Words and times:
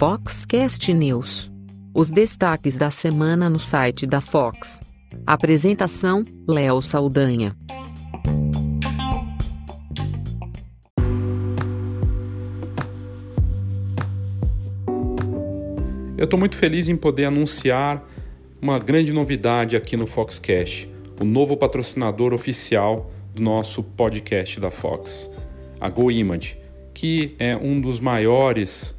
Foxcast 0.00 0.94
News. 0.94 1.50
Os 1.94 2.10
destaques 2.10 2.78
da 2.78 2.90
semana 2.90 3.50
no 3.50 3.58
site 3.58 4.06
da 4.06 4.22
Fox. 4.22 4.80
Apresentação: 5.26 6.24
Léo 6.48 6.80
Saldanha. 6.80 7.54
Eu 16.16 16.24
estou 16.24 16.38
muito 16.38 16.56
feliz 16.56 16.88
em 16.88 16.96
poder 16.96 17.24
anunciar 17.24 18.06
uma 18.60 18.78
grande 18.78 19.12
novidade 19.12 19.76
aqui 19.76 19.96
no 19.96 20.06
Foxcast, 20.06 20.90
o 21.20 21.24
novo 21.24 21.56
patrocinador 21.56 22.32
oficial 22.32 23.10
do 23.34 23.42
nosso 23.42 23.82
podcast 23.82 24.60
da 24.60 24.70
Fox, 24.70 25.30
a 25.80 25.88
GoImage, 25.88 26.59
que 27.00 27.34
é 27.38 27.56
um 27.56 27.80
dos 27.80 27.98
maiores 27.98 28.94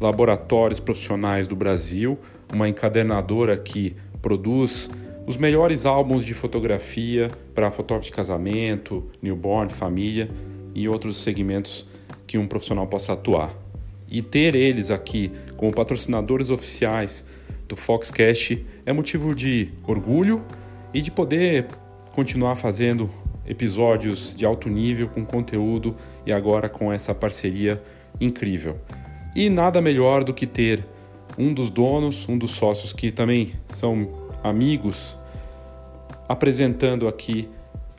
laboratórios 0.00 0.80
profissionais 0.80 1.46
do 1.46 1.54
Brasil, 1.54 2.18
uma 2.50 2.66
encadernadora 2.66 3.58
que 3.58 3.94
produz 4.22 4.90
os 5.26 5.36
melhores 5.36 5.84
álbuns 5.84 6.24
de 6.24 6.32
fotografia 6.32 7.30
para 7.54 7.70
fotógrafo 7.70 8.06
de 8.06 8.16
casamento, 8.16 9.06
newborn, 9.20 9.70
família 9.70 10.30
e 10.74 10.88
outros 10.88 11.18
segmentos 11.18 11.86
que 12.26 12.38
um 12.38 12.48
profissional 12.48 12.86
possa 12.86 13.12
atuar. 13.12 13.54
E 14.08 14.22
ter 14.22 14.54
eles 14.54 14.90
aqui 14.90 15.30
como 15.54 15.74
patrocinadores 15.74 16.48
oficiais 16.48 17.22
do 17.68 17.76
Foxcast 17.76 18.64
é 18.86 18.94
motivo 18.94 19.34
de 19.34 19.68
orgulho 19.86 20.42
e 20.94 21.02
de 21.02 21.10
poder 21.10 21.66
continuar 22.14 22.56
fazendo 22.56 23.10
episódios 23.46 24.34
de 24.34 24.44
alto 24.44 24.68
nível 24.68 25.08
com 25.08 25.24
conteúdo 25.24 25.96
e 26.24 26.32
agora 26.32 26.68
com 26.68 26.92
essa 26.92 27.14
parceria 27.14 27.82
incrível. 28.20 28.78
E 29.34 29.48
nada 29.48 29.80
melhor 29.80 30.24
do 30.24 30.34
que 30.34 30.46
ter 30.46 30.84
um 31.38 31.52
dos 31.52 31.70
donos, 31.70 32.28
um 32.28 32.36
dos 32.36 32.52
sócios 32.52 32.92
que 32.92 33.10
também 33.10 33.52
são 33.70 34.08
amigos, 34.42 35.18
apresentando 36.28 37.08
aqui 37.08 37.48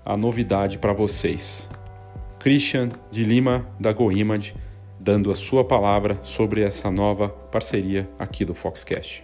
a 0.06 0.16
novidade 0.16 0.78
para 0.78 0.94
vocês. 0.94 1.68
Christian 2.40 2.90
de 3.09 3.23
Lima 3.23 3.66
da 3.80 3.92
GoImage 3.92 4.53
dando 5.00 5.31
a 5.31 5.36
sua 5.36 5.66
palavra 5.66 6.20
sobre 6.23 6.62
essa 6.62 6.90
nova 6.90 7.30
parceria 7.30 8.09
aqui 8.18 8.46
do 8.46 8.53
Foxcast. 8.53 9.23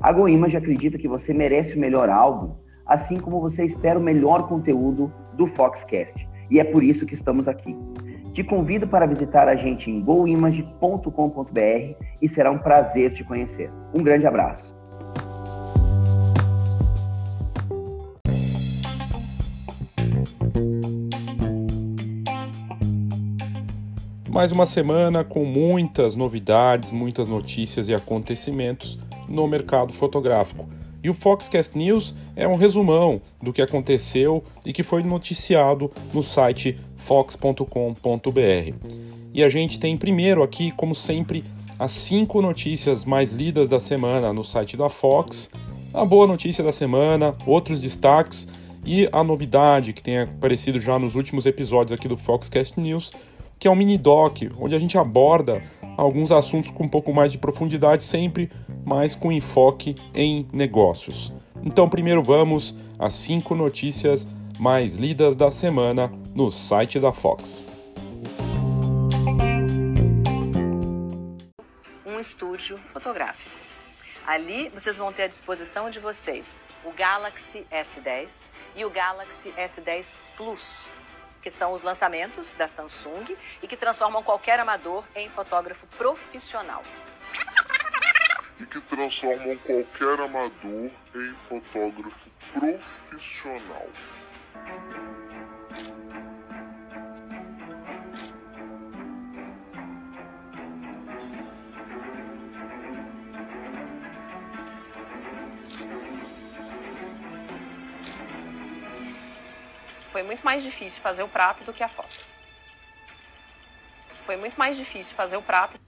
A 0.00 0.12
GoImage 0.12 0.56
acredita 0.56 0.98
que 0.98 1.08
você 1.08 1.32
merece 1.32 1.74
o 1.74 1.80
melhor 1.80 2.10
álbum, 2.10 2.54
assim 2.84 3.18
como 3.18 3.40
você 3.40 3.64
espera 3.64 3.98
o 3.98 4.02
melhor 4.02 4.46
conteúdo 4.46 5.12
do 5.34 5.46
Foxcast. 5.46 6.28
E 6.50 6.60
é 6.60 6.64
por 6.64 6.84
isso 6.84 7.06
que 7.06 7.14
estamos 7.14 7.48
aqui. 7.48 7.74
Te 8.32 8.44
convido 8.44 8.86
para 8.86 9.06
visitar 9.06 9.48
a 9.48 9.56
gente 9.56 9.90
em 9.90 10.02
goimage.com.br 10.02 12.04
e 12.20 12.28
será 12.28 12.50
um 12.50 12.58
prazer 12.58 13.14
te 13.14 13.24
conhecer. 13.24 13.70
Um 13.94 14.02
grande 14.02 14.26
abraço. 14.26 14.76
Mais 24.28 24.52
uma 24.52 24.66
semana 24.66 25.24
com 25.24 25.46
muitas 25.46 26.14
novidades, 26.14 26.92
muitas 26.92 27.26
notícias 27.26 27.88
e 27.88 27.94
acontecimentos 27.94 28.98
no 29.28 29.46
mercado 29.46 29.92
fotográfico. 29.92 30.68
E 31.02 31.10
o 31.10 31.14
Foxcast 31.14 31.76
News 31.78 32.14
é 32.34 32.48
um 32.48 32.56
resumão 32.56 33.20
do 33.40 33.52
que 33.52 33.62
aconteceu 33.62 34.42
e 34.64 34.72
que 34.72 34.82
foi 34.82 35.02
noticiado 35.02 35.90
no 36.12 36.22
site 36.22 36.80
fox.com.br. 36.96 37.60
E 39.32 39.44
a 39.44 39.48
gente 39.48 39.78
tem 39.78 39.96
primeiro 39.96 40.42
aqui, 40.42 40.70
como 40.72 40.94
sempre, 40.94 41.44
as 41.78 41.92
cinco 41.92 42.40
notícias 42.40 43.04
mais 43.04 43.30
lidas 43.30 43.68
da 43.68 43.78
semana 43.78 44.32
no 44.32 44.42
site 44.42 44.76
da 44.76 44.88
Fox, 44.88 45.50
a 45.92 46.04
boa 46.04 46.26
notícia 46.26 46.64
da 46.64 46.72
semana, 46.72 47.34
outros 47.46 47.80
destaques 47.80 48.48
e 48.84 49.08
a 49.12 49.22
novidade 49.22 49.92
que 49.92 50.02
tem 50.02 50.20
aparecido 50.20 50.80
já 50.80 50.98
nos 50.98 51.14
últimos 51.14 51.44
episódios 51.46 51.92
aqui 51.92 52.08
do 52.08 52.16
Foxcast 52.16 52.80
News, 52.80 53.12
que 53.58 53.68
é 53.68 53.70
um 53.70 53.74
mini 53.74 53.98
doc, 53.98 54.38
onde 54.58 54.74
a 54.74 54.78
gente 54.78 54.98
aborda 54.98 55.62
alguns 55.96 56.30
assuntos 56.30 56.70
com 56.70 56.84
um 56.84 56.88
pouco 56.88 57.12
mais 57.12 57.32
de 57.32 57.38
profundidade, 57.38 58.04
sempre 58.04 58.50
mais 58.86 59.16
com 59.16 59.32
enfoque 59.32 59.96
em 60.14 60.46
negócios. 60.52 61.32
Então, 61.64 61.88
primeiro 61.88 62.22
vamos 62.22 62.76
às 62.98 63.12
cinco 63.12 63.54
notícias 63.54 64.26
mais 64.58 64.94
lidas 64.94 65.34
da 65.34 65.50
semana 65.50 66.10
no 66.34 66.50
site 66.52 67.00
da 67.00 67.12
Fox. 67.12 67.64
Um 72.06 72.20
estúdio 72.20 72.78
fotográfico. 72.92 73.50
Ali 74.24 74.70
vocês 74.70 74.96
vão 74.96 75.12
ter 75.12 75.24
à 75.24 75.26
disposição 75.26 75.90
de 75.90 76.00
vocês 76.00 76.58
o 76.84 76.92
Galaxy 76.92 77.66
S10 77.70 78.50
e 78.76 78.84
o 78.84 78.90
Galaxy 78.90 79.52
S10 79.58 80.06
Plus 80.36 80.88
que 81.46 81.50
são 81.52 81.72
os 81.74 81.82
lançamentos 81.84 82.54
da 82.54 82.66
Samsung 82.66 83.36
e 83.62 83.68
que 83.68 83.76
transformam 83.76 84.20
qualquer 84.20 84.58
amador 84.58 85.04
em 85.14 85.28
fotógrafo 85.28 85.86
profissional. 85.96 86.82
E 88.58 88.64
que 88.66 88.80
transformam 88.80 89.56
qualquer 89.58 90.20
amador 90.20 90.90
em 91.14 91.36
fotógrafo 91.36 92.30
profissional. 92.52 93.88
Foi 110.10 110.22
muito 110.22 110.42
mais 110.42 110.62
difícil 110.62 111.02
fazer 111.02 111.22
o 111.22 111.28
prato 111.28 111.62
do 111.62 111.74
que 111.74 111.82
a 111.82 111.88
foto. 111.88 112.26
Foi 114.24 114.36
muito 114.36 114.56
mais 114.56 114.76
difícil 114.76 115.14
fazer 115.14 115.36
o 115.36 115.42
prato. 115.42 115.85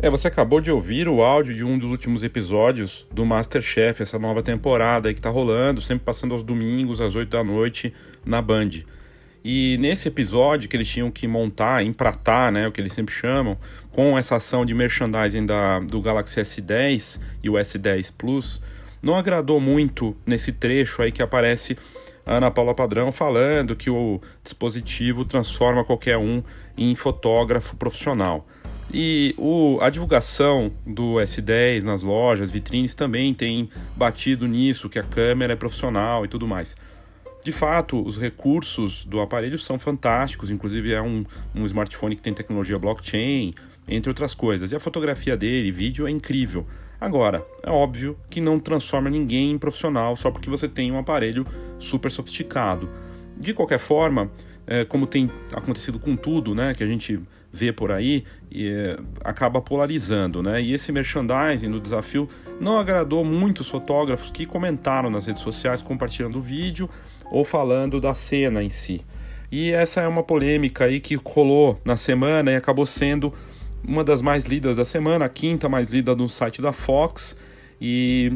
É, 0.00 0.10
você 0.10 0.26
acabou 0.26 0.60
de 0.60 0.72
ouvir 0.72 1.08
o 1.08 1.22
áudio 1.22 1.54
de 1.54 1.62
um 1.62 1.78
dos 1.78 1.88
últimos 1.88 2.24
episódios 2.24 3.06
do 3.12 3.24
Masterchef, 3.24 4.02
essa 4.02 4.18
nova 4.18 4.42
temporada 4.42 5.08
aí 5.08 5.14
que 5.14 5.20
tá 5.20 5.30
rolando, 5.30 5.80
sempre 5.80 6.04
passando 6.04 6.32
aos 6.32 6.42
domingos, 6.42 7.00
às 7.00 7.14
8 7.14 7.30
da 7.30 7.44
noite, 7.44 7.94
na 8.26 8.42
Band. 8.42 8.70
E 9.44 9.78
nesse 9.78 10.08
episódio 10.08 10.68
que 10.68 10.76
eles 10.76 10.88
tinham 10.88 11.12
que 11.12 11.28
montar, 11.28 11.84
empratar, 11.84 12.50
né, 12.50 12.66
o 12.66 12.72
que 12.72 12.80
eles 12.80 12.92
sempre 12.92 13.14
chamam, 13.14 13.56
com 13.92 14.18
essa 14.18 14.34
ação 14.34 14.64
de 14.64 14.74
merchandising 14.74 15.46
da, 15.46 15.78
do 15.78 16.00
Galaxy 16.00 16.40
S10 16.40 17.20
e 17.40 17.48
o 17.48 17.52
S10 17.52 18.12
Plus, 18.18 18.60
não 19.02 19.16
agradou 19.16 19.60
muito 19.60 20.16
nesse 20.26 20.52
trecho 20.52 21.02
aí 21.02 21.12
que 21.12 21.22
aparece 21.22 21.76
a 22.24 22.34
Ana 22.34 22.50
Paula 22.50 22.74
Padrão 22.74 23.10
falando 23.10 23.74
que 23.74 23.88
o 23.88 24.20
dispositivo 24.42 25.24
transforma 25.24 25.84
qualquer 25.84 26.18
um 26.18 26.42
em 26.76 26.94
fotógrafo 26.94 27.74
profissional. 27.76 28.46
E 28.92 29.34
o, 29.36 29.78
a 29.80 29.90
divulgação 29.90 30.72
do 30.86 31.14
S10 31.16 31.82
nas 31.82 32.02
lojas, 32.02 32.50
vitrines 32.50 32.94
também 32.94 33.34
tem 33.34 33.68
batido 33.96 34.46
nisso, 34.46 34.88
que 34.88 34.98
a 34.98 35.02
câmera 35.02 35.52
é 35.52 35.56
profissional 35.56 36.24
e 36.24 36.28
tudo 36.28 36.46
mais. 36.46 36.76
De 37.44 37.52
fato, 37.52 38.02
os 38.04 38.18
recursos 38.18 39.04
do 39.04 39.20
aparelho 39.20 39.58
são 39.58 39.78
fantásticos, 39.78 40.50
inclusive 40.50 40.92
é 40.92 41.00
um, 41.00 41.24
um 41.54 41.64
smartphone 41.66 42.16
que 42.16 42.22
tem 42.22 42.34
tecnologia 42.34 42.78
blockchain, 42.78 43.54
entre 43.86 44.10
outras 44.10 44.34
coisas. 44.34 44.72
E 44.72 44.76
a 44.76 44.80
fotografia 44.80 45.36
dele, 45.36 45.70
vídeo, 45.70 46.06
é 46.06 46.10
incrível. 46.10 46.66
Agora, 47.00 47.46
é 47.62 47.70
óbvio 47.70 48.18
que 48.28 48.40
não 48.40 48.58
transforma 48.58 49.08
ninguém 49.08 49.52
em 49.52 49.58
profissional 49.58 50.16
só 50.16 50.30
porque 50.30 50.50
você 50.50 50.68
tem 50.68 50.90
um 50.90 50.98
aparelho 50.98 51.46
super 51.78 52.10
sofisticado. 52.10 52.88
de 53.40 53.54
qualquer 53.54 53.78
forma, 53.78 54.32
é, 54.66 54.84
como 54.84 55.06
tem 55.06 55.30
acontecido 55.54 55.96
com 56.00 56.16
tudo, 56.16 56.56
né, 56.56 56.74
que 56.74 56.82
a 56.82 56.86
gente 56.86 57.20
vê 57.52 57.72
por 57.72 57.92
aí, 57.92 58.24
e, 58.50 58.68
é, 58.68 58.98
acaba 59.24 59.60
polarizando, 59.60 60.42
né? 60.42 60.60
E 60.60 60.74
esse 60.74 60.90
merchandising 60.92 61.70
do 61.70 61.80
desafio 61.80 62.28
não 62.60 62.78
agradou 62.78 63.24
muitos 63.24 63.68
fotógrafos 63.68 64.30
que 64.30 64.44
comentaram 64.44 65.08
nas 65.08 65.26
redes 65.26 65.40
sociais, 65.42 65.82
compartilhando 65.82 66.38
o 66.38 66.40
vídeo 66.40 66.90
ou 67.30 67.44
falando 67.44 68.00
da 68.00 68.12
cena 68.12 68.62
em 68.62 68.70
si. 68.70 69.04
E 69.50 69.70
essa 69.70 70.02
é 70.02 70.08
uma 70.08 70.22
polêmica 70.22 70.84
aí 70.84 71.00
que 71.00 71.14
rolou 71.24 71.80
na 71.84 71.96
semana 71.96 72.50
e 72.50 72.56
acabou 72.56 72.84
sendo 72.84 73.32
uma 73.86 74.04
das 74.04 74.20
mais 74.22 74.44
lidas 74.44 74.76
da 74.76 74.84
semana, 74.84 75.24
a 75.24 75.28
quinta 75.28 75.68
mais 75.68 75.90
lida 75.90 76.14
no 76.14 76.28
site 76.28 76.60
da 76.60 76.72
Fox. 76.72 77.38
E, 77.80 78.32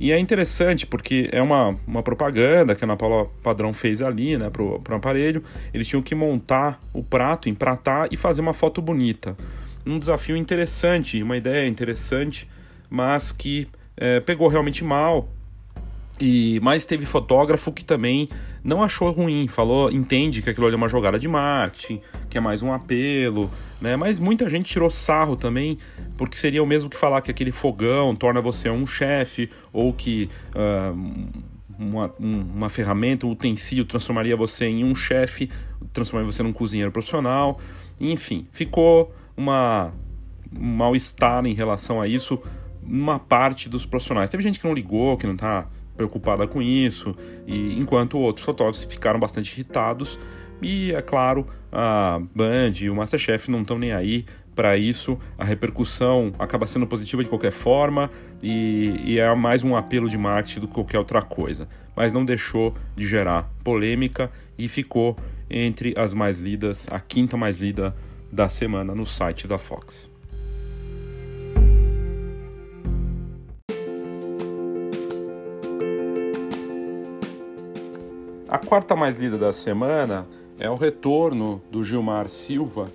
e 0.00 0.12
é 0.12 0.18
interessante 0.18 0.86
porque 0.86 1.28
é 1.32 1.42
uma, 1.42 1.76
uma 1.86 2.02
propaganda 2.02 2.74
que 2.74 2.84
a 2.84 2.86
Ana 2.86 2.96
Paula 2.96 3.26
Padrão 3.42 3.72
fez 3.72 4.02
ali, 4.02 4.36
né, 4.36 4.50
pro, 4.50 4.80
pro 4.80 4.96
aparelho. 4.96 5.42
Eles 5.72 5.86
tinham 5.86 6.02
que 6.02 6.14
montar 6.14 6.80
o 6.92 7.02
prato, 7.02 7.48
empratar 7.48 8.08
e 8.10 8.16
fazer 8.16 8.40
uma 8.40 8.54
foto 8.54 8.80
bonita. 8.80 9.36
Um 9.86 9.98
desafio 9.98 10.36
interessante, 10.36 11.22
uma 11.22 11.36
ideia 11.36 11.66
interessante, 11.66 12.48
mas 12.90 13.32
que 13.32 13.68
é, 13.96 14.20
pegou 14.20 14.48
realmente 14.48 14.84
mal 14.84 15.28
e 16.20 16.58
mas 16.62 16.84
teve 16.84 17.06
fotógrafo 17.06 17.72
que 17.72 17.84
também 17.84 18.28
não 18.62 18.82
achou 18.82 19.10
ruim, 19.10 19.46
falou, 19.48 19.90
entende 19.90 20.42
que 20.42 20.50
aquilo 20.50 20.66
ali 20.66 20.74
é 20.74 20.76
uma 20.76 20.88
jogada 20.88 21.18
de 21.18 21.28
marketing, 21.28 22.00
que 22.28 22.36
é 22.36 22.40
mais 22.40 22.62
um 22.62 22.72
apelo, 22.72 23.50
né? 23.80 23.96
Mas 23.96 24.18
muita 24.18 24.48
gente 24.50 24.68
tirou 24.68 24.90
sarro 24.90 25.36
também, 25.36 25.78
porque 26.16 26.36
seria 26.36 26.62
o 26.62 26.66
mesmo 26.66 26.90
que 26.90 26.96
falar 26.96 27.20
que 27.20 27.30
aquele 27.30 27.52
fogão 27.52 28.14
torna 28.14 28.40
você 28.40 28.68
um 28.68 28.86
chefe 28.86 29.48
ou 29.72 29.92
que 29.92 30.28
uh, 30.54 31.48
uma, 31.78 32.12
uma 32.18 32.68
ferramenta, 32.68 33.26
um 33.26 33.30
utensílio 33.30 33.84
transformaria 33.84 34.36
você 34.36 34.66
em 34.66 34.84
um 34.84 34.94
chefe, 34.94 35.48
transformaria 35.92 36.30
você 36.30 36.42
num 36.42 36.52
cozinheiro 36.52 36.90
profissional. 36.90 37.60
Enfim, 38.00 38.46
ficou 38.52 39.14
uma 39.36 39.92
um 40.50 40.76
mal-estar 40.76 41.44
em 41.46 41.52
relação 41.52 42.00
a 42.00 42.08
isso 42.08 42.42
uma 42.82 43.18
parte 43.18 43.68
dos 43.68 43.84
profissionais. 43.84 44.30
Teve 44.30 44.42
gente 44.42 44.58
que 44.58 44.66
não 44.66 44.72
ligou, 44.72 45.16
que 45.16 45.26
não 45.26 45.34
está 45.34 45.66
preocupada 45.98 46.46
com 46.46 46.62
isso, 46.62 47.14
e 47.46 47.78
enquanto 47.78 48.16
outros 48.16 48.46
fotógrafos 48.46 48.84
ficaram 48.84 49.20
bastante 49.20 49.52
irritados. 49.52 50.18
E 50.62 50.92
é 50.92 51.02
claro, 51.02 51.46
a 51.70 52.20
Band 52.34 52.72
e 52.80 52.88
o 52.88 52.94
Masterchef 52.94 53.50
não 53.50 53.62
estão 53.62 53.78
nem 53.78 53.92
aí 53.92 54.24
para 54.54 54.76
isso. 54.76 55.18
A 55.36 55.44
repercussão 55.44 56.32
acaba 56.38 56.66
sendo 56.66 56.86
positiva 56.86 57.22
de 57.22 57.28
qualquer 57.28 57.52
forma 57.52 58.10
e, 58.42 59.00
e, 59.04 59.18
é 59.18 59.32
mais 59.34 59.62
um 59.62 59.76
apelo 59.76 60.08
de 60.08 60.18
marketing 60.18 60.60
do 60.60 60.66
que 60.66 60.74
qualquer 60.74 60.98
outra 60.98 61.22
coisa. 61.22 61.68
Mas 61.94 62.12
não 62.12 62.24
deixou 62.24 62.74
de 62.96 63.06
gerar 63.06 63.48
polêmica 63.62 64.30
e 64.58 64.66
ficou 64.66 65.16
entre 65.48 65.94
as 65.96 66.12
mais 66.12 66.38
lidas, 66.38 66.88
a 66.90 66.98
quinta 66.98 67.36
mais 67.36 67.58
lida 67.58 67.94
da 68.32 68.48
semana 68.48 68.94
no 68.94 69.06
site 69.06 69.46
da 69.46 69.58
Fox. 69.58 70.17
A 78.48 78.56
quarta 78.56 78.96
mais 78.96 79.18
lida 79.18 79.36
da 79.36 79.52
semana 79.52 80.26
é 80.58 80.70
o 80.70 80.74
retorno 80.74 81.60
do 81.70 81.84
Gilmar 81.84 82.30
Silva 82.30 82.90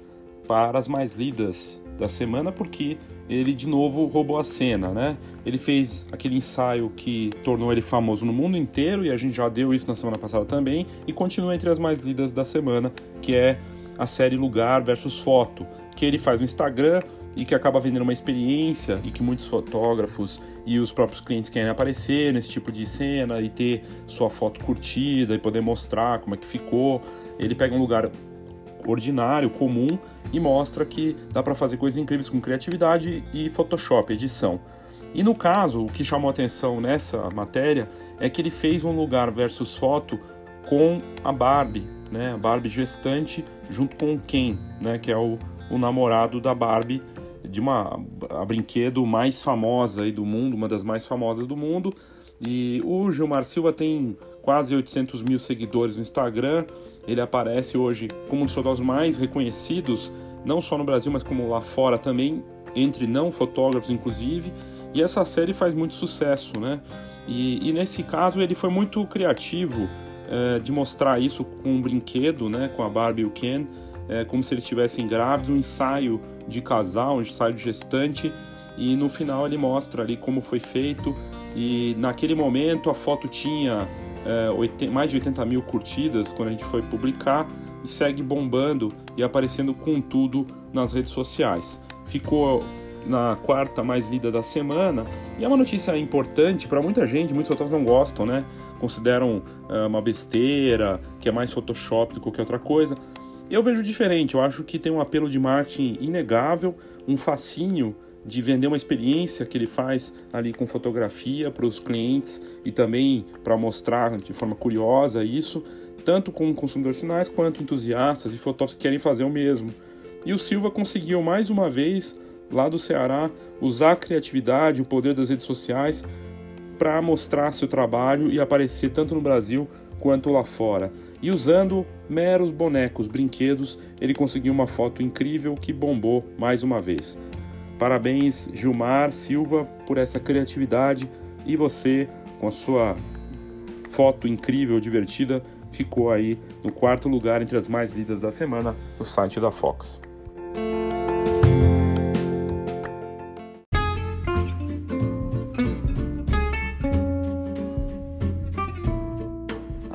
para 0.47 0.79
as 0.79 0.87
mais 0.87 1.15
lidas 1.15 1.79
da 1.95 2.07
semana, 2.07 2.51
porque 2.51 2.97
ele 3.29 3.53
de 3.53 3.67
novo 3.67 4.07
roubou 4.07 4.39
a 4.39 4.43
cena, 4.43 4.89
né? 4.89 5.15
Ele 5.45 5.59
fez 5.59 6.07
aquele 6.11 6.37
ensaio 6.37 6.91
que 6.95 7.29
tornou 7.43 7.71
ele 7.71 7.83
famoso 7.83 8.25
no 8.25 8.33
mundo 8.33 8.57
inteiro 8.57 9.05
e 9.05 9.11
a 9.11 9.15
gente 9.15 9.35
já 9.35 9.47
deu 9.47 9.71
isso 9.75 9.87
na 9.87 9.93
semana 9.93 10.17
passada 10.17 10.43
também 10.43 10.87
e 11.05 11.13
continua 11.13 11.53
entre 11.53 11.69
as 11.69 11.77
mais 11.77 11.99
lidas 11.99 12.31
da 12.31 12.43
semana, 12.43 12.91
que 13.21 13.35
é 13.35 13.59
a 13.95 14.07
série 14.07 14.35
Lugar 14.35 14.81
versus 14.81 15.19
Foto, 15.19 15.67
que 15.95 16.03
ele 16.03 16.17
faz 16.17 16.39
no 16.39 16.45
Instagram 16.45 17.03
e 17.35 17.45
que 17.45 17.55
acaba 17.55 17.79
vendendo 17.79 18.03
uma 18.03 18.13
experiência 18.13 18.99
e 19.03 19.11
que 19.11 19.23
muitos 19.23 19.47
fotógrafos 19.47 20.41
e 20.65 20.79
os 20.79 20.91
próprios 20.91 21.21
clientes 21.21 21.49
querem 21.49 21.69
aparecer 21.69 22.33
nesse 22.33 22.49
tipo 22.49 22.71
de 22.71 22.85
cena 22.85 23.41
e 23.41 23.49
ter 23.49 23.83
sua 24.05 24.29
foto 24.29 24.63
curtida 24.63 25.33
e 25.33 25.39
poder 25.39 25.61
mostrar 25.61 26.19
como 26.19 26.35
é 26.35 26.37
que 26.37 26.45
ficou. 26.45 27.01
Ele 27.39 27.55
pega 27.55 27.75
um 27.75 27.79
lugar 27.79 28.11
ordinário, 28.85 29.49
comum 29.49 29.97
e 30.31 30.39
mostra 30.39 30.85
que 30.85 31.15
dá 31.31 31.41
para 31.41 31.55
fazer 31.55 31.77
coisas 31.77 31.97
incríveis 31.97 32.29
com 32.29 32.39
criatividade 32.39 33.23
e 33.33 33.49
Photoshop, 33.49 34.13
edição. 34.13 34.59
E 35.13 35.23
no 35.23 35.35
caso, 35.35 35.85
o 35.85 35.87
que 35.87 36.03
chamou 36.03 36.29
atenção 36.29 36.81
nessa 36.81 37.29
matéria 37.29 37.87
é 38.19 38.29
que 38.29 38.41
ele 38.41 38.49
fez 38.49 38.83
um 38.83 38.91
lugar 38.91 39.29
versus 39.31 39.77
foto 39.77 40.19
com 40.67 40.99
a 41.23 41.31
Barbie, 41.31 41.85
né? 42.11 42.33
A 42.33 42.37
Barbie 42.37 42.69
gestante 42.69 43.45
junto 43.69 43.95
com 43.95 44.15
o 44.15 44.19
Ken, 44.19 44.57
né? 44.81 44.97
Que 44.97 45.11
é 45.11 45.17
o, 45.17 45.37
o 45.69 45.77
namorado 45.77 46.41
da 46.41 46.55
Barbie 46.55 47.01
de 47.49 47.59
uma 47.59 47.99
a 48.29 48.45
brinquedo 48.45 49.05
mais 49.05 49.41
famosa 49.41 50.03
aí 50.03 50.11
do 50.11 50.25
mundo, 50.25 50.55
uma 50.55 50.67
das 50.67 50.83
mais 50.83 51.05
famosas 51.05 51.45
do 51.45 51.55
mundo. 51.55 51.93
E 52.39 52.81
o 52.83 53.11
Gilmar 53.11 53.43
Silva 53.45 53.71
tem 53.71 54.17
quase 54.41 54.75
800 54.75 55.21
mil 55.21 55.39
seguidores 55.39 55.95
no 55.95 56.01
Instagram. 56.01 56.65
Ele 57.07 57.21
aparece 57.21 57.77
hoje 57.77 58.09
como 58.29 58.43
um 58.43 58.45
dos 58.45 58.53
fotógrafos 58.53 58.85
mais 58.85 59.17
reconhecidos, 59.17 60.11
não 60.45 60.59
só 60.61 60.77
no 60.77 60.83
Brasil, 60.83 61.11
mas 61.11 61.23
como 61.23 61.49
lá 61.49 61.61
fora 61.61 61.97
também, 61.97 62.43
entre 62.75 63.07
não 63.07 63.31
fotógrafos 63.31 63.89
inclusive. 63.89 64.51
E 64.93 65.01
essa 65.01 65.25
série 65.25 65.53
faz 65.53 65.73
muito 65.73 65.93
sucesso, 65.93 66.59
né? 66.59 66.79
E, 67.27 67.69
e 67.69 67.73
nesse 67.73 68.03
caso 68.03 68.41
ele 68.41 68.53
foi 68.53 68.69
muito 68.69 69.05
criativo 69.07 69.87
é, 70.29 70.59
de 70.59 70.71
mostrar 70.71 71.19
isso 71.19 71.43
com 71.43 71.69
um 71.69 71.81
brinquedo, 71.81 72.49
né? 72.49 72.69
Com 72.75 72.83
a 72.83 72.89
Barbie 72.89 73.23
e 73.23 73.25
o 73.25 73.31
Ken, 73.31 73.65
é, 74.07 74.25
como 74.25 74.43
se 74.43 74.53
eles 74.53 74.63
estivessem 74.63 75.07
grávidos, 75.07 75.49
um 75.49 75.57
ensaio 75.57 76.21
de 76.47 76.61
casal, 76.61 77.21
ensaio 77.21 77.53
de 77.53 77.63
gestante, 77.63 78.31
e 78.77 78.95
no 78.95 79.07
final 79.07 79.45
ele 79.45 79.57
mostra 79.57 80.03
ali 80.03 80.17
como 80.17 80.41
foi 80.41 80.59
feito. 80.59 81.15
E 81.55 81.95
naquele 81.99 82.33
momento 82.33 82.89
a 82.89 82.93
foto 82.93 83.27
tinha 83.27 83.87
é, 84.25 84.49
80, 84.49 84.91
mais 84.91 85.11
de 85.11 85.17
80 85.17 85.45
mil 85.45 85.61
curtidas 85.61 86.31
quando 86.31 86.49
a 86.49 86.51
gente 86.51 86.63
foi 86.65 86.81
publicar 86.81 87.47
e 87.83 87.87
segue 87.87 88.23
bombando 88.23 88.91
e 89.15 89.23
aparecendo 89.23 89.73
com 89.73 90.01
tudo 90.01 90.47
nas 90.73 90.93
redes 90.93 91.11
sociais. 91.11 91.81
Ficou 92.05 92.63
na 93.05 93.37
quarta 93.43 93.83
mais 93.83 94.07
lida 94.07 94.31
da 94.31 94.41
semana 94.41 95.03
e 95.37 95.43
é 95.43 95.47
uma 95.47 95.57
notícia 95.57 95.95
importante 95.97 96.67
para 96.67 96.81
muita 96.81 97.05
gente. 97.05 97.33
Muitos 97.33 97.49
fotógrafos 97.49 97.77
não 97.77 97.85
gostam, 97.85 98.25
né? 98.25 98.45
Consideram 98.79 99.41
é, 99.69 99.85
uma 99.85 100.01
besteira, 100.01 100.99
que 101.19 101.29
é 101.29 101.31
mais 101.31 101.51
Photoshop 101.51 102.13
do 102.13 102.19
que 102.19 102.23
qualquer 102.23 102.41
outra 102.41 102.59
coisa. 102.59 102.95
Eu 103.53 103.61
vejo 103.61 103.83
diferente, 103.83 104.33
eu 104.33 104.41
acho 104.41 104.63
que 104.63 104.79
tem 104.79 104.91
um 104.91 104.99
apelo 104.99 105.29
de 105.29 105.37
marketing 105.37 105.99
inegável, 106.01 106.75
um 107.07 107.15
fascínio 107.15 107.95
de 108.25 108.41
vender 108.41 108.65
uma 108.65 108.75
experiência 108.75 109.45
que 109.45 109.55
ele 109.55 109.67
faz 109.67 110.11
ali 110.33 110.51
com 110.51 110.65
fotografia 110.65 111.51
para 111.51 111.63
os 111.63 111.77
clientes 111.77 112.41
e 112.65 112.71
também 112.71 113.27
para 113.43 113.55
mostrar 113.55 114.17
de 114.17 114.33
forma 114.33 114.55
curiosa 114.55 115.23
isso, 115.23 115.63
tanto 116.03 116.31
com 116.31 116.51
consumidores 116.51 116.99
finais 116.99 117.29
quanto 117.29 117.61
entusiastas 117.61 118.33
e 118.33 118.39
fotógrafos 118.39 118.73
que 118.73 118.81
querem 118.81 118.97
fazer 118.97 119.23
o 119.23 119.29
mesmo. 119.29 119.71
E 120.25 120.33
o 120.33 120.39
Silva 120.39 120.71
conseguiu 120.71 121.21
mais 121.21 121.51
uma 121.51 121.69
vez, 121.69 122.19
lá 122.51 122.67
do 122.67 122.79
Ceará, 122.79 123.29
usar 123.61 123.91
a 123.91 123.95
criatividade, 123.95 124.81
o 124.81 124.85
poder 124.85 125.13
das 125.13 125.29
redes 125.29 125.45
sociais 125.45 126.03
para 126.79 126.99
mostrar 127.03 127.51
seu 127.51 127.67
trabalho 127.67 128.31
e 128.31 128.39
aparecer 128.39 128.89
tanto 128.89 129.13
no 129.13 129.21
Brasil 129.21 129.69
quanto 129.99 130.31
lá 130.31 130.43
fora. 130.43 130.91
E 131.23 131.31
usando 131.31 131.85
meros 132.09 132.51
bonecos, 132.51 133.07
brinquedos, 133.07 133.79
ele 134.01 134.13
conseguiu 134.13 134.51
uma 134.51 134.67
foto 134.67 135.01
incrível 135.01 135.55
que 135.55 135.71
bombou 135.71 136.21
mais 136.37 136.63
uma 136.63 136.81
vez. 136.81 137.17
Parabéns, 137.79 138.49
Gilmar 138.53 139.13
Silva, 139.13 139.63
por 139.87 139.97
essa 139.97 140.19
criatividade 140.19 141.09
e 141.45 141.55
você, 141.55 142.09
com 142.41 142.47
a 142.47 142.51
sua 142.51 142.97
foto 143.89 144.27
incrível, 144.27 144.81
divertida, 144.81 145.41
ficou 145.71 146.11
aí 146.11 146.37
no 146.61 146.73
quarto 146.73 147.07
lugar 147.07 147.41
entre 147.41 147.57
as 147.57 147.69
mais 147.69 147.93
lidas 147.93 148.19
da 148.19 148.29
semana 148.29 148.75
no 148.99 149.05
site 149.05 149.39
da 149.39 149.49
Fox. 149.49 150.01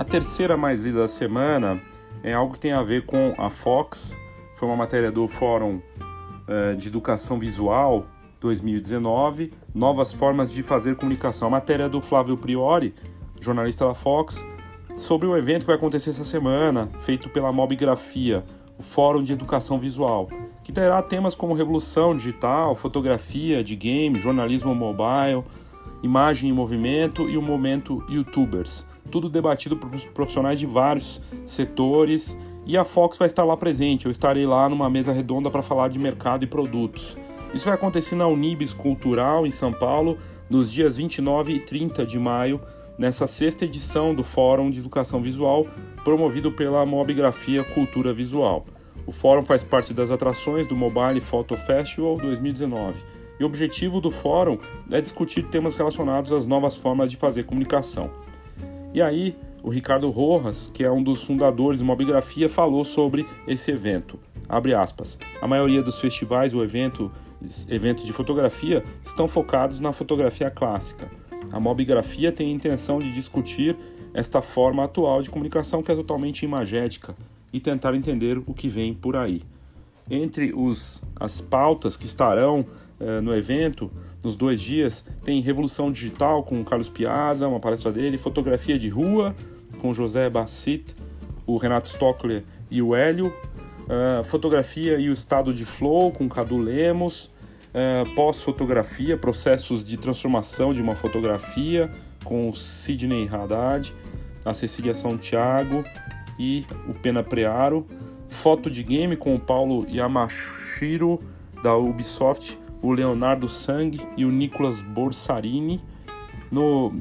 Terceira 0.08 0.56
mais 0.56 0.80
lida 0.80 1.00
da 1.00 1.08
semana 1.08 1.80
é 2.22 2.32
algo 2.32 2.54
que 2.54 2.60
tem 2.60 2.72
a 2.72 2.82
ver 2.82 3.04
com 3.04 3.34
a 3.36 3.50
Fox. 3.50 4.18
Foi 4.56 4.66
uma 4.66 4.76
matéria 4.76 5.12
do 5.12 5.28
Fórum 5.28 5.80
uh, 6.00 6.74
de 6.76 6.88
Educação 6.88 7.38
Visual 7.38 8.06
2019, 8.40 9.52
Novas 9.74 10.14
Formas 10.14 10.50
de 10.50 10.62
Fazer 10.62 10.96
Comunicação. 10.96 11.48
A 11.48 11.50
matéria 11.50 11.88
do 11.90 12.00
Flávio 12.00 12.38
Priori, 12.38 12.94
jornalista 13.38 13.86
da 13.86 13.94
Fox, 13.94 14.42
sobre 14.96 15.26
o 15.26 15.36
evento 15.36 15.60
que 15.60 15.66
vai 15.66 15.76
acontecer 15.76 16.10
essa 16.10 16.24
semana, 16.24 16.88
feito 17.00 17.28
pela 17.28 17.52
Mobigrafia, 17.52 18.44
o 18.78 18.82
Fórum 18.82 19.22
de 19.22 19.34
Educação 19.34 19.78
Visual, 19.78 20.28
que 20.64 20.72
terá 20.72 21.02
temas 21.02 21.34
como 21.34 21.52
revolução 21.52 22.16
digital, 22.16 22.74
fotografia 22.74 23.62
de 23.62 23.76
game, 23.76 24.18
jornalismo 24.18 24.74
mobile, 24.74 25.44
imagem 26.02 26.48
em 26.48 26.52
movimento 26.52 27.28
e 27.28 27.36
o 27.36 27.42
momento 27.42 28.02
YouTubers. 28.08 28.86
Tudo 29.08 29.28
debatido 29.28 29.76
por 29.76 29.90
profissionais 30.12 30.60
de 30.60 30.66
vários 30.66 31.20
setores 31.44 32.38
e 32.64 32.76
a 32.76 32.84
Fox 32.84 33.18
vai 33.18 33.26
estar 33.26 33.44
lá 33.44 33.56
presente. 33.56 34.06
Eu 34.06 34.12
estarei 34.12 34.46
lá 34.46 34.68
numa 34.68 34.90
mesa 34.90 35.12
redonda 35.12 35.50
para 35.50 35.62
falar 35.62 35.88
de 35.88 35.98
mercado 35.98 36.44
e 36.44 36.46
produtos. 36.46 37.16
Isso 37.54 37.64
vai 37.64 37.74
acontecer 37.74 38.14
na 38.14 38.26
Unibis 38.26 38.74
Cultural 38.74 39.46
em 39.46 39.50
São 39.50 39.72
Paulo, 39.72 40.18
nos 40.50 40.70
dias 40.70 40.98
29 40.98 41.54
e 41.54 41.60
30 41.60 42.04
de 42.04 42.18
maio, 42.18 42.60
nessa 42.98 43.26
sexta 43.26 43.64
edição 43.64 44.14
do 44.14 44.22
Fórum 44.22 44.68
de 44.70 44.80
Educação 44.80 45.22
Visual, 45.22 45.66
promovido 46.04 46.52
pela 46.52 46.84
Mobigrafia 46.84 47.64
Cultura 47.64 48.12
Visual. 48.12 48.66
O 49.06 49.12
fórum 49.12 49.44
faz 49.44 49.64
parte 49.64 49.94
das 49.94 50.10
atrações 50.10 50.66
do 50.66 50.76
Mobile 50.76 51.22
Photo 51.22 51.56
Festival 51.56 52.18
2019. 52.18 52.98
E 53.40 53.44
o 53.44 53.46
objetivo 53.46 54.00
do 54.00 54.10
fórum 54.10 54.58
é 54.90 55.00
discutir 55.00 55.44
temas 55.44 55.76
relacionados 55.76 56.32
às 56.32 56.44
novas 56.44 56.76
formas 56.76 57.10
de 57.10 57.16
fazer 57.16 57.44
comunicação. 57.44 58.10
E 58.98 59.00
aí, 59.00 59.36
o 59.62 59.70
Ricardo 59.70 60.10
Rojas, 60.10 60.72
que 60.74 60.82
é 60.82 60.90
um 60.90 61.00
dos 61.00 61.22
fundadores 61.22 61.78
de 61.78 61.84
Mobigrafia, 61.84 62.48
falou 62.48 62.84
sobre 62.84 63.24
esse 63.46 63.70
evento. 63.70 64.18
Abre 64.48 64.74
aspas. 64.74 65.16
A 65.40 65.46
maioria 65.46 65.80
dos 65.80 66.00
festivais 66.00 66.52
ou 66.52 66.64
evento, 66.64 67.08
eventos 67.68 68.04
de 68.04 68.12
fotografia 68.12 68.82
estão 69.04 69.28
focados 69.28 69.78
na 69.78 69.92
fotografia 69.92 70.50
clássica. 70.50 71.08
A 71.52 71.60
mobigrafia 71.60 72.32
tem 72.32 72.48
a 72.48 72.52
intenção 72.52 72.98
de 72.98 73.12
discutir 73.12 73.76
esta 74.12 74.42
forma 74.42 74.82
atual 74.82 75.22
de 75.22 75.30
comunicação 75.30 75.80
que 75.80 75.92
é 75.92 75.94
totalmente 75.94 76.44
imagética 76.44 77.14
e 77.52 77.60
tentar 77.60 77.94
entender 77.94 78.42
o 78.48 78.52
que 78.52 78.68
vem 78.68 78.92
por 78.92 79.14
aí. 79.14 79.44
Entre 80.10 80.52
os, 80.52 81.04
as 81.14 81.40
pautas 81.40 81.96
que 81.96 82.06
estarão 82.06 82.66
eh, 83.00 83.20
no 83.20 83.34
evento, 83.34 83.90
nos 84.22 84.34
dois 84.34 84.60
dias, 84.60 85.04
tem 85.22 85.40
Revolução 85.40 85.92
Digital 85.92 86.42
com 86.42 86.64
Carlos 86.64 86.88
Piazza, 86.88 87.46
uma 87.46 87.60
palestra 87.60 87.92
dele, 87.92 88.18
Fotografia 88.18 88.78
de 88.78 88.88
Rua 88.88 89.34
com 89.80 89.94
José 89.94 90.28
Bassit, 90.28 90.96
o 91.46 91.56
Renato 91.56 91.88
Stockler 91.88 92.42
e 92.70 92.82
o 92.82 92.94
Hélio, 92.94 93.28
uh, 93.28 94.24
Fotografia 94.24 94.98
e 94.98 95.08
o 95.08 95.12
Estado 95.12 95.54
de 95.54 95.64
Flow 95.64 96.10
com 96.10 96.28
Cadu 96.28 96.58
Lemos, 96.58 97.26
uh, 97.26 98.14
Pós-Fotografia, 98.14 99.16
Processos 99.16 99.84
de 99.84 99.96
Transformação 99.96 100.74
de 100.74 100.82
uma 100.82 100.96
Fotografia 100.96 101.90
com 102.24 102.50
o 102.50 102.54
Sidney 102.56 103.28
Haddad, 103.28 103.94
a 104.44 104.52
Cecília 104.52 104.94
Santiago 104.94 105.84
e 106.38 106.66
o 106.88 106.94
Pena 106.94 107.22
Prearo, 107.22 107.86
Foto 108.28 108.68
de 108.68 108.82
Game 108.82 109.16
com 109.16 109.34
o 109.34 109.40
Paulo 109.40 109.86
Yamashiro 109.88 111.20
da 111.62 111.76
Ubisoft 111.76 112.58
o 112.82 112.92
Leonardo 112.92 113.48
Sang 113.48 113.98
e 114.16 114.24
o 114.24 114.30
Nicolas 114.30 114.80
Borsarini. 114.82 115.80
No, 116.50 116.92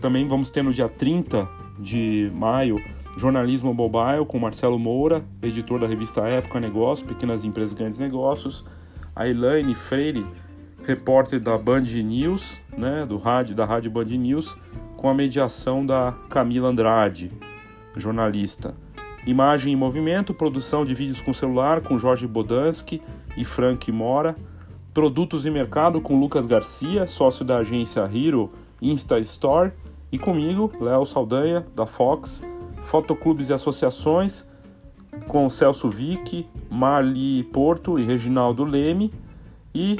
também 0.00 0.26
vamos 0.26 0.50
ter 0.50 0.62
no 0.62 0.72
dia 0.72 0.88
30 0.88 1.48
de 1.78 2.30
maio 2.34 2.78
Jornalismo 3.16 3.72
Mobile 3.72 4.26
com 4.26 4.38
Marcelo 4.38 4.78
Moura, 4.78 5.24
editor 5.40 5.80
da 5.80 5.86
revista 5.86 6.22
Época 6.22 6.58
Negócio, 6.58 7.06
Pequenas 7.06 7.44
Empresas 7.44 7.72
Grandes 7.72 7.98
Negócios. 7.98 8.64
A 9.14 9.28
Elaine 9.28 9.74
Freire, 9.74 10.26
repórter 10.82 11.38
da 11.38 11.56
Band 11.56 11.82
News, 11.82 12.60
né, 12.76 13.06
do 13.06 13.16
rádio, 13.16 13.54
da 13.54 13.64
Rádio 13.64 13.90
Band 13.90 14.06
News, 14.06 14.56
com 14.96 15.08
a 15.08 15.14
mediação 15.14 15.86
da 15.86 16.12
Camila 16.28 16.68
Andrade, 16.68 17.30
jornalista. 17.96 18.74
Imagem 19.24 19.72
em 19.72 19.76
movimento, 19.76 20.34
produção 20.34 20.84
de 20.84 20.94
vídeos 20.94 21.22
com 21.22 21.32
celular 21.32 21.80
com 21.80 21.96
Jorge 21.96 22.26
Bodansky 22.26 23.00
e 23.36 23.44
Frank 23.44 23.90
Mora 23.92 24.36
Produtos 24.94 25.44
e 25.44 25.50
Mercado 25.50 26.00
com 26.00 26.20
Lucas 26.20 26.46
Garcia, 26.46 27.04
sócio 27.08 27.44
da 27.44 27.58
agência 27.58 28.08
Hero 28.14 28.52
Insta 28.80 29.18
Store, 29.18 29.72
e 30.12 30.16
comigo, 30.16 30.70
Léo 30.80 31.04
Saldanha, 31.04 31.66
da 31.74 31.84
Fox, 31.84 32.44
Fotoclubes 32.80 33.48
e 33.48 33.52
Associações, 33.52 34.46
com 35.26 35.50
Celso 35.50 35.90
Vick, 35.90 36.46
Marli 36.70 37.42
Porto 37.42 37.98
e 37.98 38.04
Reginaldo 38.04 38.64
Leme, 38.64 39.12
e 39.74 39.98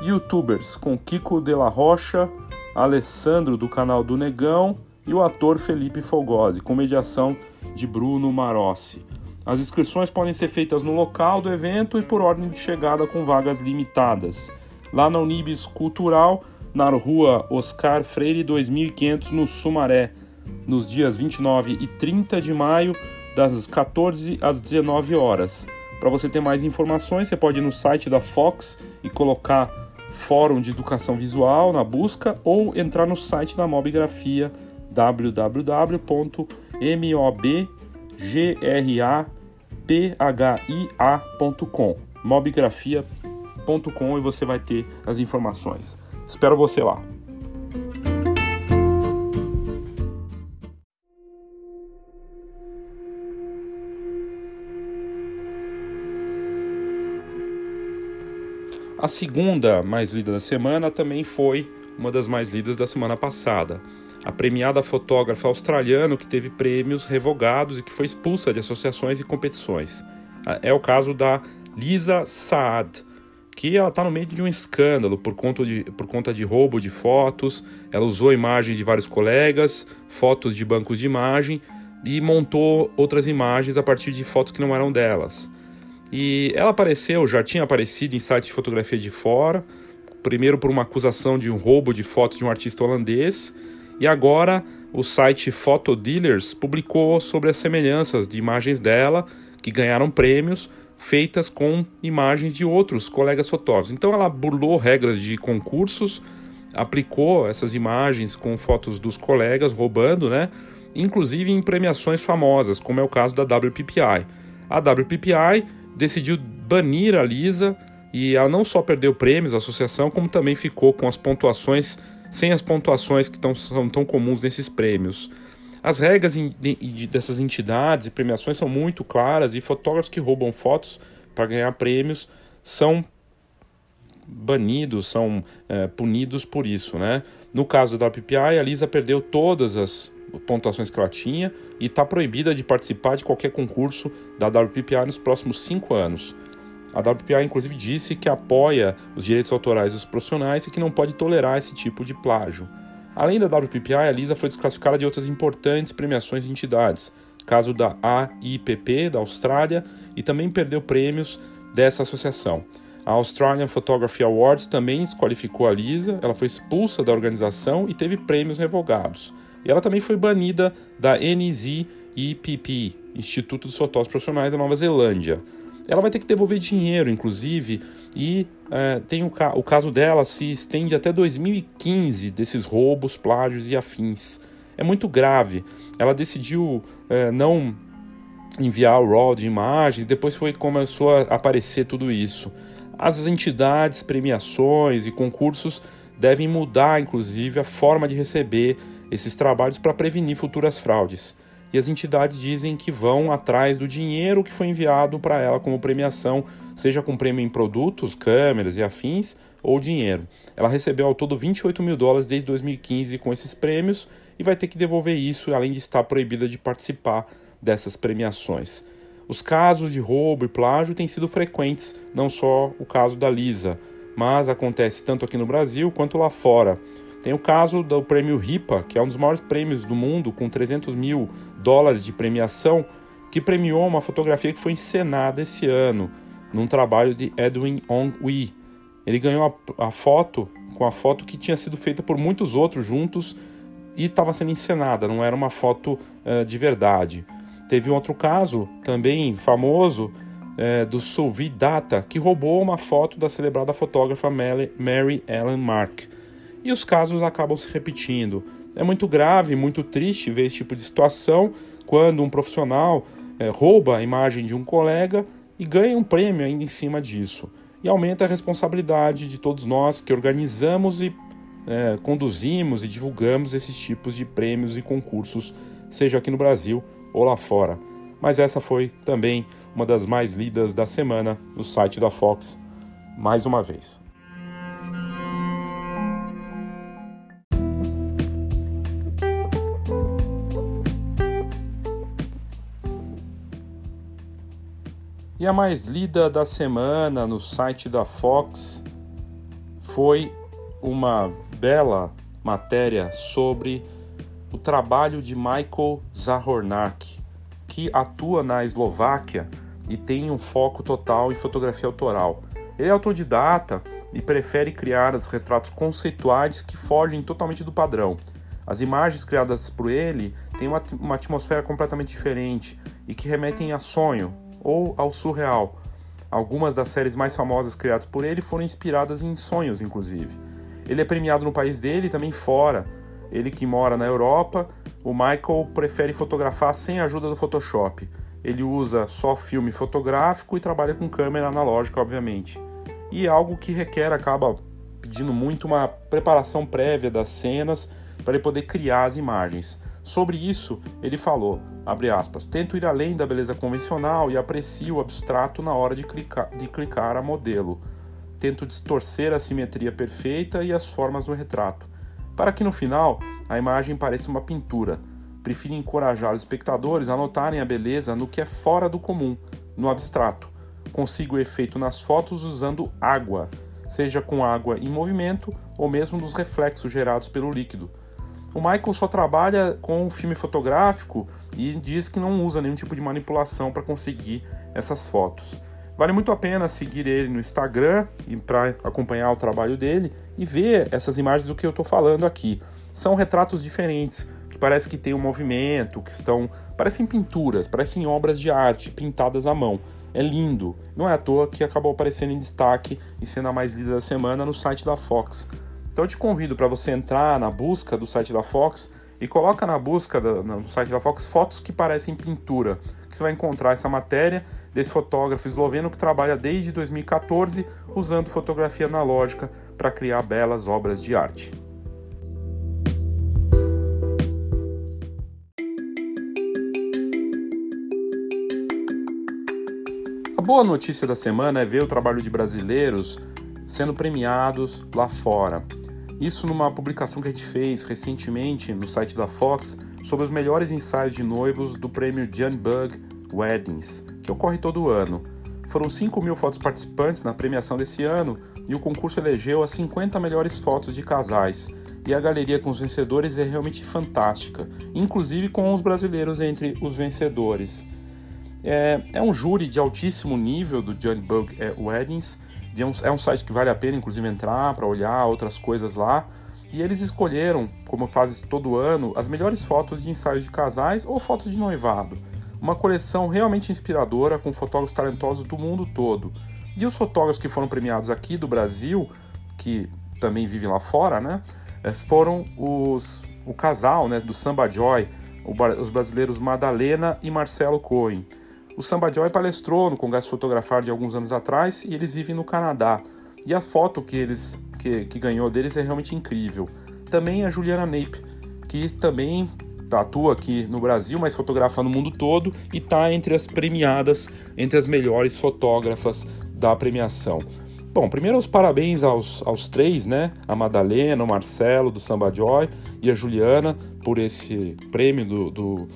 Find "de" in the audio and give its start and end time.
1.40-1.52, 7.74-7.84, 12.48-12.58, 22.40-22.52, 30.60-30.70, 68.52-68.58, 74.26-74.42, 75.64-75.84, 76.34-76.42, 76.80-76.90, 78.76-78.82, 80.56-80.64, 80.98-81.06, 84.10-84.24, 88.48-88.52, 88.98-89.08, 91.38-91.48, 91.94-92.02, 92.38-92.44, 98.26-98.38, 102.54-102.64, 105.20-105.36, 126.34-127.06, 142.54-142.62, 143.16-143.24, 152.06-152.14, 154.96-155.04, 189.34-189.46, 198.08-198.14, 215.72-215.78, 216.48-216.56, 219.92-219.98, 232.04-232.12, 237.12-237.32, 246.44-246.56, 260.76-260.82, 264.44-264.54, 269.30-269.38, 274.14-274.24, 305.20-305.36, 355.96-356.04, 356.56-356.68, 382.94-383.00, 398.38-398.50, 421.02-421.16, 432.20-432.28, 441.14-441.22, 450.94-451.02, 459.68-459.78, 470.02-470.10, 470.44-470.50, 471.52-471.58, 490.82-490.90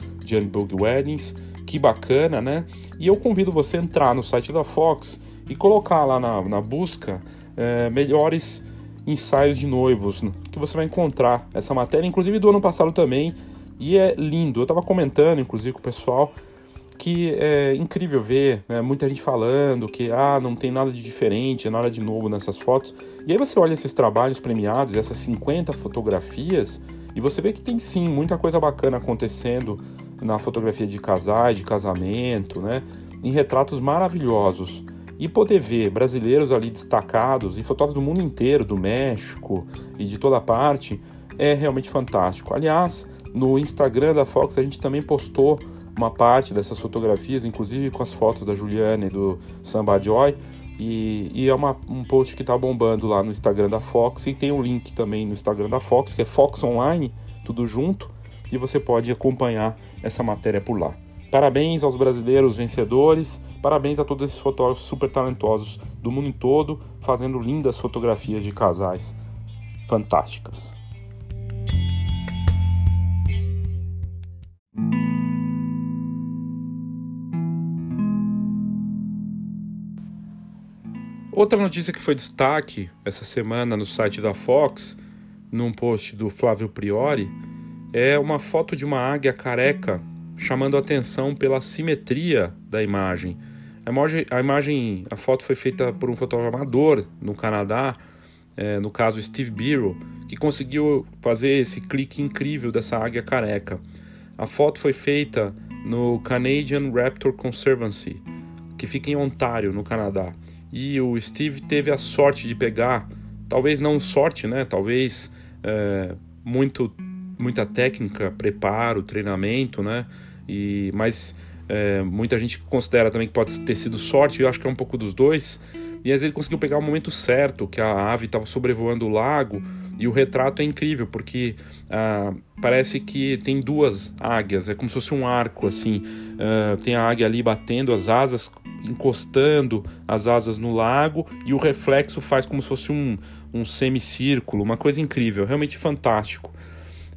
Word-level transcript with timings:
Bug 0.50 0.82
Weddings. 0.82 1.34
Que 1.70 1.78
bacana, 1.78 2.40
né? 2.40 2.64
E 2.98 3.06
eu 3.06 3.14
convido 3.14 3.52
você 3.52 3.76
a 3.76 3.80
entrar 3.80 4.12
no 4.12 4.24
site 4.24 4.52
da 4.52 4.64
Fox 4.64 5.20
e 5.48 5.54
colocar 5.54 6.04
lá 6.04 6.18
na, 6.18 6.42
na 6.42 6.61
busca 6.61 7.20
é, 7.56 7.88
melhores 7.88 8.64
ensaios 9.06 9.56
de 9.56 9.68
noivos, 9.68 10.24
que 10.50 10.59
você 10.59 10.76
vai 10.76 10.87
encontrar 10.87 11.48
essa 11.54 11.72
matéria, 11.72 12.09
inclusive 12.09 12.40
do 12.40 12.50
ano 12.50 12.61
passado 12.61 12.90
também, 12.90 13.33
e 13.78 13.96
é 13.96 14.16
lindo. 14.18 14.59
Eu 14.59 14.64
estava 14.64 14.83
comentando, 14.83 15.38
inclusive, 15.38 15.72
com 15.72 15.78
o 15.78 15.83
pessoal 15.83 16.35
que 16.98 17.33
é 17.35 17.76
incrível 17.76 18.20
ver 18.20 18.64
né, 18.68 18.80
muita 18.80 19.09
gente 19.09 19.22
falando 19.22 19.87
que 19.87 20.11
ah, 20.11 20.40
não 20.40 20.56
tem 20.56 20.72
nada 20.72 20.90
de 20.90 21.00
diferente, 21.00 21.70
nada 21.70 21.88
de 21.88 22.00
novo 22.00 22.28
nessas 22.28 22.59
fotos. 22.59 22.92
E 23.24 23.30
aí 23.30 23.38
você 23.38 23.61
olha 23.61 23.74
esses 23.74 23.92
trabalhos 23.92 24.40
premiados, 24.40 24.96
essas 24.96 25.18
50 25.18 25.72
fotografias, 25.72 26.83
e 27.14 27.20
você 27.20 27.40
vê 27.40 27.52
que 27.52 27.62
tem 27.62 27.78
sim 27.78 28.09
muita 28.09 28.37
coisa 28.37 28.59
bacana 28.59 28.96
acontecendo 28.96 29.78
na 30.20 30.38
fotografia 30.38 30.87
de 30.87 30.98
casais, 30.98 31.56
de 31.56 31.64
casamento, 31.64 32.61
né? 32.61 32.83
Em 33.22 33.30
retratos 33.30 33.80
maravilhosos. 33.80 34.85
E 35.18 35.28
poder 35.28 35.61
ver 35.61 35.90
brasileiros 35.90 36.50
ali 36.50 36.70
destacados 36.70 37.59
e 37.59 37.62
fotógrafos 37.62 38.02
do 38.02 38.06
mundo 38.06 38.22
inteiro, 38.22 38.64
do 38.64 38.76
México 38.76 39.66
e 39.98 40.06
de 40.06 40.18
toda 40.18 40.40
parte, 40.40 41.00
é 41.38 41.52
realmente 41.52 41.90
fantástico. 41.90 42.54
Aliás, 42.54 43.11
no 43.35 43.59
Instagram 43.59 44.14
da 44.14 44.24
Fox 44.24 44.56
a 44.56 44.62
gente 44.62 44.80
também 44.80 45.02
postou 45.02 45.59
uma 45.96 46.11
parte 46.11 46.54
dessas 46.54 46.78
fotografias, 46.78 47.44
inclusive 47.44 47.90
com 47.90 48.02
as 48.02 48.12
fotos 48.12 48.44
da 48.44 48.54
Juliana 48.54 49.06
e 49.06 49.11
do 49.11 49.38
Samba 49.62 49.98
Joy. 49.98 50.35
E, 50.78 51.30
e 51.35 51.48
é 51.48 51.54
uma, 51.54 51.76
um 51.88 52.02
post 52.02 52.35
que 52.35 52.42
está 52.42 52.56
bombando 52.56 53.06
lá 53.06 53.22
no 53.22 53.30
Instagram 53.30 53.68
da 53.68 53.80
Fox. 53.80 54.26
E 54.26 54.35
tem 54.35 54.50
um 54.50 54.62
link 54.62 54.92
também 54.94 55.26
no 55.26 55.35
Instagram 55.35 55.68
da 55.68 55.78
Fox, 55.78 56.14
que 56.14 56.22
é 56.22 56.24
Fox 56.24 56.64
Online, 56.64 57.12
tudo 57.44 57.66
junto. 57.66 58.11
E 58.52 58.56
você 58.56 58.80
pode 58.80 59.10
acompanhar 59.10 59.78
essa 60.02 60.22
matéria 60.22 60.60
por 60.60 60.78
lá. 60.78 60.94
Parabéns 61.30 61.84
aos 61.84 61.96
brasileiros 61.96 62.56
vencedores, 62.56 63.44
parabéns 63.62 64.00
a 64.00 64.04
todos 64.04 64.24
esses 64.24 64.40
fotógrafos 64.40 64.84
super 64.84 65.08
talentosos 65.08 65.78
do 66.02 66.10
mundo 66.10 66.32
todo, 66.32 66.80
fazendo 67.00 67.38
lindas 67.38 67.78
fotografias 67.78 68.42
de 68.42 68.50
casais 68.50 69.14
fantásticas. 69.88 70.74
Outra 81.32 81.58
notícia 81.58 81.92
que 81.92 82.02
foi 82.02 82.14
destaque 82.14 82.90
essa 83.04 83.24
semana 83.24 83.76
no 83.76 83.86
site 83.86 84.20
da 84.20 84.34
Fox, 84.34 84.98
num 85.50 85.72
post 85.72 86.14
do 86.14 86.28
Flávio 86.28 86.68
Priori, 86.68 87.30
é 87.92 88.18
uma 88.18 88.38
foto 88.38 88.76
de 88.76 88.85
uma 88.85 88.98
águia 88.98 89.33
careca 89.33 90.00
chamando 90.37 90.76
atenção 90.76 91.35
pela 91.35 91.61
simetria 91.61 92.53
da 92.68 92.83
imagem. 92.83 93.37
A 93.85 93.90
imagem, 93.90 94.26
a, 94.31 94.40
imagem, 94.40 95.05
a 95.11 95.16
foto 95.16 95.44
foi 95.44 95.55
feita 95.55 95.92
por 95.92 96.09
um 96.09 96.16
fotógrafo 96.16 96.57
amador 96.57 97.05
no 97.20 97.35
Canadá, 97.35 97.96
é, 98.57 98.79
no 98.79 98.90
caso 98.90 99.20
Steve 99.20 99.50
Biro, 99.50 99.96
que 100.29 100.37
conseguiu 100.37 101.07
fazer 101.20 101.61
esse 101.61 101.81
clique 101.81 102.22
incrível 102.22 102.70
dessa 102.70 102.98
águia 102.98 103.22
careca. 103.22 103.81
A 104.38 104.46
foto 104.46 104.79
foi 104.79 104.92
feita 104.92 105.55
no 105.85 106.20
Canadian 106.20 106.90
Raptor 106.90 107.33
Conservancy, 107.33 108.20
que 108.79 108.87
fica 108.87 109.11
em 109.11 109.16
Ontário, 109.16 109.72
no 109.72 109.83
Canadá. 109.83 110.33
E 110.72 111.00
o 111.00 111.20
Steve 111.20 111.61
teve 111.62 111.90
a 111.90 111.98
sorte 111.98 112.46
de 112.46 112.55
pegar, 112.55 113.09
talvez 113.48 113.81
não 113.81 113.98
sorte, 113.98 114.46
né? 114.46 114.64
Talvez 114.64 115.35
é, 115.62 116.14
muito, 116.44 116.92
muita 117.40 117.64
técnica, 117.64 118.31
preparo, 118.37 119.03
treinamento, 119.03 119.83
né? 119.83 120.07
E, 120.48 120.90
mas 120.94 121.35
é, 121.68 122.03
muita 122.03 122.38
gente 122.38 122.59
considera 122.59 123.11
também 123.11 123.29
que 123.29 123.35
pode 123.35 123.61
ter 123.61 123.76
sido 123.76 123.96
sorte, 123.96 124.42
eu 124.42 124.48
acho 124.48 124.59
que 124.59 124.66
é 124.66 124.70
um 124.70 124.74
pouco 124.74 124.98
dos 124.98 125.14
dois. 125.14 125.61
E 126.05 126.11
às 126.11 126.14
vezes 126.14 126.22
ele 126.24 126.33
conseguiu 126.33 126.59
pegar 126.59 126.79
o 126.79 126.83
momento 126.83 127.11
certo, 127.11 127.66
que 127.66 127.81
a 127.81 128.12
ave 128.12 128.26
estava 128.26 128.46
sobrevoando 128.46 129.07
o 129.07 129.09
lago, 129.09 129.62
e 129.98 130.09
o 130.09 130.11
retrato 130.11 130.62
é 130.62 130.64
incrível, 130.64 131.07
porque 131.07 131.57
ah, 131.90 132.33
parece 132.61 132.98
que 133.00 133.37
tem 133.37 133.61
duas 133.61 134.14
águias, 134.18 134.70
é 134.70 134.74
como 134.74 134.88
se 134.88 134.94
fosse 134.94 135.12
um 135.12 135.26
arco, 135.26 135.66
assim. 135.66 136.03
Ah, 136.38 136.76
tem 136.83 136.94
a 136.94 137.07
águia 137.07 137.26
ali 137.26 137.42
batendo 137.42 137.92
as 137.92 138.09
asas, 138.09 138.50
encostando 138.83 139.85
as 140.09 140.26
asas 140.26 140.57
no 140.57 140.74
lago, 140.74 141.26
e 141.44 141.53
o 141.53 141.59
reflexo 141.59 142.22
faz 142.22 142.46
como 142.46 142.62
se 142.62 142.68
fosse 142.68 142.90
um, 142.90 143.18
um 143.53 143.62
semicírculo, 143.62 144.62
uma 144.62 144.79
coisa 144.79 145.03
incrível, 145.03 145.44
realmente 145.44 145.76
fantástico. 145.76 146.50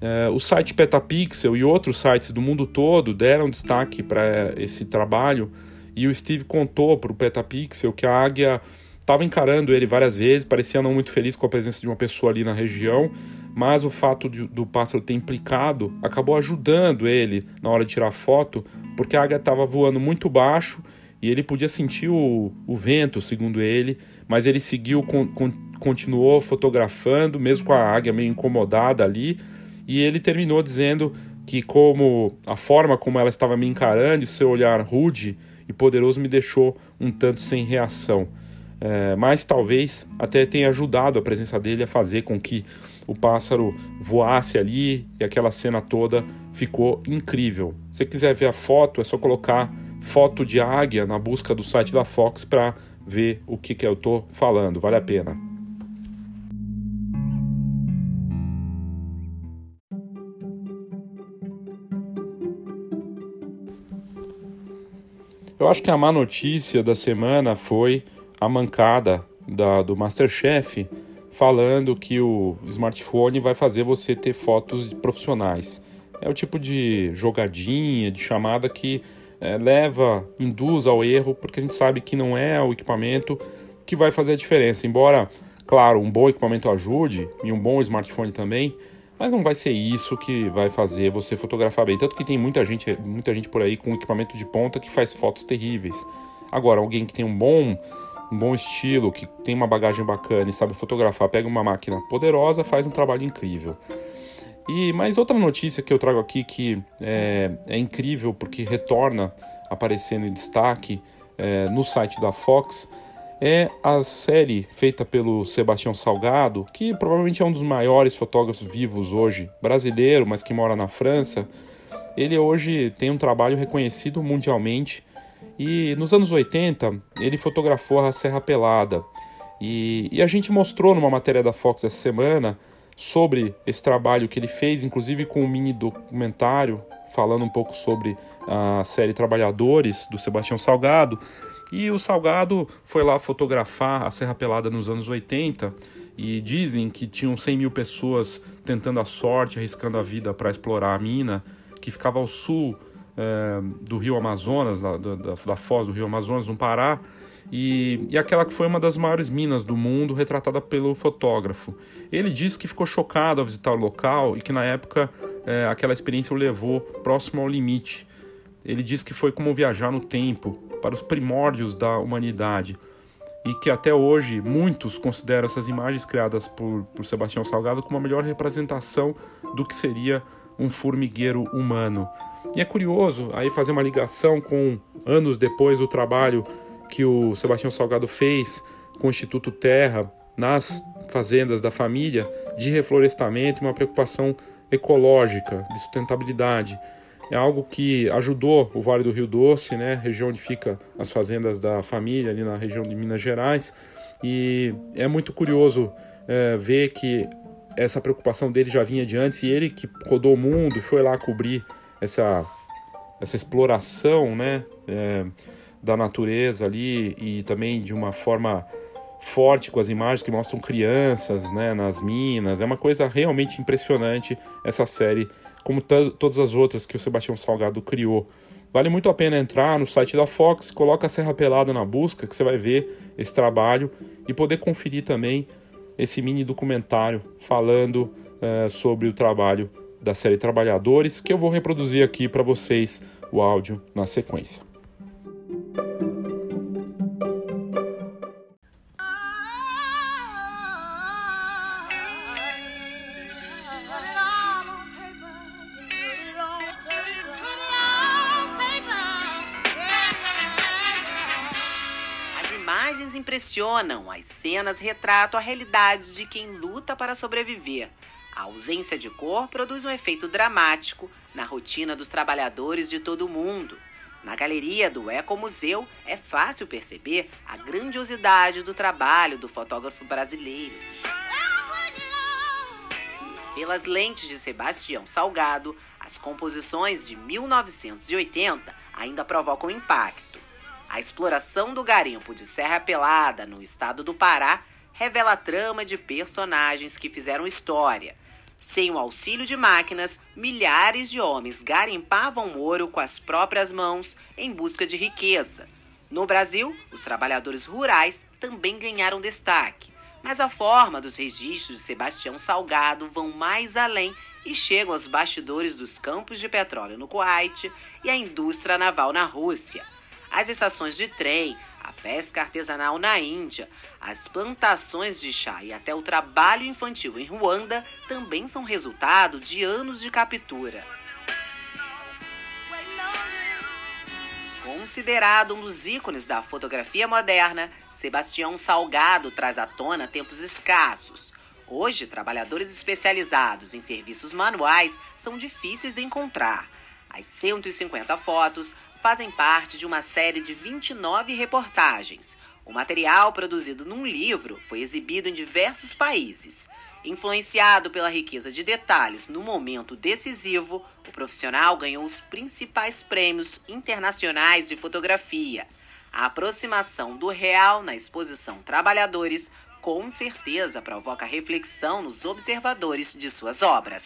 Uh, 0.04 0.34
o 0.34 0.40
site 0.40 0.74
Petapixel 0.74 1.56
e 1.56 1.64
outros 1.64 1.96
sites 1.96 2.32
do 2.32 2.42
mundo 2.42 2.68
todo 2.68 3.14
deram 3.14 3.50
destaque 3.50 4.04
para 4.04 4.54
esse 4.58 4.84
trabalho 4.84 5.50
e 5.96 6.08
o 6.08 6.14
Steve 6.14 6.44
contou 6.44 6.98
para 6.98 7.10
o 7.10 7.16
Petapixel 7.16 7.94
que 7.94 8.06
a 8.06 8.12
águia 8.14 8.60
estava 9.00 9.24
encarando 9.24 9.74
ele 9.74 9.86
várias 9.86 10.18
vezes, 10.18 10.44
parecia 10.44 10.82
não 10.82 10.94
muito 10.94 11.10
feliz 11.10 11.38
com 11.38 11.46
a 11.46 11.50
presença 11.50 11.80
de 11.80 11.88
uma 11.88 11.96
pessoa 11.96 12.34
ali 12.34 12.44
na 12.44 12.52
região, 12.52 13.10
mas 13.56 13.86
o 13.86 13.90
fato 13.90 14.28
de, 14.28 14.46
do 14.46 14.66
pássaro 14.66 15.02
ter 15.02 15.14
implicado 15.14 15.94
acabou 16.04 16.36
ajudando 16.36 17.08
ele 17.08 17.48
na 17.62 17.70
hora 17.70 17.86
de 17.86 17.94
tirar 17.94 18.12
foto, 18.12 18.66
porque 18.98 19.16
a 19.16 19.24
águia 19.24 19.38
estava 19.38 19.66
voando 19.66 20.02
muito 20.02 20.30
baixo 20.30 20.84
e 21.22 21.30
ele 21.30 21.42
podia 21.42 21.70
sentir 21.70 22.10
o, 22.10 22.52
o 22.68 22.76
vento, 22.76 23.22
segundo 23.22 23.62
ele, 23.62 23.98
mas 24.28 24.46
ele 24.46 24.60
seguiu, 24.60 25.02
con, 25.02 25.28
con, 25.28 25.50
continuou 25.80 26.42
fotografando, 26.42 27.40
mesmo 27.40 27.68
com 27.68 27.72
a 27.72 27.90
águia 27.90 28.12
meio 28.12 28.30
incomodada 28.30 29.06
ali 29.06 29.40
e 29.88 30.00
ele 30.00 30.20
terminou 30.20 30.62
dizendo 30.62 31.14
que 31.46 31.62
como 31.62 32.38
a 32.46 32.56
forma 32.56 32.98
como 32.98 33.20
ela 33.20 33.30
estava 33.30 33.58
me 33.58 33.68
encarando 33.68 34.26
seu 34.26 34.50
olhar 34.50 34.82
rude 34.82 35.38
e 35.68 35.74
poderoso 35.74 36.20
me 36.20 36.28
deixou 36.28 36.78
um 37.00 37.12
tanto 37.12 37.42
sem 37.42 37.66
reação. 37.66 38.28
É, 38.80 39.16
mas 39.16 39.46
talvez 39.46 40.10
até 40.20 40.46
tenha 40.46 40.70
ajudado 40.70 41.18
a 41.18 41.22
presença 41.22 41.60
dele 41.60 41.84
a 41.84 41.88
fazer 41.88 42.24
com 42.24 42.40
que 42.40 42.66
o 43.08 43.16
pássaro 43.16 43.76
voasse 44.00 44.58
ali 44.58 45.06
e 45.20 45.24
aquela 45.24 45.52
cena 45.52 45.82
toda 45.82 46.24
ficou 46.54 47.02
incrível. 47.08 47.74
Se 47.92 48.00
você 48.00 48.06
quiser 48.06 48.34
ver 48.34 48.48
a 48.48 48.54
foto, 48.54 49.02
é 49.02 49.04
só 49.04 49.18
colocar 49.18 49.74
foto 50.02 50.46
de 50.46 50.60
águia 50.60 51.06
na 51.06 51.18
busca 51.18 51.56
do 51.56 51.64
site 51.64 51.94
da 51.94 52.04
Fox 52.04 52.44
para 52.44 52.76
ver 53.06 53.42
o 53.48 53.58
que, 53.58 53.74
que 53.74 53.86
eu 53.86 53.94
estou 53.94 54.28
falando. 54.32 54.80
Vale 54.80 54.98
a 54.98 55.02
pena. 55.02 55.53
Eu 65.64 65.70
acho 65.70 65.82
que 65.82 65.90
a 65.90 65.96
má 65.96 66.12
notícia 66.12 66.84
da 66.84 66.94
semana 66.94 67.56
foi 67.56 68.04
a 68.38 68.50
mancada 68.50 69.24
da, 69.48 69.82
do 69.82 69.96
Masterchef 69.96 70.86
falando 71.32 71.96
que 71.96 72.20
o 72.20 72.58
smartphone 72.68 73.40
vai 73.40 73.54
fazer 73.56 73.82
você 73.82 74.14
ter 74.14 74.34
fotos 74.34 74.94
profissionais. 74.94 75.82
É 76.20 76.28
o 76.28 76.34
tipo 76.34 76.60
de 76.60 77.12
jogadinha, 77.14 78.12
de 78.12 78.20
chamada 78.20 78.68
que 78.68 79.02
é, 79.40 79.58
leva, 79.58 80.28
induz 80.38 80.86
ao 80.86 81.02
erro, 81.02 81.34
porque 81.34 81.62
a 81.62 81.64
gente 81.64 81.76
sabe 81.76 82.02
que 82.02 82.18
não 82.18 82.38
é 82.38 82.62
o 82.62 82.74
equipamento 82.74 83.40
que 83.86 83.96
vai 83.96 84.12
fazer 84.12 84.34
a 84.34 84.36
diferença. 84.36 84.86
Embora, 84.86 85.30
claro, 85.66 85.98
um 85.98 86.12
bom 86.12 86.28
equipamento 86.28 86.70
ajude 86.70 87.30
e 87.42 87.54
um 87.54 87.58
bom 87.58 87.80
smartphone 87.80 88.34
também, 88.34 88.76
mas 89.20 89.32
não 89.32 89.44
vai 89.44 89.56
ser 89.56 89.72
isso 89.72 90.18
que 90.18 90.50
vai 90.50 90.70
fazer 90.70 91.10
você 91.12 91.36
fotografar 91.36 91.86
bem. 91.86 91.98
Tanto 91.98 92.16
que 92.16 92.24
tem 92.24 92.38
muita 92.38 92.66
gente, 92.66 92.98
muita 93.04 93.34
gente 93.34 93.50
por 93.50 93.62
aí 93.62 93.78
com 93.78 93.94
equipamento 93.94 94.38
de 94.38 94.46
ponta 94.46 94.80
que 94.80 94.90
faz 94.90 95.14
fotos 95.14 95.44
terríveis. 95.44 95.96
Agora, 96.52 96.80
alguém 96.80 97.06
que 97.06 97.14
tem 97.14 97.26
um 97.26 97.38
bom 97.38 97.78
um 98.32 98.38
bom 98.38 98.56
estilo, 98.56 99.12
que 99.12 99.28
tem 99.44 99.54
uma 99.54 99.68
bagagem 99.68 100.04
bacana 100.04 100.50
e 100.50 100.54
sabe 100.54 100.74
fotografar, 100.74 101.30
pega 101.30 101.48
uma 101.48 101.64
máquina 101.64 102.02
poderosa, 102.10 102.64
faz 102.64 102.86
um 102.86 102.90
trabalho 102.90 103.24
incrível. 103.24 103.78
E 104.68 104.92
mais 104.94 105.18
outra 105.18 105.38
notícia 105.38 105.84
que 105.84 105.94
eu 105.94 106.00
trago 106.00 106.20
aqui 106.20 106.44
que 106.44 106.82
é, 107.00 107.52
é 107.68 107.78
incrível 107.78 108.34
porque 108.34 108.64
retorna 108.64 109.34
aparecendo 109.70 110.26
em 110.26 110.34
destaque 110.34 111.02
é, 111.38 111.70
no 111.70 111.84
site 111.84 112.20
da 112.20 112.32
Fox 112.32 112.90
é 113.46 113.70
a 113.84 114.02
série 114.04 114.66
feita 114.74 115.04
pelo 115.04 115.46
Sebastião 115.46 115.94
Salgado, 115.94 116.66
que 116.74 116.96
provavelmente 116.96 117.44
é 117.44 117.46
um 117.46 117.52
dos 117.52 117.62
maiores 117.62 118.16
fotógrafos 118.16 118.66
vivos 118.66 119.12
hoje, 119.12 119.50
brasileiro, 119.62 120.26
mas 120.26 120.42
que 120.42 120.54
mora 120.54 120.78
na 120.78 120.88
França. 120.88 121.46
Ele 122.16 122.38
hoje 122.38 122.94
tem 122.98 123.12
um 123.12 123.18
trabalho 123.18 123.58
reconhecido 123.58 124.24
mundialmente 124.24 125.04
e 125.60 125.94
nos 125.98 126.14
anos 126.14 126.32
80 126.32 127.02
ele 127.20 127.38
fotografou 127.38 128.00
a 128.00 128.14
Serra 128.14 128.40
Pelada. 128.40 129.04
E, 129.60 130.08
e 130.10 130.22
a 130.22 130.28
gente 130.28 130.50
mostrou 130.50 130.96
numa 130.96 131.10
matéria 131.10 131.44
da 131.44 131.52
Fox 131.52 131.84
essa 131.84 131.98
semana 131.98 132.58
sobre 132.96 133.54
esse 133.68 133.84
trabalho 133.84 134.30
que 134.30 134.40
ele 134.40 134.48
fez, 134.48 134.86
inclusive 134.86 135.26
com 135.26 135.44
um 135.44 135.50
mini 135.50 135.74
documentário 135.74 136.82
falando 137.14 137.44
um 137.44 137.50
pouco 137.50 137.76
sobre 137.76 138.18
a 138.48 138.84
série 138.86 139.14
Trabalhadores 139.14 140.08
do 140.10 140.18
Sebastião 140.18 140.58
Salgado. 140.58 141.20
E 141.76 141.90
o 141.90 141.98
Salgado 141.98 142.68
foi 142.84 143.04
lá 143.04 143.18
fotografar 143.18 144.06
a 144.06 144.12
Serra 144.12 144.36
Pelada 144.36 144.70
nos 144.70 144.88
anos 144.88 145.10
80 145.10 145.74
e 146.16 146.40
dizem 146.40 146.88
que 146.88 147.08
tinham 147.08 147.36
100 147.36 147.58
mil 147.58 147.72
pessoas 147.72 148.40
tentando 148.64 149.00
a 149.00 149.06
sorte, 149.06 149.58
arriscando 149.58 149.98
a 149.98 150.04
vida 150.04 150.36
para 150.36 150.52
explorar 150.52 150.94
a 150.94 151.00
mina, 151.00 151.44
que 151.82 151.90
ficava 151.90 152.20
ao 152.20 152.28
sul 152.28 152.78
é, 153.18 153.60
do 153.82 153.98
rio 153.98 154.16
Amazonas, 154.16 154.82
da, 154.82 154.98
da, 154.98 155.16
da 155.16 155.56
foz 155.56 155.88
do 155.88 155.94
rio 155.94 156.06
Amazonas, 156.06 156.46
no 156.46 156.56
Pará, 156.56 157.00
e, 157.52 158.06
e 158.08 158.20
aquela 158.20 158.46
que 158.46 158.54
foi 158.54 158.68
uma 158.68 158.80
das 158.80 158.96
maiores 158.96 159.28
minas 159.28 159.64
do 159.64 159.76
mundo, 159.76 160.14
retratada 160.14 160.62
pelo 160.62 160.94
fotógrafo. 160.94 161.76
Ele 162.12 162.30
disse 162.30 162.60
que 162.60 162.68
ficou 162.68 162.86
chocado 162.86 163.42
ao 163.42 163.48
visitar 163.48 163.72
o 163.72 163.78
local 163.78 164.38
e 164.38 164.42
que 164.42 164.52
na 164.52 164.64
época 164.64 165.10
é, 165.44 165.66
aquela 165.66 165.92
experiência 165.92 166.36
o 166.36 166.38
levou 166.38 166.82
próximo 166.82 167.42
ao 167.42 167.48
limite. 167.48 168.08
Ele 168.64 168.84
disse 168.84 169.04
que 169.04 169.14
foi 169.16 169.32
como 169.32 169.52
viajar 169.56 169.92
no 169.92 170.00
tempo, 170.00 170.72
para 170.84 170.94
os 170.94 171.02
primórdios 171.02 171.74
da 171.74 171.98
humanidade, 171.98 172.78
e 173.46 173.54
que 173.56 173.70
até 173.70 173.94
hoje 173.94 174.42
muitos 174.42 174.98
consideram 174.98 175.46
essas 175.46 175.70
imagens 175.70 176.06
criadas 176.06 176.46
por, 176.46 176.84
por 176.94 177.06
Sebastião 177.06 177.44
Salgado 177.44 177.82
como 177.82 177.98
a 177.98 178.02
melhor 178.02 178.24
representação 178.24 179.16
do 179.56 179.66
que 179.66 179.74
seria 179.74 180.22
um 180.60 180.70
formigueiro 180.70 181.44
humano. 181.54 182.08
E 182.54 182.60
é 182.60 182.66
curioso 182.66 183.30
aí 183.34 183.50
fazer 183.50 183.72
uma 183.72 183.82
ligação 183.82 184.42
com 184.42 184.78
anos 185.06 185.38
depois 185.38 185.80
o 185.80 185.88
trabalho 185.88 186.46
que 186.90 187.06
o 187.06 187.34
Sebastião 187.36 187.72
Salgado 187.72 188.08
fez 188.08 188.62
com 189.00 189.08
o 189.08 189.10
Instituto 189.10 189.52
Terra 189.52 190.12
nas 190.38 190.84
fazendas 191.08 191.62
da 191.62 191.72
família 191.72 192.30
de 192.58 192.70
reflorestamento 192.70 193.62
e 193.62 193.66
uma 193.66 193.74
preocupação 193.74 194.36
ecológica, 194.70 195.66
de 195.72 195.80
sustentabilidade. 195.80 196.78
É 197.32 197.36
algo 197.36 197.64
que 197.64 198.10
ajudou 198.12 198.70
o 198.74 198.82
Vale 198.82 199.04
do 199.04 199.12
Rio 199.12 199.26
Doce, 199.26 199.76
né, 199.76 199.96
região 199.96 200.30
onde 200.30 200.40
fica 200.40 200.80
as 200.98 201.12
fazendas 201.12 201.60
da 201.60 201.82
família, 201.82 202.32
ali 202.32 202.44
na 202.44 202.56
região 202.56 202.84
de 202.84 202.96
Minas 202.96 203.22
Gerais. 203.22 203.74
E 204.24 204.74
é 204.96 205.08
muito 205.08 205.34
curioso 205.34 205.92
é, 206.28 206.56
ver 206.58 206.90
que 206.92 207.28
essa 207.78 208.00
preocupação 208.00 208.52
dele 208.52 208.70
já 208.70 208.84
vinha 208.84 209.06
de 209.06 209.18
antes 209.18 209.44
e 209.44 209.50
ele 209.50 209.70
que 209.70 209.90
rodou 210.06 210.34
o 210.34 210.38
mundo 210.38 210.82
foi 210.82 211.02
lá 211.02 211.18
cobrir 211.18 211.66
essa, 212.00 212.46
essa 213.20 213.36
exploração 213.36 214.36
né, 214.36 214.64
é, 214.88 215.26
da 215.82 215.98
natureza 215.98 216.66
ali 216.66 217.16
e 217.20 217.44
também 217.44 217.82
de 217.82 217.94
uma 217.94 218.12
forma 218.12 218.66
forte 219.20 219.72
com 219.72 219.80
as 219.80 219.90
imagens 219.90 220.22
que 220.22 220.30
mostram 220.30 220.60
crianças 220.60 221.50
né, 221.54 221.74
nas 221.74 222.02
minas. 222.02 222.62
É 222.62 222.66
uma 222.66 222.78
coisa 222.78 223.08
realmente 223.08 223.60
impressionante 223.62 224.38
essa 224.66 224.86
série, 224.86 225.28
como 225.64 225.82
todas 225.82 226.40
as 226.40 226.54
outras 226.54 226.86
que 226.86 226.96
o 226.96 227.00
Sebastião 227.00 227.38
Salgado 227.38 227.82
criou. 227.82 228.28
Vale 228.72 228.90
muito 228.90 229.08
a 229.08 229.14
pena 229.14 229.38
entrar 229.38 229.78
no 229.78 229.86
site 229.86 230.18
da 230.18 230.26
Fox, 230.26 230.72
coloca 230.72 231.06
a 231.06 231.10
Serra 231.10 231.34
Pelada 231.34 231.72
na 231.72 231.86
busca, 231.86 232.26
que 232.26 232.36
você 232.36 232.44
vai 232.44 232.58
ver 232.58 233.14
esse 233.18 233.34
trabalho 233.34 233.92
e 234.28 234.34
poder 234.34 234.58
conferir 234.58 235.04
também 235.04 235.48
esse 235.98 236.22
mini 236.22 236.44
documentário 236.44 237.22
falando 237.40 238.14
uh, 238.42 238.70
sobre 238.70 239.08
o 239.08 239.14
trabalho 239.14 239.70
da 240.02 240.14
série 240.14 240.38
Trabalhadores, 240.38 241.22
que 241.22 241.32
eu 241.32 241.38
vou 241.38 241.50
reproduzir 241.50 242.04
aqui 242.04 242.28
para 242.28 242.44
vocês 242.44 243.02
o 243.32 243.42
áudio 243.42 243.82
na 243.94 244.06
sequência. 244.06 244.64
Impressionam, 263.34 264.12
as 264.12 264.26
cenas 264.26 264.78
retratam 264.78 265.40
a 265.40 265.42
realidade 265.42 266.14
de 266.14 266.24
quem 266.24 266.56
luta 266.58 266.96
para 266.96 267.16
sobreviver. 267.16 267.90
A 268.36 268.44
ausência 268.44 268.96
de 268.96 269.10
cor 269.10 269.48
produz 269.48 269.84
um 269.86 269.90
efeito 269.90 270.28
dramático 270.28 271.10
na 271.34 271.44
rotina 271.44 271.96
dos 271.96 272.08
trabalhadores 272.08 272.88
de 272.92 273.00
todo 273.00 273.26
o 273.26 273.30
mundo. 273.30 273.76
Na 274.24 274.36
galeria 274.36 274.88
do 274.88 275.10
Ecomuseu 275.10 275.88
é 276.06 276.16
fácil 276.16 276.68
perceber 276.68 277.28
a 277.44 277.58
grandiosidade 277.58 278.62
do 278.62 278.72
trabalho 278.72 279.40
do 279.40 279.50
fotógrafo 279.50 280.06
brasileiro. 280.06 280.76
Pelas 283.56 283.86
lentes 283.86 284.30
de 284.30 284.38
Sebastião 284.38 285.08
Salgado, 285.08 285.76
as 286.00 286.20
composições 286.20 287.08
de 287.08 287.16
1980 287.16 288.76
ainda 288.94 289.26
provocam 289.26 289.72
impacto. 289.72 290.33
A 290.94 291.00
exploração 291.00 291.74
do 291.74 291.84
garimpo 291.84 292.36
de 292.36 292.46
Serra 292.46 292.80
Pelada, 292.80 293.48
no 293.48 293.64
estado 293.64 294.04
do 294.04 294.14
Pará, 294.14 294.64
revela 294.94 295.32
a 295.32 295.36
trama 295.36 295.84
de 295.84 295.98
personagens 295.98 297.00
que 297.00 297.10
fizeram 297.10 297.48
história 297.48 298.16
sem 298.60 298.92
o 298.92 299.00
auxílio 299.00 299.44
de 299.44 299.58
máquinas, 299.58 300.20
milhares 300.36 301.10
de 301.10 301.20
homens 301.20 301.64
garimpavam 301.64 302.56
ouro 302.60 302.88
com 302.88 303.00
as 303.00 303.18
próprias 303.18 303.72
mãos 303.72 304.16
em 304.38 304.54
busca 304.54 304.86
de 304.86 304.96
riqueza. 304.96 305.68
No 306.12 306.28
Brasil, 306.28 306.78
os 306.92 307.02
trabalhadores 307.02 307.66
rurais 307.66 308.24
também 308.40 308.78
ganharam 308.78 309.20
destaque, 309.20 309.92
mas 310.22 310.40
a 310.40 310.48
forma 310.48 311.02
dos 311.02 311.16
registros 311.16 311.80
de 311.80 311.84
Sebastião 311.84 312.38
Salgado 312.38 313.10
vão 313.10 313.32
mais 313.32 313.76
além 313.76 314.16
e 314.46 314.54
chegam 314.54 314.94
aos 314.94 315.08
bastidores 315.08 315.74
dos 315.74 315.98
campos 315.98 316.40
de 316.40 316.48
petróleo 316.48 317.00
no 317.00 317.08
Kuwait 317.08 317.72
e 318.04 318.12
a 318.12 318.16
indústria 318.16 318.78
naval 318.78 319.12
na 319.12 319.24
Rússia. 319.24 319.84
As 320.34 320.50
estações 320.50 320.98
de 320.98 321.08
trem, 321.08 321.56
a 321.80 321.94
pesca 321.94 322.42
artesanal 322.42 322.98
na 322.98 323.20
Índia, 323.20 323.70
as 324.02 324.28
plantações 324.28 325.22
de 325.22 325.32
chá 325.32 325.64
e 325.64 325.72
até 325.72 325.94
o 325.94 326.02
trabalho 326.02 326.66
infantil 326.66 327.20
em 327.20 327.26
Ruanda 327.26 327.86
também 328.08 328.48
são 328.48 328.64
resultado 328.64 329.40
de 329.40 329.64
anos 329.64 330.02
de 330.02 330.10
captura. 330.10 330.84
Considerado 334.64 335.54
um 335.54 335.62
dos 335.62 335.86
ícones 335.86 336.26
da 336.26 336.42
fotografia 336.42 337.08
moderna, 337.08 337.72
Sebastião 337.92 338.58
Salgado 338.58 339.30
traz 339.30 339.60
à 339.60 339.68
tona 339.68 340.08
tempos 340.08 340.40
escassos. 340.40 341.32
Hoje, 341.68 342.08
trabalhadores 342.08 342.72
especializados 342.72 343.76
em 343.76 343.82
serviços 343.82 344.34
manuais 344.34 345.00
são 345.16 345.38
difíceis 345.38 345.94
de 345.94 346.02
encontrar. 346.02 346.68
As 347.08 347.28
150 347.28 348.18
fotos 348.18 348.74
fazem 349.04 349.30
parte 349.30 349.78
de 349.78 349.86
uma 349.86 350.02
série 350.02 350.40
de 350.40 350.54
29 350.54 351.34
reportagens. 351.34 352.38
O 352.66 352.72
material 352.72 353.34
produzido 353.34 353.84
num 353.84 354.08
livro 354.08 354.58
foi 354.70 354.80
exibido 354.80 355.28
em 355.28 355.34
diversos 355.34 355.94
países. 355.94 356.70
Influenciado 357.04 357.92
pela 357.92 358.08
riqueza 358.08 358.50
de 358.50 358.64
detalhes 358.64 359.28
no 359.28 359.44
momento 359.44 359.94
decisivo, 359.94 360.82
o 361.06 361.12
profissional 361.12 361.76
ganhou 361.76 362.02
os 362.06 362.22
principais 362.22 363.04
prêmios 363.04 363.62
internacionais 363.68 364.70
de 364.70 364.78
fotografia. 364.78 365.68
A 366.14 366.28
aproximação 366.28 367.18
do 367.18 367.28
real 367.28 367.84
na 367.84 367.94
exposição 367.94 368.64
Trabalhadores 368.64 369.52
com 369.82 370.10
certeza 370.10 370.82
provoca 370.82 371.26
reflexão 371.26 372.02
nos 372.02 372.24
observadores 372.24 373.14
de 373.14 373.30
suas 373.30 373.62
obras. 373.62 374.06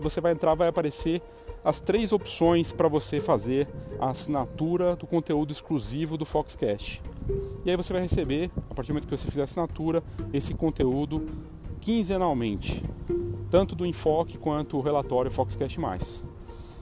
Você 0.00 0.20
vai 0.20 0.32
entrar, 0.32 0.54
vai 0.54 0.68
aparecer 0.68 1.22
as 1.64 1.80
três 1.80 2.12
opções 2.12 2.72
para 2.72 2.88
você 2.88 3.20
fazer 3.20 3.68
a 3.98 4.10
assinatura 4.10 4.96
do 4.96 5.06
conteúdo 5.06 5.52
exclusivo 5.52 6.16
do 6.16 6.24
Foxcast. 6.24 7.02
E 7.64 7.70
aí 7.70 7.76
você 7.76 7.92
vai 7.92 8.02
receber, 8.02 8.50
a 8.70 8.74
partir 8.74 8.88
do 8.88 8.94
momento 8.94 9.08
que 9.08 9.16
você 9.16 9.28
fizer 9.28 9.42
a 9.42 9.44
assinatura, 9.44 10.02
esse 10.32 10.54
conteúdo 10.54 11.26
quinzenalmente, 11.80 12.82
tanto 13.50 13.74
do 13.74 13.84
enfoque 13.84 14.38
quanto 14.38 14.78
o 14.78 14.80
relatório 14.80 15.30
Foxcast+. 15.30 15.78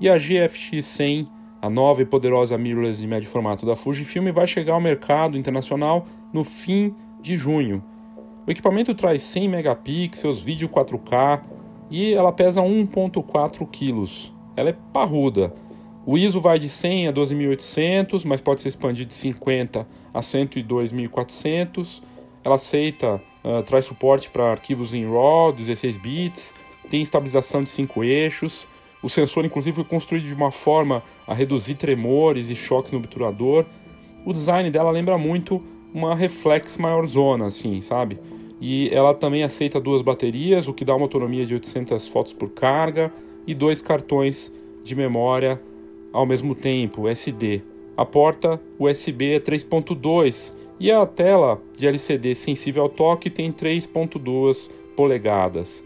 E 0.00 0.08
a 0.08 0.16
GFX 0.16 0.82
100, 0.82 1.28
a 1.60 1.68
nova 1.68 2.00
e 2.00 2.06
poderosa 2.06 2.56
mirrorless 2.56 3.02
de 3.02 3.06
médio 3.06 3.28
formato 3.28 3.66
da 3.66 3.76
Fujifilm, 3.76 4.32
vai 4.32 4.46
chegar 4.46 4.72
ao 4.72 4.80
mercado 4.80 5.36
internacional 5.36 6.06
no 6.32 6.42
fim 6.42 6.94
de 7.20 7.36
junho. 7.36 7.84
O 8.46 8.50
equipamento 8.50 8.94
traz 8.94 9.22
100 9.22 9.48
megapixels, 9.50 10.40
vídeo 10.40 10.70
4K 10.70 11.42
e 11.90 12.14
ela 12.14 12.32
pesa 12.32 12.62
1.4 12.62 13.68
kg. 13.70 14.32
Ela 14.56 14.70
é 14.70 14.76
parruda. 14.90 15.52
O 16.06 16.16
ISO 16.16 16.40
vai 16.40 16.58
de 16.58 16.68
100 16.68 17.08
a 17.08 17.12
12.800, 17.12 18.24
mas 18.24 18.40
pode 18.40 18.62
ser 18.62 18.68
expandido 18.68 19.08
de 19.08 19.14
50 19.14 19.86
a 20.14 20.20
102.400. 20.20 22.02
Ela 22.42 22.54
aceita, 22.54 23.20
uh, 23.44 23.62
traz 23.64 23.84
suporte 23.84 24.30
para 24.30 24.50
arquivos 24.50 24.94
em 24.94 25.04
RAW, 25.04 25.52
16 25.52 25.98
bits, 25.98 26.54
tem 26.88 27.02
estabilização 27.02 27.62
de 27.62 27.68
5 27.68 28.02
eixos 28.02 28.66
O 29.02 29.08
sensor, 29.08 29.44
inclusive, 29.44 29.76
foi 29.76 29.84
construído 29.84 30.26
de 30.26 30.34
uma 30.34 30.50
forma 30.50 31.02
a 31.26 31.34
reduzir 31.34 31.74
tremores 31.74 32.50
e 32.50 32.54
choques 32.54 32.92
no 32.92 32.98
obturador. 32.98 33.64
O 34.24 34.32
design 34.32 34.70
dela 34.70 34.90
lembra 34.90 35.16
muito 35.16 35.62
uma 35.92 36.14
reflex 36.14 36.76
maior 36.76 37.06
zona, 37.06 37.46
assim, 37.46 37.80
sabe? 37.80 38.18
E 38.60 38.90
ela 38.92 39.14
também 39.14 39.42
aceita 39.42 39.80
duas 39.80 40.02
baterias, 40.02 40.68
o 40.68 40.74
que 40.74 40.84
dá 40.84 40.94
uma 40.94 41.04
autonomia 41.04 41.46
de 41.46 41.54
800 41.54 42.06
fotos 42.08 42.32
por 42.32 42.50
carga 42.50 43.12
e 43.46 43.54
dois 43.54 43.80
cartões 43.80 44.52
de 44.84 44.94
memória 44.94 45.60
ao 46.12 46.26
mesmo 46.26 46.54
tempo, 46.54 47.08
SD. 47.08 47.62
A 47.96 48.04
porta 48.04 48.60
USB 48.78 49.34
é 49.34 49.40
3.2 49.40 50.54
e 50.78 50.90
a 50.90 51.04
tela 51.06 51.60
de 51.76 51.86
LCD 51.86 52.34
sensível 52.34 52.84
ao 52.84 52.88
toque 52.88 53.30
tem 53.30 53.52
3.2 53.52 54.70
polegadas. 54.96 55.84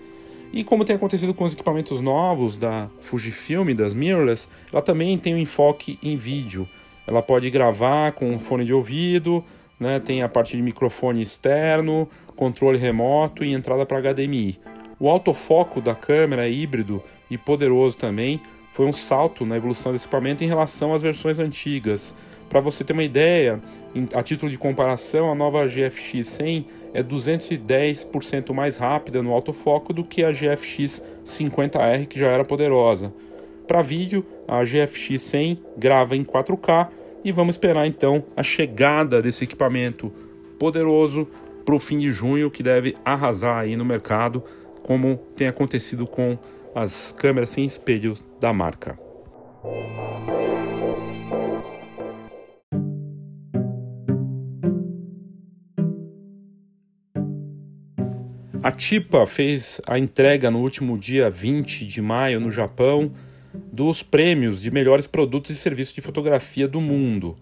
E 0.56 0.62
como 0.62 0.84
tem 0.84 0.94
acontecido 0.94 1.34
com 1.34 1.42
os 1.42 1.52
equipamentos 1.52 2.00
novos 2.00 2.56
da 2.56 2.88
Fujifilm, 3.00 3.74
das 3.74 3.92
mirrorless, 3.92 4.48
ela 4.72 4.80
também 4.80 5.18
tem 5.18 5.34
um 5.34 5.38
enfoque 5.38 5.98
em 6.00 6.14
vídeo. 6.14 6.68
Ela 7.08 7.20
pode 7.20 7.50
gravar 7.50 8.12
com 8.12 8.30
um 8.30 8.38
fone 8.38 8.64
de 8.64 8.72
ouvido, 8.72 9.44
né, 9.80 9.98
tem 9.98 10.22
a 10.22 10.28
parte 10.28 10.56
de 10.56 10.62
microfone 10.62 11.20
externo, 11.20 12.08
controle 12.36 12.78
remoto 12.78 13.42
e 13.42 13.52
entrada 13.52 13.84
para 13.84 13.98
HDMI. 14.00 14.60
O 15.00 15.08
autofoco 15.08 15.80
da 15.80 15.92
câmera 15.92 16.46
é 16.46 16.52
híbrido 16.52 17.02
e 17.28 17.36
poderoso 17.36 17.98
também, 17.98 18.40
foi 18.70 18.86
um 18.86 18.92
salto 18.92 19.44
na 19.44 19.56
evolução 19.56 19.90
desse 19.90 20.04
equipamento 20.04 20.44
em 20.44 20.46
relação 20.46 20.94
às 20.94 21.02
versões 21.02 21.40
antigas. 21.40 22.14
Para 22.48 22.60
você 22.60 22.84
ter 22.84 22.92
uma 22.92 23.02
ideia, 23.02 23.60
a 24.14 24.22
título 24.22 24.50
de 24.50 24.58
comparação, 24.58 25.30
a 25.30 25.34
nova 25.34 25.66
GFX 25.66 26.26
100 26.26 26.66
é 26.92 27.02
210% 27.02 28.52
mais 28.52 28.76
rápida 28.76 29.22
no 29.22 29.32
autofoco 29.32 29.92
do 29.92 30.04
que 30.04 30.22
a 30.22 30.30
GFX 30.30 31.02
50R, 31.24 32.06
que 32.06 32.18
já 32.18 32.28
era 32.28 32.44
poderosa. 32.44 33.12
Para 33.66 33.82
vídeo, 33.82 34.24
a 34.46 34.62
GFX 34.62 35.22
100 35.22 35.58
grava 35.76 36.16
em 36.16 36.22
4K 36.22 36.88
e 37.24 37.32
vamos 37.32 37.56
esperar 37.56 37.86
então 37.86 38.24
a 38.36 38.42
chegada 38.42 39.22
desse 39.22 39.44
equipamento 39.44 40.12
poderoso 40.58 41.26
para 41.64 41.74
o 41.74 41.78
fim 41.78 41.98
de 41.98 42.12
junho, 42.12 42.50
que 42.50 42.62
deve 42.62 42.94
arrasar 43.04 43.58
aí 43.58 43.74
no 43.74 43.84
mercado, 43.84 44.44
como 44.82 45.16
tem 45.34 45.48
acontecido 45.48 46.06
com 46.06 46.38
as 46.74 47.10
câmeras 47.12 47.50
sem 47.50 47.64
espelho 47.64 48.14
da 48.38 48.52
marca. 48.52 48.98
A 58.64 58.72
TIPA 58.72 59.26
fez 59.26 59.78
a 59.86 59.98
entrega 59.98 60.50
no 60.50 60.60
último 60.60 60.96
dia 60.96 61.28
20 61.28 61.84
de 61.84 62.00
maio 62.00 62.40
no 62.40 62.50
Japão 62.50 63.12
dos 63.70 64.02
prêmios 64.02 64.58
de 64.58 64.70
melhores 64.70 65.06
produtos 65.06 65.50
e 65.50 65.54
serviços 65.54 65.94
de 65.94 66.00
fotografia 66.00 66.66
do 66.66 66.80
mundo. 66.80 67.36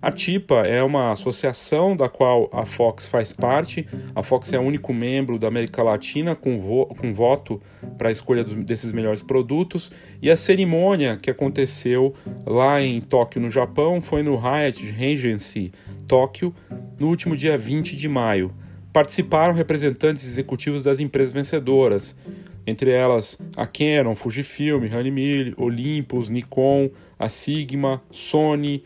A 0.00 0.12
TIPA 0.12 0.68
é 0.68 0.80
uma 0.80 1.10
associação 1.10 1.96
da 1.96 2.08
qual 2.08 2.48
a 2.52 2.64
Fox 2.64 3.08
faz 3.08 3.32
parte. 3.32 3.84
A 4.14 4.22
Fox 4.22 4.52
é 4.52 4.60
o 4.60 4.62
único 4.62 4.94
membro 4.94 5.40
da 5.40 5.48
América 5.48 5.82
Latina 5.82 6.36
com, 6.36 6.56
vo 6.56 6.86
com 6.86 7.12
voto 7.12 7.60
para 7.98 8.08
a 8.08 8.12
escolha 8.12 8.44
dos, 8.44 8.54
desses 8.54 8.92
melhores 8.92 9.24
produtos. 9.24 9.90
E 10.22 10.30
a 10.30 10.36
cerimônia 10.36 11.16
que 11.20 11.32
aconteceu 11.32 12.14
lá 12.46 12.80
em 12.80 13.00
Tóquio, 13.00 13.42
no 13.42 13.50
Japão, 13.50 14.00
foi 14.00 14.22
no 14.22 14.36
Hyatt 14.36 14.86
Regency 14.86 15.72
Tóquio, 16.06 16.54
no 16.96 17.08
último 17.08 17.36
dia 17.36 17.58
20 17.58 17.96
de 17.96 18.08
maio 18.08 18.54
participaram 18.92 19.54
representantes 19.54 20.24
executivos 20.24 20.82
das 20.82 21.00
empresas 21.00 21.32
vencedoras, 21.32 22.16
entre 22.66 22.90
elas 22.90 23.38
a 23.56 23.66
Canon, 23.66 24.14
Fujifilm, 24.14 24.84
Hanimil, 24.92 25.54
Olympus, 25.56 26.28
Nikon, 26.28 26.90
a 27.18 27.28
Sigma, 27.28 28.02
Sony, 28.10 28.84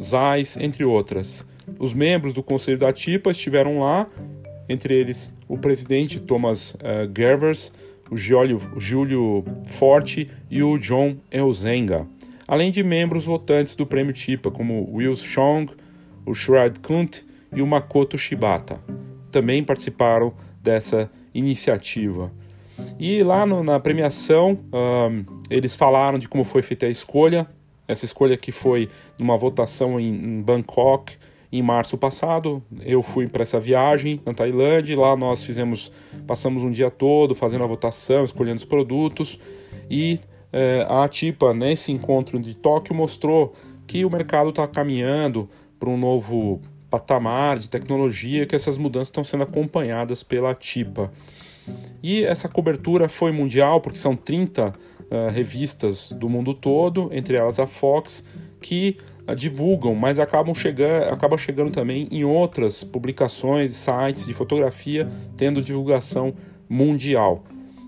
Zeiss, 0.00 0.56
entre 0.56 0.84
outras. 0.84 1.46
Os 1.78 1.92
membros 1.92 2.34
do 2.34 2.42
conselho 2.42 2.78
da 2.78 2.92
TIPA 2.92 3.30
estiveram 3.30 3.78
lá, 3.78 4.08
entre 4.68 4.94
eles 4.94 5.32
o 5.48 5.58
presidente 5.58 6.20
Thomas 6.20 6.74
uh, 6.74 7.10
Gervers, 7.16 7.72
o 8.10 8.16
Júlio 8.16 9.44
Forte 9.68 10.28
e 10.50 10.62
o 10.62 10.76
John 10.78 11.16
Elzenga, 11.30 12.06
além 12.46 12.70
de 12.70 12.82
membros 12.82 13.24
votantes 13.24 13.74
do 13.74 13.86
prêmio 13.86 14.12
TIPA, 14.12 14.50
como 14.50 14.88
Will 14.92 15.16
Chong, 15.16 15.72
o 16.26 16.34
Shrad 16.34 16.78
Kunt 16.80 17.20
e 17.54 17.62
o 17.62 17.66
Makoto 17.66 18.18
Shibata 18.18 18.78
também 19.32 19.64
participaram 19.64 20.32
dessa 20.62 21.10
iniciativa. 21.34 22.30
E 22.98 23.22
lá 23.22 23.44
no, 23.44 23.64
na 23.64 23.80
premiação, 23.80 24.58
um, 24.72 25.24
eles 25.50 25.74
falaram 25.74 26.18
de 26.18 26.28
como 26.28 26.44
foi 26.44 26.62
feita 26.62 26.86
a 26.86 26.88
escolha. 26.88 27.46
Essa 27.88 28.04
escolha 28.04 28.36
que 28.36 28.52
foi 28.52 28.88
numa 29.18 29.36
votação 29.36 29.98
em, 29.98 30.08
em 30.08 30.42
Bangkok 30.42 31.16
em 31.52 31.62
março 31.62 31.98
passado. 31.98 32.62
Eu 32.84 33.02
fui 33.02 33.28
para 33.28 33.42
essa 33.42 33.60
viagem 33.60 34.20
na 34.24 34.32
Tailândia. 34.32 34.98
Lá 34.98 35.14
nós 35.16 35.44
fizemos, 35.44 35.92
passamos 36.26 36.62
um 36.62 36.70
dia 36.70 36.90
todo 36.90 37.34
fazendo 37.34 37.62
a 37.62 37.66
votação, 37.66 38.24
escolhendo 38.24 38.56
os 38.56 38.64
produtos. 38.64 39.38
E 39.90 40.18
eh, 40.52 40.86
a 40.88 41.06
TIPA, 41.06 41.52
nesse 41.52 41.92
encontro 41.92 42.38
de 42.40 42.54
Tóquio, 42.54 42.94
mostrou 42.94 43.52
que 43.86 44.04
o 44.04 44.10
mercado 44.10 44.48
está 44.48 44.66
caminhando 44.66 45.48
para 45.78 45.90
um 45.90 45.98
novo 45.98 46.60
patamar 46.92 47.58
de 47.58 47.70
tecnologia 47.70 48.44
que 48.44 48.54
essas 48.54 48.76
mudanças 48.76 49.08
estão 49.08 49.24
sendo 49.24 49.44
acompanhadas 49.44 50.22
pela 50.22 50.54
TIPA. 50.54 51.10
E 52.02 52.22
essa 52.22 52.50
cobertura 52.50 53.08
foi 53.08 53.32
mundial, 53.32 53.80
porque 53.80 53.96
são 53.96 54.14
30 54.14 54.68
uh, 54.68 54.72
eh, 55.10 55.30
revistas 55.30 56.12
do 56.12 56.28
mundo 56.28 56.52
todo, 56.52 57.08
entre 57.10 57.34
elas 57.34 57.58
a 57.58 57.66
Fox, 57.66 58.22
que 58.60 58.98
uh, 59.26 59.34
divulgam, 59.34 59.94
mas 59.94 60.18
acabam 60.18 60.54
chegando, 60.54 61.04
acaba 61.10 61.38
chegando 61.38 61.70
também 61.70 62.08
em 62.10 62.24
outras 62.24 62.84
publicações, 62.84 63.70
sites 63.70 64.26
de 64.26 64.34
fotografia, 64.34 65.08
tendo 65.34 65.62
divulgação 65.62 66.34
mundial. 66.68 67.42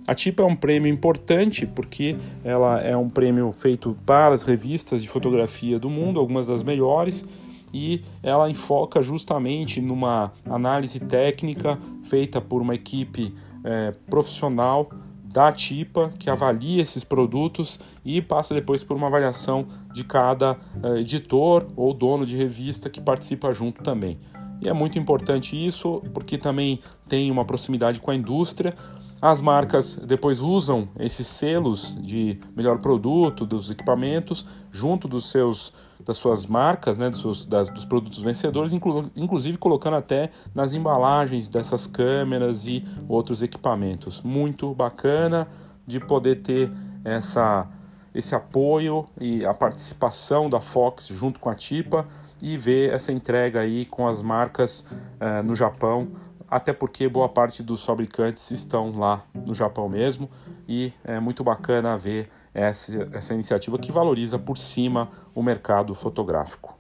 A 0.07 0.15
TIPA 0.15 0.45
é 0.45 0.47
um 0.47 0.57
prêmio 0.57 0.91
importante 0.91 1.67
porque 1.67 2.17
ela 2.43 2.81
é 2.81 2.97
um 2.97 3.11
prêmio 3.11 3.53
feito 3.53 3.99
para 4.07 4.35
as 4.35 4.45
revistas 4.45 5.03
de 5.03 5.09
fotografia 5.09 5.79
do 5.79 5.91
mundo, 5.91 6.21
algumas 6.21 6.47
das 6.47 6.63
melhores, 6.63 7.27
e 7.75 8.05
ela 8.23 8.49
enfoca 8.49 9.03
justamente 9.03 9.81
numa 9.81 10.33
análise 10.49 11.01
técnica 11.01 11.77
feita 12.05 12.41
por 12.41 12.63
uma 12.63 12.77
equipe 12.77 13.35
é, 13.65 13.91
profissional 14.09 14.89
da 15.25 15.51
TIPA 15.51 16.13
que 16.17 16.31
avalia 16.31 16.81
esses 16.81 17.03
produtos 17.03 17.81
e 18.05 18.23
passa 18.23 18.55
depois 18.55 18.85
por 18.85 18.97
uma 18.97 19.09
avaliação 19.09 19.67
de 19.93 20.05
cada 20.05 20.57
é, 20.81 21.01
editor 21.01 21.67
ou 21.75 21.93
dono 21.93 22.25
de 22.25 22.37
revista 22.37 22.89
que 22.89 23.01
participa 23.01 23.53
junto 23.53 23.83
também. 23.83 24.21
E 24.63 24.69
é 24.69 24.73
muito 24.73 24.97
importante 24.97 25.57
isso 25.57 26.01
porque 26.15 26.39
também 26.39 26.79
tem 27.09 27.29
uma 27.29 27.45
proximidade 27.45 27.99
com 27.99 28.13
a 28.13 28.15
indústria. 28.15 28.73
As 29.21 29.41
marcas 29.41 29.97
depois 29.97 30.39
usam 30.39 30.89
esses 30.97 31.27
selos 31.27 31.99
de 32.01 32.39
melhor 32.55 32.79
produto 32.79 33.45
dos 33.45 33.69
equipamentos 33.69 34.47
junto 34.71 35.09
dos 35.09 35.29
seus 35.29 35.73
das 36.05 36.17
suas 36.17 36.47
marcas, 36.47 36.99
né, 36.99 37.11
dos, 37.11 37.21
seus, 37.21 37.47
das, 37.47 37.69
dos 37.69 37.85
produtos 37.85 38.21
vencedores, 38.21 38.73
inclu, 38.73 39.03
inclusive 39.17 39.59
colocando 39.59 39.97
até 39.97 40.31
nas 40.55 40.75
embalagens 40.75 41.49
dessas 41.49 41.87
câmeras 41.87 42.67
e 42.67 42.85
outros 43.09 43.43
equipamentos. 43.43 44.21
Muito 44.23 44.75
bacana 44.75 45.49
de 45.87 46.01
poder 46.01 46.37
ter 46.37 46.71
essa, 47.05 47.69
esse 48.15 48.35
apoio 48.35 49.07
e 49.21 49.45
a 49.45 49.53
participação 49.53 50.49
da 50.49 50.61
Fox 50.61 51.07
junto 51.09 51.39
com 51.39 51.51
a 51.51 51.55
Tipa 51.55 52.07
e 52.43 52.57
ver 52.57 52.93
essa 52.93 53.13
entrega 53.13 53.61
aí 53.61 53.87
com 53.87 54.07
as 54.07 54.23
marcas 54.23 54.81
uh, 54.81 55.43
no 55.45 55.55
Japão, 55.55 56.09
até 56.49 56.73
porque 56.73 57.09
boa 57.09 57.29
parte 57.29 57.63
dos 57.63 57.85
fabricantes 57.85 58.51
estão 58.51 58.93
lá 58.97 59.25
no 59.35 59.55
Japão 59.55 59.89
mesmo 59.89 60.31
e 60.69 60.93
é 61.05 61.19
muito 61.19 61.43
bacana 61.43 61.97
ver 61.97 62.29
essa, 62.55 63.09
essa 63.13 63.35
iniciativa 63.35 63.79
que 63.79 63.91
valoriza 63.91 64.39
por 64.39 64.57
cima 64.57 65.11
o 65.35 65.43
mercado 65.43 65.95
fotográfico. 65.95 66.79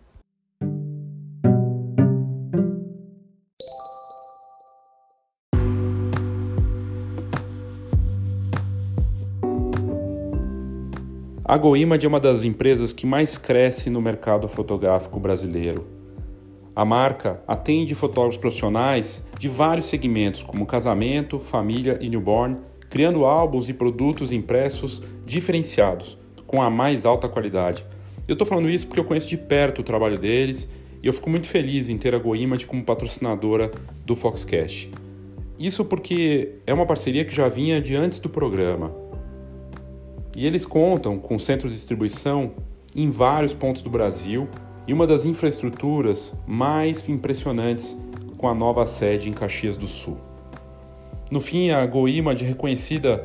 A 11.46 11.58
GoImage 11.58 12.06
é 12.06 12.08
uma 12.08 12.18
das 12.18 12.42
empresas 12.42 12.92
que 12.92 13.04
mais 13.04 13.36
cresce 13.36 13.90
no 13.90 14.00
mercado 14.00 14.48
fotográfico 14.48 15.20
brasileiro. 15.20 15.86
A 16.74 16.84
marca 16.84 17.42
atende 17.46 17.94
fotógrafos 17.94 18.38
profissionais 18.38 19.24
de 19.38 19.48
vários 19.48 19.86
segmentos, 19.86 20.42
como 20.42 20.66
casamento, 20.66 21.38
família 21.38 21.98
e 22.00 22.08
newborn, 22.08 22.56
criando 22.88 23.26
álbuns 23.26 23.68
e 23.68 23.74
produtos 23.74 24.32
impressos 24.32 25.02
diferenciados, 25.24 26.18
com 26.46 26.62
a 26.62 26.70
mais 26.70 27.06
alta 27.06 27.28
qualidade. 27.28 27.84
Eu 28.26 28.34
estou 28.34 28.46
falando 28.46 28.70
isso 28.70 28.86
porque 28.86 29.00
eu 29.00 29.04
conheço 29.04 29.28
de 29.28 29.36
perto 29.36 29.80
o 29.80 29.84
trabalho 29.84 30.18
deles 30.18 30.68
e 31.02 31.06
eu 31.06 31.12
fico 31.12 31.28
muito 31.28 31.46
feliz 31.46 31.90
em 31.90 31.98
ter 31.98 32.14
a 32.14 32.18
GoImage 32.18 32.66
como 32.66 32.82
patrocinadora 32.82 33.70
do 34.04 34.16
Foxcast. 34.16 34.90
Isso 35.58 35.84
porque 35.84 36.56
é 36.66 36.72
uma 36.72 36.86
parceria 36.86 37.24
que 37.24 37.34
já 37.34 37.48
vinha 37.48 37.80
de 37.80 37.94
antes 37.94 38.18
do 38.18 38.28
programa. 38.28 38.92
E 40.36 40.46
eles 40.46 40.66
contam 40.66 41.18
com 41.18 41.38
centros 41.38 41.72
de 41.72 41.78
distribuição 41.78 42.52
em 42.94 43.10
vários 43.10 43.54
pontos 43.54 43.82
do 43.82 43.90
Brasil 43.90 44.48
e 44.86 44.92
uma 44.92 45.06
das 45.06 45.24
infraestruturas 45.24 46.34
mais 46.46 47.06
impressionantes 47.08 47.96
com 48.36 48.48
a 48.48 48.54
nova 48.54 48.84
sede 48.84 49.28
em 49.28 49.32
Caxias 49.32 49.76
do 49.76 49.86
Sul. 49.86 50.18
No 51.30 51.40
fim, 51.40 51.70
a 51.70 51.84
GoImage 51.86 52.44
é 52.44 52.48
reconhecida 52.48 53.24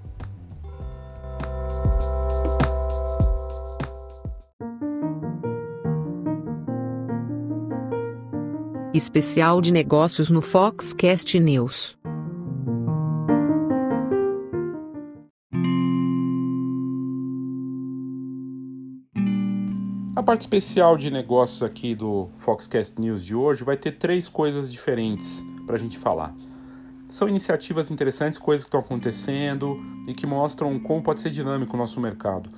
Especial 8.93 9.61
de 9.61 9.71
negócios 9.71 10.29
no 10.29 10.41
Foxcast 10.41 11.39
News. 11.39 11.97
A 20.13 20.21
parte 20.21 20.41
especial 20.41 20.97
de 20.97 21.09
negócios 21.09 21.63
aqui 21.63 21.95
do 21.95 22.27
Foxcast 22.35 22.99
News 22.99 23.23
de 23.23 23.33
hoje 23.33 23.63
vai 23.63 23.77
ter 23.77 23.93
três 23.93 24.27
coisas 24.27 24.69
diferentes 24.69 25.41
para 25.65 25.77
a 25.77 25.79
gente 25.79 25.97
falar. 25.97 26.35
São 27.07 27.29
iniciativas 27.29 27.91
interessantes, 27.91 28.37
coisas 28.37 28.65
que 28.65 28.67
estão 28.67 28.81
acontecendo 28.81 29.79
e 30.05 30.13
que 30.13 30.27
mostram 30.27 30.77
como 30.77 31.01
pode 31.01 31.21
ser 31.21 31.29
dinâmico 31.29 31.77
o 31.77 31.79
nosso 31.79 32.01
mercado. 32.01 32.49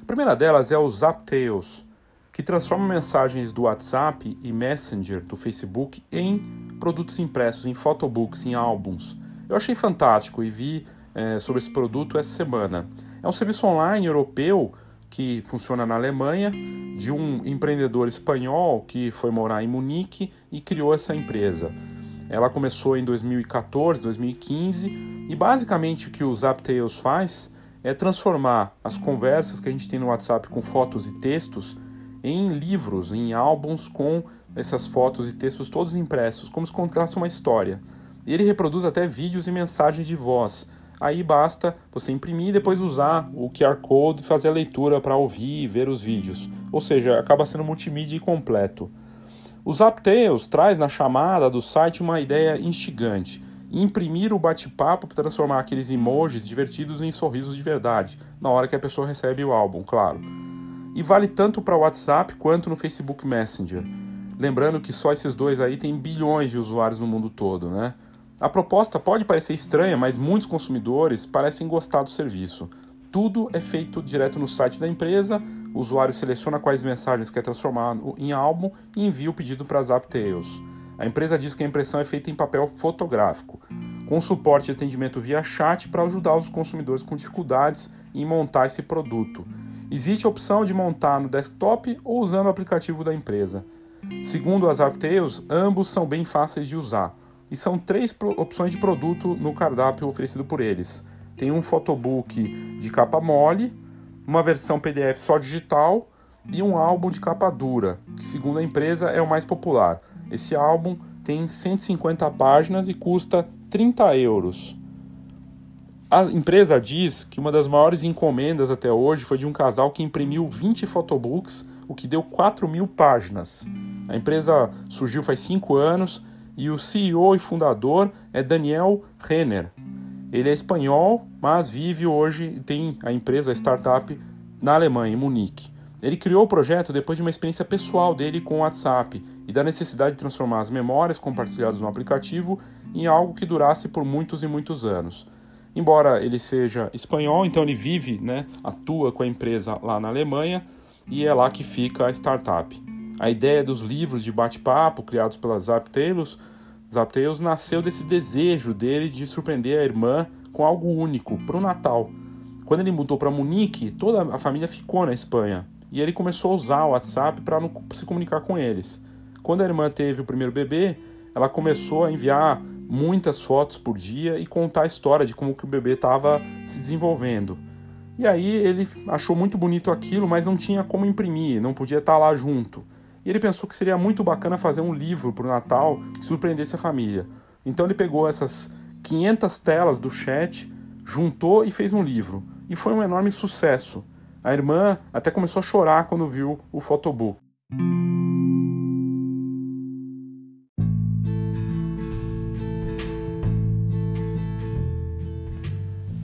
A 0.00 0.06
primeira 0.06 0.34
delas 0.34 0.72
é 0.72 0.78
o 0.78 0.88
ZapTales 0.88 1.84
que 2.32 2.42
transforma 2.42 2.88
mensagens 2.88 3.52
do 3.52 3.62
WhatsApp 3.62 4.38
e 4.42 4.52
Messenger 4.52 5.22
do 5.22 5.36
Facebook 5.36 6.02
em 6.10 6.38
produtos 6.80 7.18
impressos, 7.18 7.66
em 7.66 7.74
photobooks, 7.74 8.46
em 8.46 8.54
álbuns. 8.54 9.16
Eu 9.48 9.54
achei 9.54 9.74
fantástico 9.74 10.42
e 10.42 10.50
vi 10.50 10.86
é, 11.14 11.38
sobre 11.38 11.60
esse 11.60 11.70
produto 11.70 12.16
essa 12.16 12.30
semana. 12.30 12.88
É 13.22 13.28
um 13.28 13.32
serviço 13.32 13.66
online 13.66 14.06
europeu 14.06 14.72
que 15.10 15.42
funciona 15.42 15.84
na 15.84 15.94
Alemanha, 15.94 16.50
de 16.96 17.12
um 17.12 17.44
empreendedor 17.44 18.08
espanhol 18.08 18.80
que 18.80 19.10
foi 19.10 19.30
morar 19.30 19.62
em 19.62 19.68
Munique 19.68 20.32
e 20.50 20.58
criou 20.58 20.94
essa 20.94 21.14
empresa. 21.14 21.70
Ela 22.30 22.48
começou 22.48 22.96
em 22.96 23.04
2014, 23.04 24.00
2015 24.02 24.88
e 25.28 25.36
basicamente 25.36 26.08
o 26.08 26.10
que 26.10 26.24
o 26.24 26.34
ZapTales 26.34 26.98
faz 26.98 27.52
é 27.84 27.92
transformar 27.92 28.74
as 28.82 28.96
conversas 28.96 29.60
que 29.60 29.68
a 29.68 29.72
gente 29.72 29.86
tem 29.86 29.98
no 29.98 30.06
WhatsApp 30.06 30.48
com 30.48 30.62
fotos 30.62 31.06
e 31.06 31.12
textos 31.20 31.76
em 32.22 32.48
livros, 32.50 33.12
em 33.12 33.32
álbuns 33.32 33.88
com 33.88 34.22
essas 34.54 34.86
fotos 34.86 35.28
e 35.28 35.32
textos 35.32 35.68
todos 35.68 35.94
impressos, 35.94 36.48
como 36.48 36.66
se 36.66 36.72
contasse 36.72 37.16
uma 37.16 37.26
história. 37.26 37.80
E 38.26 38.32
ele 38.32 38.44
reproduz 38.44 38.84
até 38.84 39.06
vídeos 39.06 39.48
e 39.48 39.52
mensagens 39.52 40.06
de 40.06 40.14
voz. 40.14 40.68
Aí 41.00 41.22
basta 41.22 41.76
você 41.90 42.12
imprimir 42.12 42.48
e 42.48 42.52
depois 42.52 42.80
usar 42.80 43.28
o 43.34 43.50
QR 43.50 43.76
Code 43.76 44.22
e 44.22 44.24
fazer 44.24 44.48
a 44.48 44.52
leitura 44.52 45.00
para 45.00 45.16
ouvir 45.16 45.64
e 45.64 45.66
ver 45.66 45.88
os 45.88 46.02
vídeos. 46.02 46.48
Ou 46.70 46.80
seja, 46.80 47.18
acaba 47.18 47.44
sendo 47.44 47.64
multimídia 47.64 48.20
completo. 48.20 48.88
O 49.64 49.72
ZapTales 49.72 50.46
traz 50.46 50.78
na 50.78 50.88
chamada 50.88 51.50
do 51.50 51.60
site 51.60 52.02
uma 52.02 52.20
ideia 52.20 52.56
instigante. 52.58 53.42
Imprimir 53.70 54.32
o 54.32 54.38
bate-papo 54.38 55.06
para 55.06 55.22
transformar 55.22 55.58
aqueles 55.58 55.90
emojis 55.90 56.46
divertidos 56.46 57.00
em 57.00 57.10
sorrisos 57.10 57.56
de 57.56 57.62
verdade, 57.62 58.18
na 58.40 58.50
hora 58.50 58.68
que 58.68 58.76
a 58.76 58.80
pessoa 58.80 59.06
recebe 59.06 59.42
o 59.44 59.52
álbum, 59.52 59.82
claro 59.82 60.51
e 60.94 61.02
vale 61.02 61.28
tanto 61.28 61.62
para 61.62 61.76
o 61.76 61.80
WhatsApp 61.80 62.34
quanto 62.36 62.68
no 62.68 62.76
Facebook 62.76 63.26
Messenger. 63.26 63.84
Lembrando 64.38 64.80
que 64.80 64.92
só 64.92 65.12
esses 65.12 65.34
dois 65.34 65.60
aí 65.60 65.76
têm 65.76 65.96
bilhões 65.96 66.50
de 66.50 66.58
usuários 66.58 66.98
no 66.98 67.06
mundo 67.06 67.30
todo, 67.30 67.70
né? 67.70 67.94
A 68.40 68.48
proposta 68.48 68.98
pode 68.98 69.24
parecer 69.24 69.54
estranha, 69.54 69.96
mas 69.96 70.18
muitos 70.18 70.46
consumidores 70.46 71.24
parecem 71.24 71.68
gostar 71.68 72.02
do 72.02 72.10
serviço. 72.10 72.68
Tudo 73.10 73.48
é 73.52 73.60
feito 73.60 74.02
direto 74.02 74.38
no 74.38 74.48
site 74.48 74.80
da 74.80 74.88
empresa, 74.88 75.40
o 75.72 75.78
usuário 75.78 76.12
seleciona 76.12 76.58
quais 76.58 76.82
mensagens 76.82 77.30
quer 77.30 77.42
transformar 77.42 77.96
em 78.18 78.32
álbum 78.32 78.70
e 78.96 79.06
envia 79.06 79.30
o 79.30 79.34
pedido 79.34 79.64
para 79.64 79.82
ZapTales. 79.82 80.60
A 80.98 81.06
empresa 81.06 81.38
diz 81.38 81.54
que 81.54 81.62
a 81.62 81.66
impressão 81.66 82.00
é 82.00 82.04
feita 82.04 82.30
em 82.30 82.34
papel 82.34 82.66
fotográfico, 82.66 83.60
com 84.08 84.20
suporte 84.20 84.66
de 84.66 84.72
atendimento 84.72 85.20
via 85.20 85.42
chat 85.42 85.88
para 85.88 86.02
ajudar 86.02 86.34
os 86.34 86.48
consumidores 86.48 87.02
com 87.02 87.16
dificuldades 87.16 87.90
em 88.14 88.26
montar 88.26 88.66
esse 88.66 88.82
produto. 88.82 89.46
Existe 89.92 90.24
a 90.24 90.30
opção 90.30 90.64
de 90.64 90.72
montar 90.72 91.20
no 91.20 91.28
desktop 91.28 92.00
ou 92.02 92.22
usando 92.22 92.46
o 92.46 92.48
aplicativo 92.48 93.04
da 93.04 93.12
empresa. 93.12 93.62
Segundo 94.22 94.70
as 94.70 94.80
AppTales, 94.80 95.44
ambos 95.50 95.86
são 95.88 96.06
bem 96.06 96.24
fáceis 96.24 96.66
de 96.66 96.74
usar. 96.74 97.14
E 97.50 97.54
são 97.54 97.76
três 97.76 98.16
opções 98.38 98.72
de 98.72 98.78
produto 98.78 99.36
no 99.36 99.52
cardápio 99.52 100.08
oferecido 100.08 100.46
por 100.46 100.62
eles. 100.62 101.04
Tem 101.36 101.52
um 101.52 101.60
photobook 101.60 102.78
de 102.80 102.88
capa 102.88 103.20
mole, 103.20 103.70
uma 104.26 104.42
versão 104.42 104.80
PDF 104.80 105.18
só 105.18 105.36
digital 105.36 106.08
e 106.50 106.62
um 106.62 106.78
álbum 106.78 107.10
de 107.10 107.20
capa 107.20 107.50
dura, 107.50 108.00
que 108.16 108.26
segundo 108.26 108.60
a 108.60 108.62
empresa 108.62 109.10
é 109.10 109.20
o 109.20 109.28
mais 109.28 109.44
popular. 109.44 110.00
Esse 110.30 110.56
álbum 110.56 110.96
tem 111.22 111.46
150 111.46 112.30
páginas 112.30 112.88
e 112.88 112.94
custa 112.94 113.46
30 113.68 114.16
euros. 114.16 114.74
A 116.12 116.24
empresa 116.24 116.78
diz 116.78 117.24
que 117.24 117.40
uma 117.40 117.50
das 117.50 117.66
maiores 117.66 118.04
encomendas 118.04 118.70
até 118.70 118.92
hoje 118.92 119.24
foi 119.24 119.38
de 119.38 119.46
um 119.46 119.52
casal 119.52 119.90
que 119.90 120.02
imprimiu 120.02 120.46
20 120.46 120.84
photobooks, 120.84 121.66
o 121.88 121.94
que 121.94 122.06
deu 122.06 122.22
4 122.22 122.68
mil 122.68 122.86
páginas. 122.86 123.64
A 124.06 124.14
empresa 124.14 124.68
surgiu 124.90 125.22
faz 125.22 125.40
5 125.40 125.74
anos 125.74 126.22
e 126.54 126.68
o 126.68 126.78
CEO 126.78 127.34
e 127.34 127.38
fundador 127.38 128.12
é 128.30 128.42
Daniel 128.42 129.02
Renner. 129.18 129.70
Ele 130.30 130.50
é 130.50 130.52
espanhol, 130.52 131.26
mas 131.40 131.70
vive 131.70 132.06
hoje, 132.06 132.60
tem 132.66 132.98
a 133.02 133.10
empresa, 133.10 133.50
a 133.50 133.54
startup, 133.54 134.20
na 134.60 134.74
Alemanha, 134.74 135.14
em 135.14 135.16
Munique. 135.16 135.70
Ele 136.02 136.18
criou 136.18 136.44
o 136.44 136.46
projeto 136.46 136.92
depois 136.92 137.16
de 137.16 137.22
uma 137.22 137.30
experiência 137.30 137.64
pessoal 137.64 138.14
dele 138.14 138.38
com 138.38 138.56
o 138.56 138.58
WhatsApp 138.58 139.24
e 139.48 139.50
da 139.50 139.64
necessidade 139.64 140.10
de 140.10 140.18
transformar 140.18 140.60
as 140.60 140.68
memórias 140.68 141.18
compartilhadas 141.18 141.80
no 141.80 141.88
aplicativo 141.88 142.58
em 142.94 143.06
algo 143.06 143.32
que 143.32 143.46
durasse 143.46 143.88
por 143.88 144.04
muitos 144.04 144.42
e 144.42 144.46
muitos 144.46 144.84
anos. 144.84 145.31
Embora 145.74 146.22
ele 146.24 146.38
seja 146.38 146.90
espanhol, 146.92 147.46
então 147.46 147.62
ele 147.62 147.74
vive, 147.74 148.18
né, 148.20 148.46
atua 148.62 149.10
com 149.10 149.22
a 149.22 149.26
empresa 149.26 149.78
lá 149.82 149.98
na 149.98 150.08
Alemanha 150.08 150.64
e 151.06 151.24
é 151.24 151.32
lá 151.32 151.50
que 151.50 151.64
fica 151.64 152.06
a 152.06 152.10
startup. 152.10 152.82
A 153.18 153.30
ideia 153.30 153.64
dos 153.64 153.80
livros 153.80 154.22
de 154.22 154.30
bate-papo 154.30 155.02
criados 155.02 155.36
pela 155.36 155.58
ZapTales, 155.58 156.38
ZapTales 156.92 157.40
nasceu 157.40 157.80
desse 157.80 158.04
desejo 158.04 158.74
dele 158.74 159.08
de 159.08 159.26
surpreender 159.26 159.78
a 159.80 159.84
irmã 159.84 160.26
com 160.52 160.64
algo 160.64 160.88
único 160.88 161.38
para 161.46 161.56
o 161.56 161.60
Natal. 161.60 162.10
Quando 162.66 162.80
ele 162.80 162.92
mudou 162.92 163.16
para 163.16 163.30
Munique, 163.30 163.90
toda 163.90 164.34
a 164.34 164.38
família 164.38 164.68
ficou 164.68 165.06
na 165.06 165.12
Espanha 165.12 165.66
e 165.90 166.00
ele 166.00 166.12
começou 166.12 166.52
a 166.52 166.54
usar 166.54 166.84
o 166.84 166.90
WhatsApp 166.90 167.40
para 167.40 167.58
se 167.92 168.04
comunicar 168.04 168.40
com 168.40 168.58
eles. 168.58 169.02
Quando 169.42 169.62
a 169.62 169.64
irmã 169.64 169.90
teve 169.90 170.20
o 170.20 170.24
primeiro 170.24 170.52
bebê, 170.52 170.96
ela 171.34 171.48
começou 171.48 172.04
a 172.04 172.12
enviar 172.12 172.60
muitas 172.88 173.42
fotos 173.42 173.78
por 173.78 173.96
dia 173.96 174.38
e 174.38 174.46
contar 174.46 174.82
a 174.82 174.86
história 174.86 175.24
de 175.24 175.34
como 175.34 175.54
que 175.54 175.64
o 175.64 175.68
bebê 175.68 175.92
estava 175.92 176.42
se 176.66 176.78
desenvolvendo. 176.78 177.58
E 178.18 178.26
aí 178.26 178.46
ele 178.46 178.86
achou 179.08 179.34
muito 179.34 179.56
bonito 179.56 179.90
aquilo, 179.90 180.28
mas 180.28 180.44
não 180.44 180.56
tinha 180.56 180.84
como 180.84 181.06
imprimir, 181.06 181.60
não 181.60 181.72
podia 181.72 181.98
estar 181.98 182.18
lá 182.18 182.34
junto. 182.34 182.84
E 183.24 183.30
ele 183.30 183.40
pensou 183.40 183.68
que 183.68 183.74
seria 183.74 183.96
muito 183.96 184.22
bacana 184.22 184.58
fazer 184.58 184.80
um 184.80 184.92
livro 184.92 185.32
para 185.32 185.46
o 185.46 185.48
Natal 185.48 186.00
que 186.14 186.24
surpreendesse 186.24 186.74
a 186.74 186.78
família. 186.78 187.26
Então 187.64 187.86
ele 187.86 187.94
pegou 187.94 188.28
essas 188.28 188.74
500 189.02 189.58
telas 189.60 189.98
do 189.98 190.10
chat, 190.10 190.70
juntou 191.04 191.64
e 191.64 191.70
fez 191.70 191.92
um 191.92 192.02
livro. 192.02 192.42
E 192.68 192.76
foi 192.76 192.92
um 192.92 193.02
enorme 193.02 193.30
sucesso. 193.30 194.04
A 194.42 194.52
irmã 194.52 194.98
até 195.12 195.30
começou 195.30 195.60
a 195.60 195.62
chorar 195.62 196.06
quando 196.06 196.26
viu 196.26 196.58
o 196.72 196.80
photobook. 196.80 197.38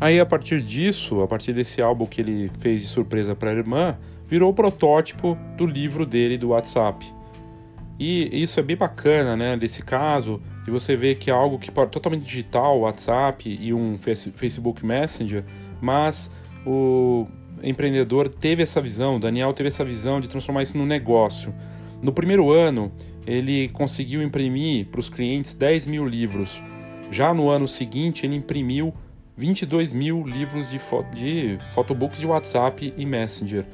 Aí 0.01 0.21
a 0.21 0.27
partir 0.27 0.63
disso, 0.63 1.23
a 1.23 1.27
partir 1.27 1.53
desse 1.53 1.83
álbum 1.83 2.07
que 2.07 2.21
ele 2.21 2.51
fez 2.61 2.83
de 2.83 2.87
surpresa 2.87 3.35
para 3.35 3.51
a 3.51 3.55
irmã, 3.55 3.97
virou 4.29 4.51
o 4.51 4.55
protótipo 4.55 5.37
do 5.57 5.67
livro 5.67 6.07
dele 6.07 6.39
do 6.39 6.51
WhatsApp. 6.51 7.13
E 7.99 8.43
isso 8.43 8.61
é 8.61 8.63
bem 8.63 8.77
bacana, 8.77 9.37
né? 9.37 9.57
Desse 9.57 9.83
caso, 9.83 10.41
de 10.65 10.71
você 10.71 10.95
ver 10.95 11.17
que 11.17 11.31
é 11.31 11.33
algo 11.33 11.59
que 11.59 11.71
pode 11.71 11.91
totalmente 11.91 12.25
digital, 12.25 12.81
WhatsApp 12.81 13.59
e 13.61 13.75
um 13.75 13.99
Facebook 13.99 14.87
Messenger, 14.87 15.45
mas 15.81 16.31
o 16.65 17.27
empreendedor 17.61 18.29
teve 18.29 18.63
essa 18.63 18.81
visão, 18.81 19.19
Daniel 19.19 19.53
teve 19.53 19.67
essa 19.67 19.85
visão 19.85 20.21
de 20.21 20.29
transformar 20.29 20.63
isso 20.63 20.79
num 20.79 20.87
negócio. 20.87 21.53
No 22.01 22.13
primeiro 22.13 22.53
ano, 22.53 22.93
ele 23.27 23.69
conseguiu 23.71 24.23
imprimir 24.23 24.87
para 24.87 25.01
os 25.01 25.09
clientes 25.09 25.55
10 25.55 25.89
mil 25.89 26.07
livros. 26.07 26.63
Já 27.11 27.35
no 27.35 27.49
ano 27.49 27.67
seguinte, 27.67 28.25
ele 28.25 28.37
imprimiu 28.37 28.95
22 29.39 29.93
mil 29.93 30.27
livros 30.27 30.69
de, 30.69 30.81
fo 30.81 31.05
de 31.05 31.61
photobooks 31.73 32.19
de 32.19 32.27
WhatsApp 32.27 32.93
e 32.97 33.07
Messenger. 33.07 33.65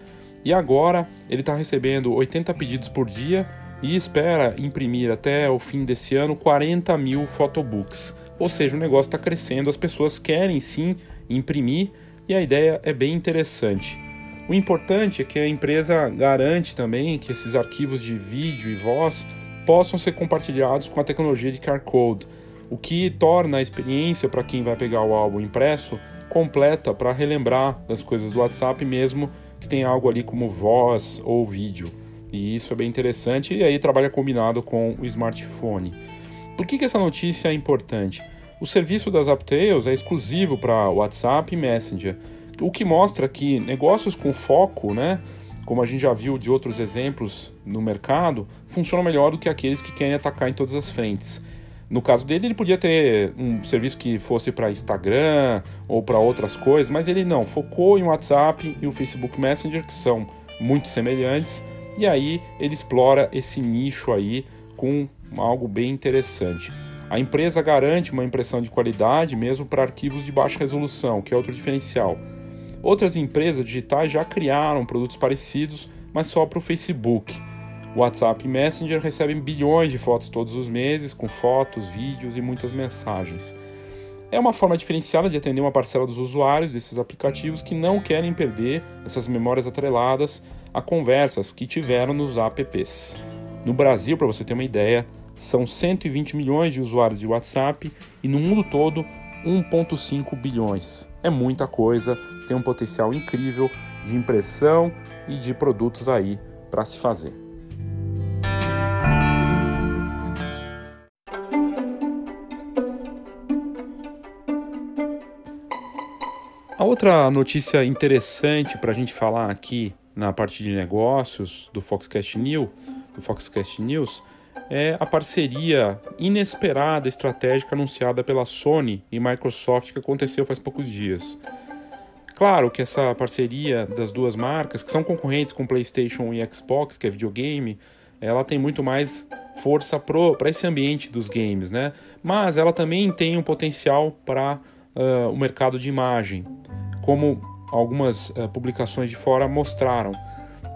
E 0.45 0.53
agora 0.53 1.09
ele 1.29 1.41
está 1.41 1.55
recebendo 1.55 2.13
80 2.13 2.53
pedidos 2.53 2.89
por 2.89 3.09
dia 3.09 3.49
e 3.83 3.97
espera 3.97 4.55
imprimir 4.59 5.11
até 5.11 5.49
o 5.49 5.59
fim 5.59 5.87
desse 5.87 6.15
ano 6.17 6.37
40 6.37 6.97
mil 6.99 7.27
photobooks. 7.27 8.15
Ou 8.39 8.49
seja, 8.49 8.77
o 8.77 8.79
negócio 8.79 9.09
está 9.09 9.17
crescendo, 9.17 9.71
as 9.71 9.77
pessoas 9.77 10.19
querem 10.19 10.61
sim 10.61 10.97
imprimir 11.31 11.91
e 12.29 12.35
a 12.35 12.43
ideia 12.43 12.79
é 12.83 12.93
bem 12.93 13.15
interessante. 13.15 13.99
O 14.47 14.53
importante 14.53 15.23
é 15.23 15.25
que 15.25 15.39
a 15.39 15.49
empresa 15.49 16.11
garante 16.11 16.77
também 16.77 17.19
que 17.19 17.33
esses 17.33 17.55
arquivos 17.55 18.03
de 18.03 18.19
vídeo 18.19 18.71
e 18.71 18.77
voz 18.77 19.27
possam 19.65 19.99
ser 19.99 20.13
compartilhados 20.13 20.91
com 20.91 21.01
a 21.01 21.05
tecnologia 21.05 21.51
de 21.51 21.59
QR 21.59 21.81
Code, 21.81 22.27
o 22.75 22.77
que 22.77 23.09
torna 23.09 23.59
a 23.59 23.63
experiência 23.63 24.29
para 24.29 24.43
quem 24.43 24.65
vai 24.65 24.75
pegar 24.75 25.01
o 25.05 25.15
álbum 25.15 25.39
impresso 25.39 25.97
completa 26.29 26.93
para 26.93 27.13
relembrar 27.13 27.81
das 27.87 28.03
coisas 28.03 28.33
do 28.33 28.41
WhatsApp 28.41 28.85
mesmo 28.85 29.31
que 29.61 29.69
tem 29.69 29.85
algo 29.85 30.09
ali 30.09 30.25
como 30.25 30.51
voz 30.51 31.23
ou 31.25 31.47
vídeo. 31.47 31.89
E 32.33 32.57
isso 32.57 32.73
é 32.73 32.77
bem 32.77 32.89
interessante 32.89 33.55
e 33.55 33.63
aí 33.63 33.79
trabalha 33.79 34.11
combinado 34.11 34.61
com 34.61 34.97
o 34.99 35.07
smartphone. 35.07 35.95
Por 36.57 36.67
que, 36.67 36.77
que 36.77 36.85
essa 36.85 36.99
notícia 36.99 37.49
é 37.49 37.53
importante? 37.53 38.21
O 38.61 38.67
serviço 38.67 39.09
das 39.09 39.29
Uptails 39.29 39.87
é 39.87 39.93
exclusivo 39.93 40.59
para 40.59 40.91
WhatsApp 40.91 41.55
e 41.55 41.57
Messenger, 41.57 42.17
o 42.61 42.73
que 42.73 42.85
mostra 42.85 43.29
que 43.29 43.61
negócios 43.61 44.17
com 44.17 44.33
foco, 44.33 44.93
né, 44.93 45.21
como 45.65 45.81
a 45.81 45.87
gente 45.87 46.01
já 46.01 46.13
viu 46.13 46.39
de 46.39 46.51
outros 46.51 46.81
exemplos 46.81 47.53
no 47.65 47.81
mercado, 47.81 48.49
funcionam 48.67 49.05
melhor 49.05 49.31
do 49.31 49.39
que 49.39 49.49
aqueles 49.49 49.81
que 49.81 49.93
querem 49.93 50.15
atacar 50.15 50.49
em 50.49 50.53
todas 50.53 50.75
as 50.75 50.91
frentes. 50.91 51.41
No 51.91 52.01
caso 52.01 52.25
dele, 52.25 52.47
ele 52.47 52.55
podia 52.55 52.79
ter 52.79 53.33
um 53.39 53.63
serviço 53.63 53.99
que 53.99 54.19
fosse 54.19 54.51
para 54.51 54.71
Instagram 54.71 55.63
ou 55.87 56.03
para 56.03 56.19
outras 56.19 56.57
coisas, 56.57 56.91
mas 56.91 57.07
ele 57.07 57.25
não, 57.25 57.45
focou 57.45 57.99
em 57.99 58.03
WhatsApp 58.03 58.77
e 58.81 58.87
o 58.87 58.93
Facebook 58.93 59.41
Messenger, 59.41 59.85
que 59.85 59.93
são 59.93 60.27
muito 60.61 60.89
semelhantes, 60.89 61.63
e 61.99 62.07
aí 62.07 62.41
ele 62.59 62.75
explora 62.75 63.29
esse 63.33 63.61
nicho 63.61 64.13
aí 64.13 64.47
com 64.77 65.09
algo 65.37 65.69
bem 65.69 65.91
interessante. 65.91 66.73
A 67.11 67.19
empresa 67.19 67.61
garante 67.61 68.13
uma 68.13 68.25
impressão 68.25 68.63
de 68.63 68.71
qualidade 68.71 69.37
mesmo 69.37 69.67
para 69.67 69.83
arquivos 69.83 70.25
de 70.25 70.33
baixa 70.33 70.59
resolução, 70.59 71.21
que 71.21 71.35
é 71.35 71.37
outro 71.37 71.53
diferencial. 71.53 72.19
Outras 72.83 73.15
empresas 73.15 73.65
digitais 73.65 74.11
já 74.11 74.25
criaram 74.25 74.85
produtos 74.85 75.17
parecidos, 75.17 75.91
mas 76.13 76.27
só 76.27 76.45
para 76.45 76.59
o 76.59 76.63
Facebook. 76.63 77.41
WhatsApp 77.97 78.45
e 78.45 78.49
Messenger 78.49 79.01
recebem 79.01 79.41
bilhões 79.41 79.91
de 79.91 79.99
fotos 79.99 80.29
todos 80.29 80.55
os 80.55 80.69
meses, 80.69 81.15
com 81.15 81.29
fotos, 81.29 81.89
vídeos 81.89 82.37
e 82.37 82.41
muitas 82.41 82.73
mensagens. 82.73 83.55
É 84.33 84.39
uma 84.39 84.53
forma 84.53 84.77
diferenciada 84.77 85.31
de 85.31 85.37
atender 85.37 85.61
uma 85.61 85.71
parcela 85.71 86.07
dos 86.07 86.19
usuários 86.19 86.73
desses 86.73 86.99
aplicativos 86.99 87.63
que 87.63 87.75
não 87.75 88.01
querem 88.01 88.35
perder 88.35 88.83
essas 89.05 89.29
memórias 89.29 89.67
atreladas 89.67 90.43
a 90.73 90.83
conversas 90.83 91.53
que 91.53 91.67
tiveram 91.67 92.13
nos 92.13 92.37
apps. 92.37 93.17
No 93.65 93.73
Brasil, 93.73 94.17
para 94.17 94.27
você 94.27 94.43
ter 94.43 94.55
uma 94.55 94.65
ideia, 94.65 95.07
são 95.37 95.65
120 95.65 96.37
milhões 96.37 96.75
de 96.75 96.81
usuários 96.81 97.21
de 97.21 97.27
WhatsApp 97.29 97.93
e 98.23 98.29
no 98.29 98.41
mundo 98.41 98.65
todo 98.65 99.05
1,5 99.47 100.35
bilhões. 100.41 101.09
É 101.23 101.31
muita 101.31 101.69
coisa, 101.69 102.19
tem 102.49 102.57
um 102.57 102.63
potencial 102.63 103.15
incrível 103.15 103.71
de 104.05 104.17
impressão 104.17 104.93
e 105.29 105.37
de 105.37 105.55
produtos 105.55 106.09
aí 106.09 106.41
para 106.71 106.85
se 106.85 106.99
fazer. 106.99 107.44
Outra 116.85 117.31
notícia 117.31 117.83
interessante 117.83 118.77
para 118.77 118.91
a 118.91 118.95
gente 118.95 119.11
falar 119.11 119.51
aqui 119.51 119.95
na 120.15 120.35
parte 120.35 120.63
de 120.63 120.77
negócios 120.77 121.71
do 121.73 121.81
Foxcast 121.81 122.39
News, 122.39 122.69
do 123.15 123.23
Foxcast 123.23 123.81
News 123.81 124.23
é 124.69 124.95
a 125.01 125.07
parceria 125.07 125.99
inesperada 126.19 127.09
estratégica 127.09 127.75
anunciada 127.75 128.23
pela 128.23 128.45
Sony 128.45 129.03
e 129.11 129.19
Microsoft 129.19 129.95
que 129.95 129.99
aconteceu 129.99 130.45
faz 130.45 130.59
poucos 130.59 130.87
dias. 130.87 131.41
Claro 132.35 132.71
que 132.71 132.83
essa 132.83 133.15
parceria 133.15 133.87
das 133.87 134.13
duas 134.13 134.37
marcas, 134.37 134.83
que 134.83 134.91
são 134.91 135.03
concorrentes 135.03 135.55
com 135.55 135.67
PlayStation 135.67 136.35
e 136.35 136.47
Xbox, 136.53 136.99
que 136.99 137.07
é 137.07 137.11
videogame, 137.11 137.79
ela 138.21 138.45
tem 138.45 138.59
muito 138.59 138.83
mais 138.83 139.27
força 139.57 139.99
para 139.99 140.51
esse 140.51 140.67
ambiente 140.67 141.11
dos 141.11 141.31
games, 141.31 141.71
né? 141.71 141.95
Mas 142.23 142.59
ela 142.59 142.75
também 142.75 143.11
tem 143.11 143.39
um 143.39 143.43
potencial 143.43 144.15
para 144.27 144.61
uh, 144.95 145.31
o 145.31 145.37
mercado 145.37 145.79
de 145.79 145.89
imagem, 145.89 146.45
como 147.05 147.39
algumas 147.71 148.31
uh, 148.31 148.49
publicações 148.49 149.11
de 149.11 149.17
fora 149.17 149.47
mostraram. 149.47 150.13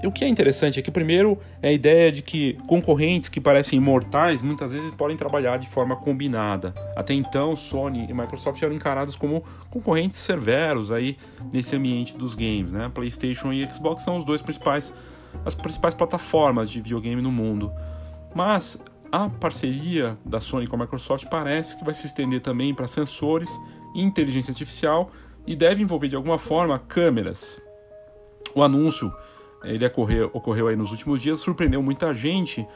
E 0.02 0.06
o 0.06 0.12
que 0.12 0.24
é 0.24 0.28
interessante 0.28 0.78
é 0.78 0.82
que, 0.82 0.90
primeiro, 0.90 1.38
é 1.62 1.70
a 1.70 1.72
ideia 1.72 2.12
de 2.12 2.22
que 2.22 2.52
concorrentes 2.68 3.30
que 3.30 3.40
parecem 3.40 3.78
imortais 3.78 4.42
muitas 4.42 4.70
vezes 4.70 4.90
podem 4.92 5.16
trabalhar 5.16 5.56
de 5.56 5.66
forma 5.66 5.96
combinada. 5.96 6.74
Até 6.94 7.14
então, 7.14 7.56
Sony 7.56 8.06
e 8.08 8.12
Microsoft 8.12 8.62
eram 8.62 8.74
encarados 8.74 9.16
como 9.16 9.42
concorrentes 9.70 10.18
severos 10.18 10.92
aí 10.92 11.16
nesse 11.50 11.74
ambiente 11.74 12.16
dos 12.16 12.34
games. 12.34 12.72
Né? 12.72 12.90
PlayStation 12.94 13.50
e 13.50 13.66
Xbox 13.72 14.02
são 14.02 14.16
os 14.16 14.22
dois 14.22 14.42
principais, 14.42 14.94
as 15.46 15.54
principais 15.54 15.94
plataformas 15.94 16.70
de 16.70 16.80
videogame 16.80 17.22
no 17.22 17.32
mundo. 17.32 17.72
Mas 18.34 18.80
a 19.10 19.30
parceria 19.30 20.16
da 20.24 20.40
Sony 20.40 20.66
com 20.66 20.76
a 20.76 20.80
Microsoft 20.80 21.26
parece 21.28 21.76
que 21.76 21.84
vai 21.84 21.94
se 21.94 22.06
estender 22.06 22.40
também 22.40 22.72
para 22.74 22.86
sensores 22.86 23.58
e 23.96 24.02
inteligência 24.02 24.52
artificial 24.52 25.10
e 25.48 25.56
deve 25.56 25.82
envolver 25.82 26.08
de 26.08 26.14
alguma 26.14 26.36
forma 26.36 26.78
câmeras. 26.78 27.58
O 28.54 28.62
anúncio 28.62 29.10
ele 29.64 29.84
ocorreu, 29.86 30.30
ocorreu 30.34 30.68
aí 30.68 30.76
nos 30.76 30.90
últimos 30.90 31.22
dias, 31.22 31.40
surpreendeu 31.40 31.82
muita 31.82 32.12
gente. 32.12 32.68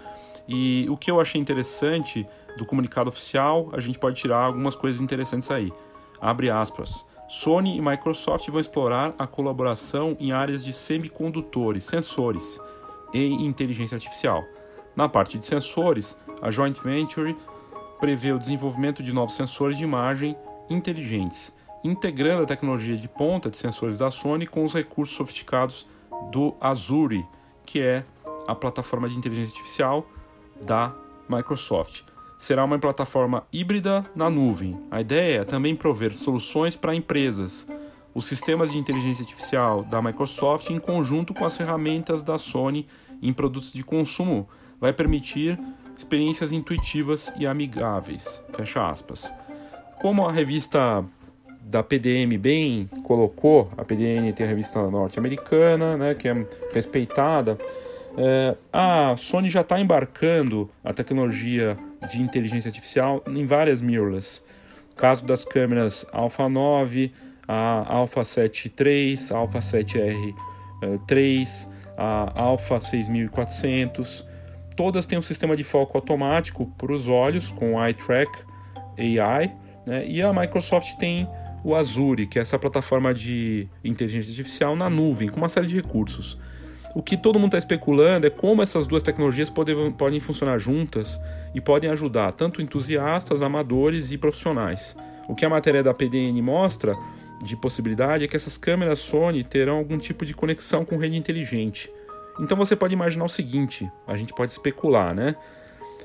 E 0.49 0.87
o 0.89 0.97
que 0.97 1.11
eu 1.11 1.21
achei 1.21 1.39
interessante 1.39 2.27
do 2.57 2.65
comunicado 2.65 3.11
oficial, 3.11 3.69
a 3.75 3.79
gente 3.79 3.99
pode 3.99 4.19
tirar 4.19 4.39
algumas 4.39 4.75
coisas 4.75 5.03
interessantes 5.03 5.51
aí. 5.51 5.71
Abre 6.19 6.49
aspas. 6.49 7.07
Sony 7.29 7.77
e 7.77 7.81
Microsoft 7.83 8.49
vão 8.49 8.59
explorar 8.59 9.15
a 9.19 9.27
colaboração 9.27 10.17
em 10.19 10.33
áreas 10.33 10.65
de 10.65 10.73
semicondutores, 10.73 11.85
sensores 11.85 12.59
e 13.13 13.23
inteligência 13.45 13.97
artificial. 13.97 14.43
Na 14.97 15.11
parte 15.11 15.39
de 15.39 15.45
sensores, 15.45 16.19
a 16.41 16.51
joint 16.51 16.79
venture 16.83 17.37
prevê 18.01 18.33
o 18.33 18.39
desenvolvimento 18.39 19.03
de 19.03 19.13
novos 19.13 19.35
sensores 19.35 19.77
de 19.77 19.85
imagem 19.85 20.35
inteligentes, 20.71 21.55
integrando 21.85 22.43
a 22.43 22.47
tecnologia 22.47 22.97
de 22.97 23.09
ponta 23.09 23.51
de 23.51 23.57
sensores 23.57 23.99
da 23.99 24.11
Sony 24.11 24.47
com 24.47 24.65
os 24.65 24.75
recursos 24.75 25.17
sofisticados 25.17 25.87
do 26.31 26.55
Azure, 26.61 27.27
que 27.65 27.81
é 27.81 28.05
a 28.47 28.55
plataforma 28.55 29.09
de 29.09 29.17
inteligência 29.17 29.57
artificial 29.57 30.07
da 30.65 30.95
Microsoft. 31.29 32.03
Será 32.39 32.65
uma 32.65 32.79
plataforma 32.79 33.47
híbrida 33.53 34.05
na 34.15 34.29
nuvem. 34.29 34.77
A 34.91 35.01
ideia 35.01 35.43
é 35.43 35.45
também 35.45 35.77
prover 35.77 36.13
soluções 36.13 36.77
para 36.77 36.95
empresas. 36.95 37.69
Os 38.15 38.27
sistemas 38.27 38.73
de 38.73 38.79
inteligência 38.79 39.23
artificial 39.23 39.85
da 39.85 40.03
Microsoft, 40.03 40.69
em 40.71 40.79
conjunto 40.79 41.33
com 41.33 41.45
as 41.45 41.57
ferramentas 41.57 42.23
da 42.23 42.37
Sony 42.37 42.87
em 43.23 43.33
produtos 43.33 43.73
de 43.73 43.85
consumo, 43.85 44.49
vai 44.81 44.93
permitir 44.93 45.59
experiências 45.97 46.51
intuitivas 46.51 47.33
e 47.39 47.47
amigáveis. 47.47 48.45
Fecha 48.53 48.91
aspas. 48.91 49.33
Como 50.01 50.27
a 50.27 50.33
revista 50.33 51.05
da 51.65 51.83
PDM 51.83 52.37
bem 52.39 52.89
colocou, 53.05 53.71
a 53.77 53.85
PDN 53.85 54.33
tem 54.33 54.45
a 54.45 54.49
revista 54.49 54.83
norte-americana, 54.91 55.97
né, 55.97 56.15
que 56.15 56.29
é 56.29 56.47
respeitada, 56.73 57.57
é, 58.17 58.55
a 58.73 59.15
Sony 59.17 59.49
já 59.49 59.63
está 59.63 59.81
embarcando 59.81 60.69
a 60.85 60.93
tecnologia 60.93 61.79
de 62.11 62.21
inteligência 62.21 62.69
artificial 62.69 63.23
em 63.27 63.47
várias 63.47 63.81
mirrorless. 63.81 64.43
Caso 64.97 65.25
das 65.25 65.45
câmeras 65.45 66.05
Alpha 66.13 66.49
9, 66.49 67.13
a 67.49 67.93
Alpha 67.93 68.25
7 68.25 68.73
III, 68.79 69.17
a 69.31 69.37
Alpha 69.37 69.59
7R 69.61 70.35
3, 71.07 71.71
a 71.97 72.41
Alpha 72.41 72.81
6400, 72.81 74.27
todas 74.77 75.07
têm 75.07 75.19
um 75.19 75.23
sistema 75.23 75.57
de 75.57 75.65
foco 75.65 75.97
automático 75.97 76.67
para 76.77 76.93
os 76.93 77.09
olhos 77.09 77.51
com 77.51 77.83
Eye 77.83 77.95
Track 77.95 78.31
AI, 78.99 79.55
né? 79.87 80.07
e 80.07 80.21
a 80.23 80.33
Microsoft 80.33 80.97
tem 80.99 81.27
o 81.65 81.75
Azure, 81.75 82.27
que 82.27 82.39
é 82.39 82.43
essa 82.43 82.59
plataforma 82.59 83.15
de 83.15 83.69
inteligência 83.85 84.31
artificial 84.31 84.75
na 84.75 84.91
nuvem, 84.91 85.29
com 85.29 85.39
uma 85.39 85.49
série 85.49 85.67
de 85.67 85.77
recursos. 85.77 86.39
O 86.95 87.03
que 87.03 87.17
todo 87.17 87.39
mundo 87.39 87.49
está 87.49 87.59
especulando 87.59 88.27
é 88.27 88.31
como 88.31 88.63
essas 88.63 88.87
duas 88.87 89.03
tecnologias 89.03 89.49
podem, 89.49 89.91
podem 89.93 90.21
funcionar 90.21 90.59
juntas 90.59 91.19
e 91.55 91.61
podem 91.61 91.91
ajudar 91.91 92.33
tanto 92.33 92.61
entusiastas, 92.61 93.41
amadores 93.41 94.11
e 94.11 94.19
profissionais. 94.19 94.97
O 95.27 95.35
que 95.35 95.47
a 95.47 95.49
matéria 95.49 95.83
da 95.83 95.95
PDN 95.95 96.43
mostra 96.43 96.95
de 97.43 97.57
possibilidade 97.57 98.25
é 98.25 98.29
que 98.29 98.37
essas 98.37 98.59
câmeras 98.59 98.99
Sony 98.99 99.43
terão 99.43 99.77
algum 99.77 99.99
tipo 99.99 100.27
de 100.27 100.35
conexão 100.35 100.85
com 100.85 100.99
rede 100.99 101.17
inteligente. 101.17 101.91
Então 102.39 102.57
você 102.57 102.77
pode 102.77 102.93
imaginar 102.93 103.25
o 103.25 103.29
seguinte: 103.29 103.91
a 104.07 104.17
gente 104.17 104.35
pode 104.35 104.53
especular, 104.53 105.15
né? 105.15 105.35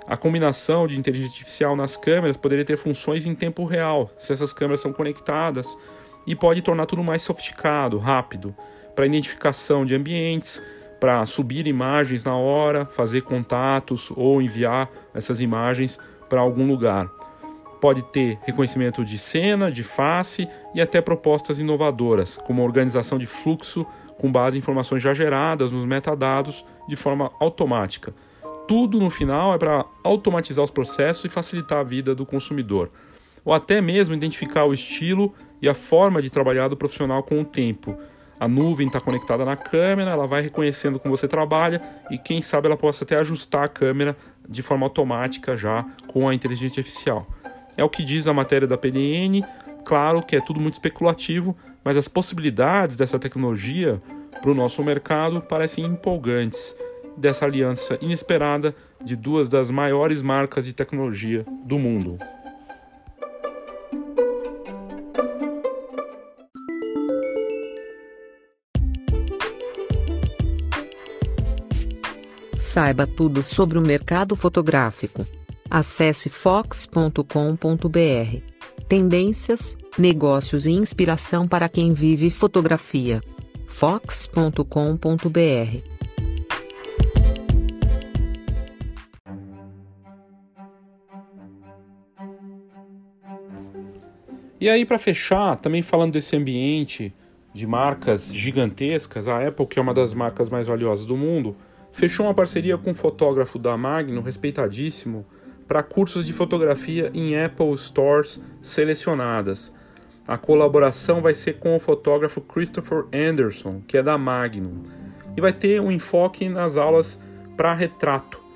A 0.08 0.16
combinação 0.16 0.88
de 0.88 0.98
inteligência 0.98 1.34
artificial 1.34 1.76
nas 1.76 1.98
câmeras 1.98 2.38
poderia 2.38 2.64
ter 2.64 2.78
funções 2.78 3.26
em 3.26 3.36
tempo 3.36 3.66
real, 3.66 4.10
se 4.18 4.32
essas 4.32 4.54
câmeras 4.54 4.80
são 4.80 4.94
conectadas, 4.94 5.78
e 6.26 6.34
pode 6.34 6.62
tornar 6.62 6.86
tudo 6.86 7.04
mais 7.04 7.22
sofisticado, 7.22 7.98
rápido, 7.98 8.56
para 8.96 9.06
identificação 9.06 9.86
de 9.86 9.94
ambientes, 9.94 10.64
para 10.98 11.26
subir 11.26 11.68
imagens 11.68 12.24
na 12.24 12.38
hora, 12.38 12.86
fazer 12.86 13.22
contatos 13.22 14.10
ou 14.16 14.42
enviar 14.42 14.90
essas 15.14 15.42
imagens 15.42 16.00
para 16.30 16.40
algum 16.40 16.66
lugar. 16.66 17.06
Pode 17.82 18.02
ter 18.04 18.40
reconhecimento 18.44 19.04
de 19.04 19.18
cena, 19.18 19.70
de 19.70 19.84
face 19.84 20.48
e 20.74 20.80
até 20.80 21.02
propostas 21.02 21.60
inovadoras, 21.60 22.38
como 22.38 22.64
organização 22.64 23.18
de 23.18 23.26
fluxo 23.26 23.86
com 24.18 24.32
base 24.32 24.56
em 24.56 24.60
informações 24.60 25.04
já 25.04 25.14
geradas 25.14 25.72
nos 25.72 25.86
metadados 25.86 26.66
de 26.88 26.96
forma 26.96 27.30
automática 27.42 28.14
tudo 28.68 29.00
no 29.00 29.10
final 29.10 29.54
é 29.54 29.58
para 29.58 29.86
automatizar 30.04 30.64
os 30.64 30.72
processos 30.72 31.26
e 31.26 31.30
facilitar 31.30 31.80
a 31.80 31.84
vida 31.84 32.14
do 32.14 32.26
consumidor, 32.26 32.92
ou 33.46 33.54
até 33.54 33.80
mesmo 33.80 34.14
identificar 34.14 34.66
o 34.66 34.74
estilo 34.74 35.34
e 35.62 35.70
a 35.70 35.74
forma 35.74 36.22
de 36.22 36.30
trabalhar 36.30 36.68
do 36.68 36.76
profissional 36.76 37.24
com 37.24 37.42
o 37.42 37.46
tempo. 37.46 37.98
A 38.40 38.48
nuvem 38.48 38.88
está 38.88 39.00
conectada 39.00 39.44
na 39.44 39.56
câmera, 39.56 40.12
ela 40.12 40.28
vai 40.28 40.42
reconhecendo 40.42 41.00
como 41.00 41.16
você 41.16 41.28
trabalha 41.28 41.82
e 42.12 42.18
quem 42.18 42.42
sabe 42.42 42.68
ela 42.68 42.78
possa 42.78 43.04
até 43.04 43.16
ajustar 43.16 43.64
a 43.64 43.68
câmera 43.68 44.16
de 44.48 44.62
forma 44.62 44.86
automática 44.86 45.58
já 45.58 45.84
com 46.08 46.30
a 46.30 46.36
inteligência 46.36 46.80
artificial. 46.80 47.26
É 47.76 47.84
o 47.84 47.90
que 47.90 48.04
diz 48.04 48.28
a 48.28 48.34
matéria 48.34 48.68
da 48.68 48.78
PDN. 48.78 49.44
Claro 49.84 50.22
que 50.22 50.36
é 50.36 50.42
tudo 50.42 50.60
muito 50.60 50.76
especulativo, 50.76 51.58
mas 51.84 51.98
as 51.98 52.08
possibilidades 52.08 52.96
dessa 52.96 53.18
tecnologia 53.18 54.02
para 54.42 54.52
o 54.52 54.54
nosso 54.54 54.84
mercado 54.84 55.42
parecem 55.42 55.86
empolgantes 55.86 56.76
dessa 57.18 57.46
aliança 57.46 57.98
inesperada 58.00 58.76
de 59.04 59.16
duas 59.16 59.50
das 59.50 59.72
maiores 59.72 60.22
marcas 60.22 60.66
de 60.66 60.74
tecnologia 60.74 61.46
do 61.66 61.80
mundo. 61.80 62.18
Saiba 72.56 73.08
tudo 73.08 73.42
sobre 73.42 73.78
o 73.78 73.82
mercado 73.82 74.36
fotográfico. 74.36 75.26
Acesse 75.70 76.30
fox.com.br. 76.30 77.18
Tendências, 78.88 79.76
negócios 79.98 80.66
e 80.66 80.72
inspiração 80.72 81.48
para 81.48 81.68
quem 81.68 81.94
vive 81.94 82.30
fotografia. 82.30 83.22
fox.com.br 83.68 84.58
E 94.60 94.70
aí, 94.70 94.86
para 94.86 94.98
fechar, 94.98 95.56
também 95.58 95.84
falando 95.84 96.14
desse 96.14 96.36
ambiente 96.36 97.14
de 97.54 97.68
marcas 97.68 98.34
gigantescas, 98.34 99.28
a 99.28 99.48
Apple, 99.48 99.68
que 99.68 99.78
é 99.78 99.82
uma 99.82 99.94
das 99.94 100.14
marcas 100.14 100.50
mais 100.50 100.66
valiosas 100.66 101.06
do 101.06 101.16
mundo, 101.16 101.56
fechou 101.92 102.26
uma 102.26 102.34
parceria 102.34 102.78
com 102.78 102.90
um 102.92 102.94
fotógrafo 102.94 103.60
da 103.60 103.78
Magnum, 103.78 104.22
respeitadíssimo, 104.22 105.26
para 105.68 105.84
cursos 105.84 106.26
de 106.26 106.34
fotografia 106.34 107.12
em 107.14 107.40
Apple 107.40 107.78
Stores 107.78 108.42
selecionadas. 108.62 109.76
A 110.28 110.38
colaboração 110.38 111.22
vai 111.22 111.34
ser 111.34 111.54
com 111.60 111.76
o 111.76 111.80
fotógrafo 111.80 112.42
Christopher 112.42 113.06
Anderson, 113.14 113.82
que 113.88 113.98
é 113.98 114.04
da 114.04 114.18
Magnum, 114.18 114.82
e 115.36 115.42
vai 115.42 115.54
ter 115.54 115.80
um 115.80 115.92
enfoque 115.92 116.50
nas 116.50 116.78
aulas 116.78 117.22
para 117.56 117.74
retrato. 117.74 118.47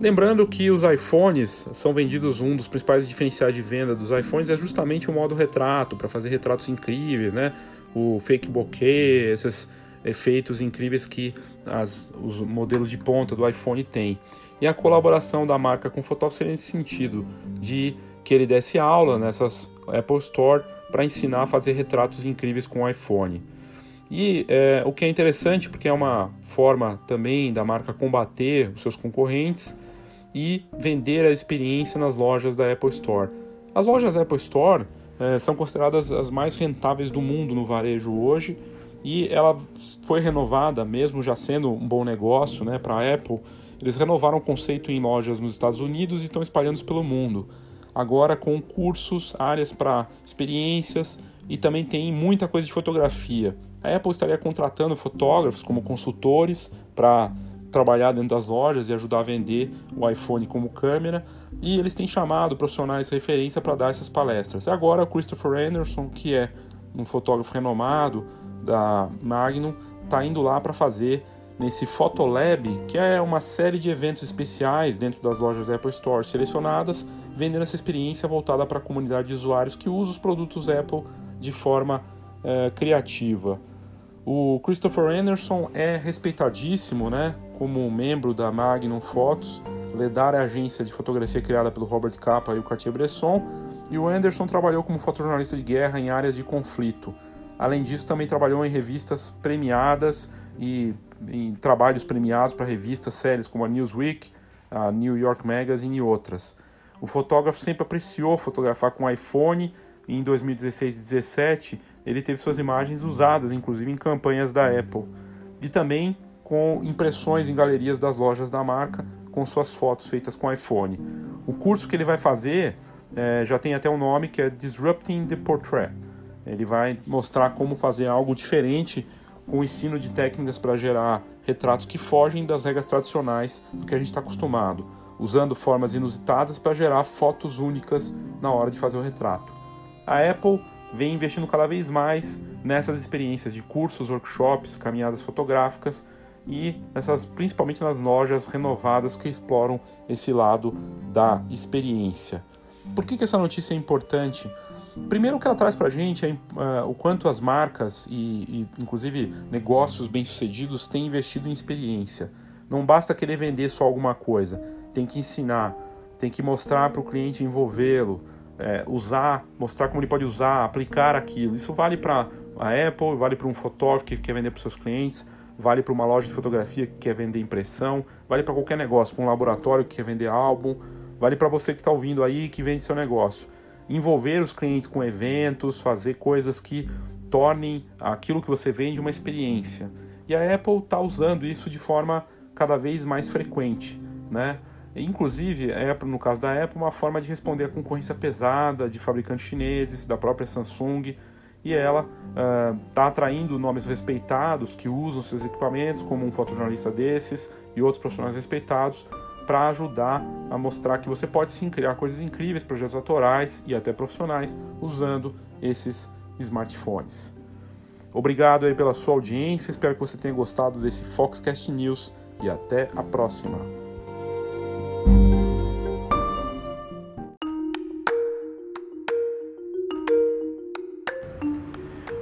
Lembrando 0.00 0.46
que 0.46 0.70
os 0.70 0.82
iPhones 0.82 1.68
são 1.74 1.92
vendidos, 1.92 2.40
um 2.40 2.56
dos 2.56 2.66
principais 2.66 3.06
diferenciais 3.06 3.54
de 3.54 3.60
venda 3.60 3.94
dos 3.94 4.10
iPhones 4.10 4.48
é 4.48 4.56
justamente 4.56 5.10
o 5.10 5.12
modo 5.12 5.34
retrato, 5.34 5.96
para 5.96 6.08
fazer 6.08 6.30
retratos 6.30 6.68
incríveis, 6.68 7.34
né? 7.34 7.52
O 7.94 8.18
fake 8.20 8.48
bokeh, 8.48 9.30
esses 9.32 9.68
efeitos 10.04 10.60
incríveis 10.60 11.06
que 11.06 11.34
as, 11.66 12.12
os 12.22 12.40
modelos 12.40 12.90
de 12.90 12.96
ponta 12.96 13.36
do 13.36 13.46
iPhone 13.46 13.84
têm. 13.84 14.18
E 14.60 14.66
a 14.66 14.72
colaboração 14.72 15.46
da 15.46 15.58
marca 15.58 15.90
com 15.90 16.00
o 16.00 16.02
Photoshop 16.02 16.34
seria 16.34 16.52
nesse 16.52 16.70
sentido, 16.70 17.26
de 17.60 17.94
que 18.24 18.32
ele 18.32 18.46
desse 18.46 18.78
aula 18.78 19.18
nessas 19.18 19.70
Apple 19.86 20.16
Store 20.18 20.62
para 20.90 21.04
ensinar 21.04 21.42
a 21.42 21.46
fazer 21.46 21.72
retratos 21.72 22.24
incríveis 22.24 22.66
com 22.66 22.82
o 22.82 22.88
iPhone. 22.88 23.42
E 24.10 24.44
é, 24.48 24.82
o 24.86 24.92
que 24.92 25.04
é 25.04 25.08
interessante, 25.08 25.68
porque 25.68 25.88
é 25.88 25.92
uma 25.92 26.30
forma 26.42 27.00
também 27.06 27.52
da 27.52 27.64
marca 27.64 27.92
combater 27.92 28.70
os 28.74 28.82
seus 28.82 28.96
concorrentes 28.96 29.76
e 30.34 30.64
vender 30.78 31.24
a 31.24 31.30
experiência 31.30 31.98
nas 31.98 32.16
lojas 32.16 32.56
da 32.56 32.70
Apple 32.70 32.90
Store. 32.90 33.30
As 33.74 33.86
lojas 33.86 34.14
da 34.14 34.22
Apple 34.22 34.36
Store 34.36 34.86
é, 35.18 35.38
são 35.38 35.54
consideradas 35.54 36.10
as 36.10 36.30
mais 36.30 36.56
rentáveis 36.56 37.10
do 37.10 37.20
mundo 37.20 37.54
no 37.54 37.64
varejo 37.64 38.12
hoje 38.12 38.56
e 39.04 39.28
ela 39.28 39.56
foi 40.04 40.20
renovada, 40.20 40.84
mesmo 40.84 41.22
já 41.22 41.34
sendo 41.34 41.70
um 41.70 41.88
bom 41.88 42.04
negócio 42.04 42.64
né, 42.64 42.78
para 42.78 42.94
a 42.94 43.14
Apple. 43.14 43.40
Eles 43.80 43.96
renovaram 43.96 44.38
o 44.38 44.40
conceito 44.40 44.90
em 44.90 45.00
lojas 45.00 45.40
nos 45.40 45.52
Estados 45.52 45.80
Unidos 45.80 46.22
e 46.22 46.26
estão 46.26 46.40
espalhando 46.40 46.82
pelo 46.84 47.02
mundo. 47.02 47.48
Agora 47.94 48.36
com 48.36 48.60
cursos, 48.60 49.34
áreas 49.38 49.72
para 49.72 50.06
experiências 50.24 51.18
e 51.48 51.56
também 51.56 51.84
tem 51.84 52.12
muita 52.12 52.46
coisa 52.48 52.66
de 52.66 52.72
fotografia. 52.72 53.56
A 53.82 53.96
Apple 53.96 54.12
estaria 54.12 54.38
contratando 54.38 54.94
fotógrafos 54.94 55.62
como 55.62 55.82
consultores 55.82 56.70
para 56.94 57.32
trabalhar 57.72 58.12
dentro 58.12 58.36
das 58.36 58.46
lojas 58.46 58.88
e 58.88 58.94
ajudar 58.94 59.20
a 59.20 59.22
vender 59.22 59.72
o 59.96 60.08
iPhone 60.08 60.46
como 60.46 60.68
câmera. 60.68 61.24
E 61.60 61.78
eles 61.78 61.94
têm 61.94 62.06
chamado 62.06 62.56
profissionais 62.56 63.08
de 63.08 63.14
referência 63.14 63.60
para 63.60 63.74
dar 63.74 63.90
essas 63.90 64.08
palestras. 64.08 64.68
Agora 64.68 65.04
Christopher 65.06 65.68
Anderson, 65.68 66.08
que 66.08 66.34
é 66.34 66.52
um 66.94 67.04
fotógrafo 67.04 67.52
renomado 67.52 68.24
da 68.62 69.08
Magnum, 69.20 69.74
está 70.04 70.24
indo 70.24 70.42
lá 70.42 70.60
para 70.60 70.72
fazer 70.72 71.24
nesse 71.58 71.86
Photolab, 71.86 72.68
que 72.88 72.98
é 72.98 73.20
uma 73.20 73.40
série 73.40 73.78
de 73.78 73.88
eventos 73.90 74.22
especiais 74.22 74.96
dentro 74.96 75.22
das 75.22 75.38
lojas 75.38 75.70
Apple 75.70 75.90
Store 75.90 76.24
selecionadas, 76.24 77.06
vendendo 77.34 77.62
essa 77.62 77.76
experiência 77.76 78.28
voltada 78.28 78.66
para 78.66 78.78
a 78.78 78.80
comunidade 78.80 79.28
de 79.28 79.34
usuários 79.34 79.76
que 79.76 79.88
usa 79.88 80.10
os 80.10 80.18
produtos 80.18 80.68
Apple 80.68 81.04
de 81.38 81.52
forma 81.52 82.02
é, 82.44 82.70
criativa. 82.70 83.60
O 84.24 84.60
Christopher 84.60 85.06
Anderson 85.06 85.70
é 85.74 85.96
respeitadíssimo, 85.96 87.10
né, 87.10 87.34
como 87.62 87.88
membro 87.88 88.34
da 88.34 88.50
Magnum 88.50 89.00
Photos. 89.00 89.62
Ledar 89.94 90.34
é 90.34 90.38
a 90.38 90.42
agência 90.42 90.84
de 90.84 90.92
fotografia 90.92 91.40
criada 91.40 91.70
pelo 91.70 91.86
Robert 91.86 92.18
Capa 92.18 92.52
e 92.56 92.58
o 92.58 92.62
Cartier-Bresson. 92.64 93.40
E 93.88 93.96
o 93.96 94.08
Anderson 94.08 94.46
trabalhou 94.46 94.82
como 94.82 94.98
fotojornalista 94.98 95.56
de 95.56 95.62
guerra 95.62 96.00
em 96.00 96.10
áreas 96.10 96.34
de 96.34 96.42
conflito. 96.42 97.14
Além 97.56 97.84
disso, 97.84 98.04
também 98.04 98.26
trabalhou 98.26 98.66
em 98.66 98.68
revistas 98.68 99.30
premiadas 99.40 100.28
e 100.58 100.92
em 101.28 101.54
trabalhos 101.54 102.02
premiados 102.02 102.52
para 102.52 102.66
revistas 102.66 103.14
sérias 103.14 103.46
como 103.46 103.64
a 103.64 103.68
Newsweek, 103.68 104.32
a 104.68 104.90
New 104.90 105.16
York 105.16 105.46
Magazine 105.46 105.98
e 105.98 106.02
outras. 106.02 106.58
O 107.00 107.06
fotógrafo 107.06 107.60
sempre 107.60 107.84
apreciou 107.84 108.36
fotografar 108.36 108.90
com 108.90 109.08
iPhone 109.08 109.72
e 110.08 110.18
em 110.18 110.22
2016 110.24 110.94
e 110.94 110.98
2017 110.98 111.80
ele 112.04 112.22
teve 112.22 112.38
suas 112.38 112.58
imagens 112.58 113.04
usadas, 113.04 113.52
inclusive 113.52 113.88
em 113.88 113.96
campanhas 113.96 114.52
da 114.52 114.66
Apple, 114.66 115.04
e 115.60 115.68
também 115.68 116.16
com 116.52 116.82
impressões 116.84 117.48
em 117.48 117.54
galerias 117.54 117.98
das 117.98 118.18
lojas 118.18 118.50
da 118.50 118.62
marca 118.62 119.06
com 119.30 119.46
suas 119.46 119.74
fotos 119.74 120.06
feitas 120.08 120.36
com 120.36 120.52
iPhone. 120.52 121.00
O 121.46 121.54
curso 121.54 121.88
que 121.88 121.96
ele 121.96 122.04
vai 122.04 122.18
fazer 122.18 122.76
é, 123.16 123.42
já 123.42 123.58
tem 123.58 123.72
até 123.72 123.88
um 123.88 123.96
nome 123.96 124.28
que 124.28 124.42
é 124.42 124.50
Disrupting 124.50 125.24
the 125.24 125.36
Portrait. 125.36 125.94
Ele 126.44 126.66
vai 126.66 127.00
mostrar 127.06 127.54
como 127.54 127.74
fazer 127.74 128.06
algo 128.06 128.34
diferente 128.34 129.08
com 129.46 129.60
o 129.60 129.64
ensino 129.64 129.98
de 129.98 130.10
técnicas 130.10 130.58
para 130.58 130.76
gerar 130.76 131.22
retratos 131.42 131.86
que 131.86 131.96
fogem 131.96 132.44
das 132.44 132.66
regras 132.66 132.84
tradicionais 132.84 133.62
do 133.72 133.86
que 133.86 133.94
a 133.94 133.98
gente 133.98 134.08
está 134.08 134.20
acostumado, 134.20 134.84
usando 135.18 135.54
formas 135.54 135.94
inusitadas 135.94 136.58
para 136.58 136.74
gerar 136.74 137.02
fotos 137.02 137.60
únicas 137.60 138.14
na 138.42 138.52
hora 138.52 138.70
de 138.70 138.78
fazer 138.78 138.98
o 138.98 139.00
retrato. 139.00 139.50
A 140.06 140.18
Apple 140.18 140.62
vem 140.92 141.14
investindo 141.14 141.46
cada 141.46 141.66
vez 141.66 141.88
mais 141.88 142.42
nessas 142.62 143.00
experiências 143.00 143.54
de 143.54 143.62
cursos, 143.62 144.10
workshops, 144.10 144.76
caminhadas 144.76 145.22
fotográficas 145.22 146.06
e 146.46 146.74
essas, 146.94 147.24
principalmente 147.24 147.82
nas 147.82 147.98
lojas 147.98 148.46
renovadas 148.46 149.16
que 149.16 149.28
exploram 149.28 149.80
esse 150.08 150.32
lado 150.32 150.72
da 151.12 151.42
experiência. 151.50 152.42
Por 152.94 153.04
que, 153.04 153.16
que 153.16 153.24
essa 153.24 153.38
notícia 153.38 153.74
é 153.74 153.76
importante? 153.76 154.50
Primeiro, 155.08 155.36
o 155.36 155.40
que 155.40 155.46
ela 155.46 155.56
traz 155.56 155.74
para 155.74 155.86
a 155.86 155.90
gente 155.90 156.26
é 156.26 156.32
uh, 156.32 156.88
o 156.88 156.94
quanto 156.94 157.28
as 157.28 157.40
marcas 157.40 158.06
e, 158.10 158.14
e, 158.14 158.68
inclusive, 158.78 159.32
negócios 159.50 160.08
bem-sucedidos 160.08 160.86
têm 160.86 161.06
investido 161.06 161.48
em 161.48 161.52
experiência. 161.52 162.30
Não 162.68 162.84
basta 162.84 163.14
querer 163.14 163.36
vender 163.36 163.68
só 163.68 163.84
alguma 163.84 164.14
coisa, 164.14 164.62
tem 164.92 165.06
que 165.06 165.18
ensinar, 165.18 165.74
tem 166.18 166.30
que 166.30 166.42
mostrar 166.42 166.90
para 166.90 167.00
o 167.00 167.04
cliente 167.04 167.42
envolvê-lo, 167.42 168.20
é, 168.58 168.84
usar, 168.86 169.44
mostrar 169.58 169.88
como 169.88 170.00
ele 170.00 170.06
pode 170.06 170.24
usar, 170.24 170.64
aplicar 170.64 171.16
aquilo. 171.16 171.56
Isso 171.56 171.72
vale 171.72 171.96
para 171.96 172.28
a 172.58 172.88
Apple, 172.88 173.16
vale 173.16 173.34
para 173.34 173.46
um 173.46 173.54
fotógrafo 173.54 174.04
que 174.04 174.16
quer 174.16 174.34
vender 174.34 174.50
para 174.50 174.60
seus 174.60 174.76
clientes, 174.76 175.26
vale 175.58 175.82
para 175.82 175.92
uma 175.92 176.04
loja 176.04 176.28
de 176.28 176.34
fotografia 176.34 176.86
que 176.86 176.94
quer 176.94 177.14
vender 177.14 177.40
impressão, 177.40 178.04
vale 178.28 178.42
para 178.42 178.54
qualquer 178.54 178.76
negócio, 178.76 179.14
para 179.14 179.24
um 179.24 179.28
laboratório 179.28 179.84
que 179.84 179.96
quer 179.96 180.04
vender 180.04 180.28
álbum, 180.28 180.76
vale 181.18 181.36
para 181.36 181.48
você 181.48 181.72
que 181.72 181.80
está 181.80 181.90
ouvindo 181.90 182.22
aí 182.22 182.48
que 182.48 182.62
vende 182.62 182.82
seu 182.82 182.94
negócio. 182.94 183.48
Envolver 183.88 184.42
os 184.42 184.52
clientes 184.52 184.86
com 184.86 185.02
eventos, 185.02 185.80
fazer 185.80 186.14
coisas 186.14 186.60
que 186.60 186.88
tornem 187.30 187.86
aquilo 188.00 188.40
que 188.40 188.48
você 188.48 188.70
vende 188.70 189.00
uma 189.00 189.10
experiência. 189.10 189.90
E 190.28 190.34
a 190.34 190.54
Apple 190.54 190.78
está 190.78 191.00
usando 191.00 191.46
isso 191.46 191.68
de 191.68 191.78
forma 191.78 192.26
cada 192.54 192.76
vez 192.76 193.04
mais 193.04 193.28
frequente, 193.28 194.00
né? 194.30 194.58
Inclusive, 194.94 195.72
a 195.72 195.92
Apple, 195.92 196.08
no 196.08 196.18
caso 196.18 196.40
da 196.40 196.62
Apple, 196.62 196.76
uma 196.78 196.90
forma 196.90 197.20
de 197.20 197.28
responder 197.28 197.64
à 197.64 197.68
concorrência 197.68 198.14
pesada 198.14 198.88
de 198.88 198.98
fabricantes 198.98 199.46
chineses, 199.46 200.04
da 200.04 200.18
própria 200.18 200.46
Samsung, 200.46 201.16
e 201.64 201.72
ela 201.72 202.06
está 202.88 203.04
uh, 203.04 203.08
atraindo 203.08 203.58
nomes 203.58 203.86
respeitados 203.86 204.74
que 204.74 204.88
usam 204.88 205.22
seus 205.22 205.44
equipamentos, 205.44 206.02
como 206.02 206.26
um 206.26 206.32
fotojornalista 206.32 206.90
desses 206.90 207.52
e 207.76 207.82
outros 207.82 208.00
profissionais 208.00 208.34
respeitados, 208.34 209.06
para 209.46 209.68
ajudar 209.68 210.24
a 210.50 210.56
mostrar 210.56 210.98
que 210.98 211.08
você 211.08 211.26
pode 211.26 211.52
sim 211.52 211.68
criar 211.68 211.94
coisas 211.94 212.20
incríveis, 212.20 212.62
projetos 212.62 212.94
autorais 212.94 213.62
e 213.66 213.74
até 213.74 213.92
profissionais 213.92 214.58
usando 214.80 215.34
esses 215.60 216.10
smartphones. 216.38 217.34
Obrigado 218.12 218.66
aí 218.66 218.74
pela 218.74 218.92
sua 218.92 219.14
audiência, 219.14 219.70
espero 219.70 219.94
que 219.94 220.00
você 220.00 220.18
tenha 220.18 220.34
gostado 220.34 220.78
desse 220.78 221.04
Foxcast 221.04 221.70
News 221.70 222.14
e 222.42 222.50
até 222.50 222.88
a 222.94 223.02
próxima. 223.02 223.81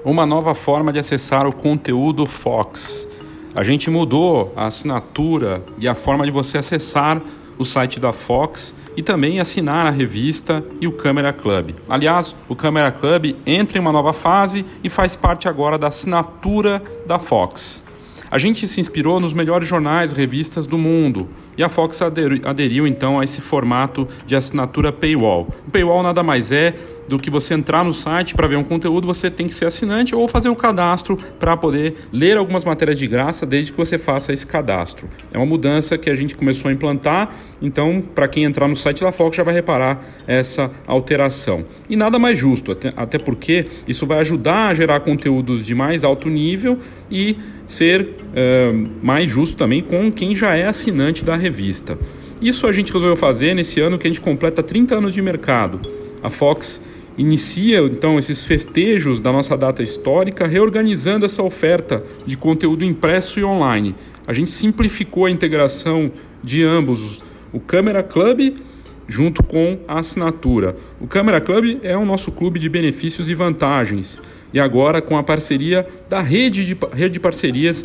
Uma 0.02 0.24
nova 0.24 0.54
forma 0.54 0.92
de 0.92 0.98
acessar 0.98 1.46
o 1.46 1.52
conteúdo 1.52 2.24
Fox. 2.24 3.06
A 3.54 3.62
gente 3.62 3.90
mudou 3.90 4.50
a 4.56 4.66
assinatura 4.66 5.62
e 5.78 5.86
a 5.86 5.94
forma 5.94 6.24
de 6.24 6.30
você 6.30 6.56
acessar 6.56 7.20
o 7.58 7.66
site 7.66 8.00
da 8.00 8.10
Fox 8.10 8.74
e 8.96 9.02
também 9.02 9.40
assinar 9.40 9.84
a 9.84 9.90
revista 9.90 10.64
e 10.80 10.86
o 10.86 10.92
Câmera 10.92 11.34
Club. 11.34 11.72
Aliás, 11.86 12.34
o 12.48 12.56
Câmera 12.56 12.90
Club 12.90 13.36
entra 13.44 13.76
em 13.76 13.80
uma 13.82 13.92
nova 13.92 14.14
fase 14.14 14.64
e 14.82 14.88
faz 14.88 15.16
parte 15.16 15.46
agora 15.46 15.76
da 15.76 15.88
assinatura 15.88 16.82
da 17.06 17.18
Fox. 17.18 17.84
A 18.30 18.38
gente 18.38 18.66
se 18.68 18.80
inspirou 18.80 19.20
nos 19.20 19.34
melhores 19.34 19.68
jornais 19.68 20.12
e 20.12 20.14
revistas 20.14 20.66
do 20.66 20.78
mundo 20.78 21.28
e 21.58 21.64
a 21.64 21.68
Fox 21.68 22.00
aderiu, 22.00 22.40
aderiu 22.44 22.86
então 22.86 23.18
a 23.18 23.24
esse 23.24 23.40
formato 23.40 24.08
de 24.24 24.36
assinatura 24.36 24.92
paywall. 24.92 25.48
O 25.66 25.70
paywall 25.70 26.02
nada 26.02 26.22
mais 26.22 26.52
é 26.52 26.74
do 27.10 27.18
que 27.18 27.28
você 27.28 27.54
entrar 27.54 27.84
no 27.84 27.92
site 27.92 28.34
para 28.34 28.46
ver 28.46 28.56
um 28.56 28.62
conteúdo, 28.62 29.06
você 29.06 29.28
tem 29.28 29.46
que 29.46 29.52
ser 29.52 29.66
assinante 29.66 30.14
ou 30.14 30.28
fazer 30.28 30.48
o 30.48 30.56
cadastro 30.56 31.18
para 31.38 31.56
poder 31.56 31.94
ler 32.12 32.36
algumas 32.36 32.64
matérias 32.64 32.98
de 32.98 33.06
graça 33.06 33.44
desde 33.44 33.72
que 33.72 33.76
você 33.76 33.98
faça 33.98 34.32
esse 34.32 34.46
cadastro. 34.46 35.08
É 35.32 35.36
uma 35.36 35.46
mudança 35.46 35.98
que 35.98 36.08
a 36.08 36.14
gente 36.14 36.36
começou 36.36 36.68
a 36.68 36.72
implantar, 36.72 37.34
então 37.60 38.02
para 38.14 38.28
quem 38.28 38.44
entrar 38.44 38.68
no 38.68 38.76
site 38.76 39.00
da 39.00 39.10
Fox 39.10 39.36
já 39.36 39.42
vai 39.42 39.52
reparar 39.52 40.02
essa 40.26 40.70
alteração. 40.86 41.66
E 41.88 41.96
nada 41.96 42.18
mais 42.18 42.38
justo, 42.38 42.72
até, 42.72 42.92
até 42.96 43.18
porque 43.18 43.66
isso 43.88 44.06
vai 44.06 44.20
ajudar 44.20 44.68
a 44.68 44.74
gerar 44.74 45.00
conteúdos 45.00 45.66
de 45.66 45.74
mais 45.74 46.04
alto 46.04 46.28
nível 46.28 46.78
e 47.10 47.36
ser 47.66 48.02
uh, 48.02 48.90
mais 49.02 49.28
justo 49.28 49.56
também 49.56 49.82
com 49.82 50.10
quem 50.12 50.36
já 50.36 50.54
é 50.54 50.66
assinante 50.66 51.24
da 51.24 51.34
revista. 51.34 51.98
Isso 52.40 52.66
a 52.66 52.72
gente 52.72 52.92
resolveu 52.92 53.16
fazer 53.16 53.52
nesse 53.54 53.80
ano 53.80 53.98
que 53.98 54.06
a 54.06 54.10
gente 54.10 54.20
completa 54.20 54.62
30 54.62 54.94
anos 54.94 55.12
de 55.12 55.20
mercado. 55.20 55.80
A 56.22 56.30
Fox 56.30 56.80
inicia 57.20 57.80
então 57.80 58.18
esses 58.18 58.44
festejos 58.44 59.20
da 59.20 59.30
nossa 59.30 59.54
data 59.54 59.82
histórica, 59.82 60.46
reorganizando 60.46 61.26
essa 61.26 61.42
oferta 61.42 62.02
de 62.24 62.34
conteúdo 62.34 62.82
impresso 62.82 63.38
e 63.38 63.44
online. 63.44 63.94
A 64.26 64.32
gente 64.32 64.50
simplificou 64.50 65.26
a 65.26 65.30
integração 65.30 66.10
de 66.42 66.64
ambos, 66.64 67.22
o 67.52 67.60
Câmera 67.60 68.02
Club 68.02 68.56
junto 69.06 69.42
com 69.42 69.78
a 69.86 69.98
assinatura. 69.98 70.76
O 70.98 71.06
Câmera 71.06 71.42
Club 71.42 71.80
é 71.82 71.94
o 71.94 72.06
nosso 72.06 72.32
clube 72.32 72.58
de 72.58 72.70
benefícios 72.70 73.28
e 73.28 73.34
vantagens. 73.34 74.18
E 74.54 74.58
agora 74.58 75.02
com 75.02 75.18
a 75.18 75.22
parceria 75.22 75.86
da 76.08 76.20
rede 76.20 76.64
de, 76.64 76.78
rede 76.92 77.14
de 77.14 77.20
parcerias 77.20 77.84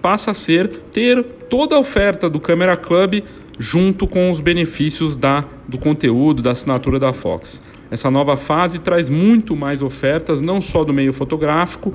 passa 0.00 0.30
a 0.30 0.34
ser 0.34 0.68
ter 0.92 1.22
toda 1.48 1.76
a 1.76 1.78
oferta 1.78 2.28
do 2.28 2.40
Camera 2.40 2.76
Club 2.76 3.22
junto 3.58 4.06
com 4.06 4.30
os 4.30 4.40
benefícios 4.40 5.16
da, 5.16 5.44
do 5.66 5.78
conteúdo, 5.78 6.42
da 6.42 6.52
assinatura 6.52 6.98
da 6.98 7.12
Fox. 7.12 7.60
Essa 7.90 8.10
nova 8.10 8.36
fase 8.36 8.78
traz 8.78 9.08
muito 9.08 9.56
mais 9.56 9.82
ofertas, 9.82 10.42
não 10.42 10.60
só 10.60 10.84
do 10.84 10.92
meio 10.92 11.12
fotográfico, 11.12 11.94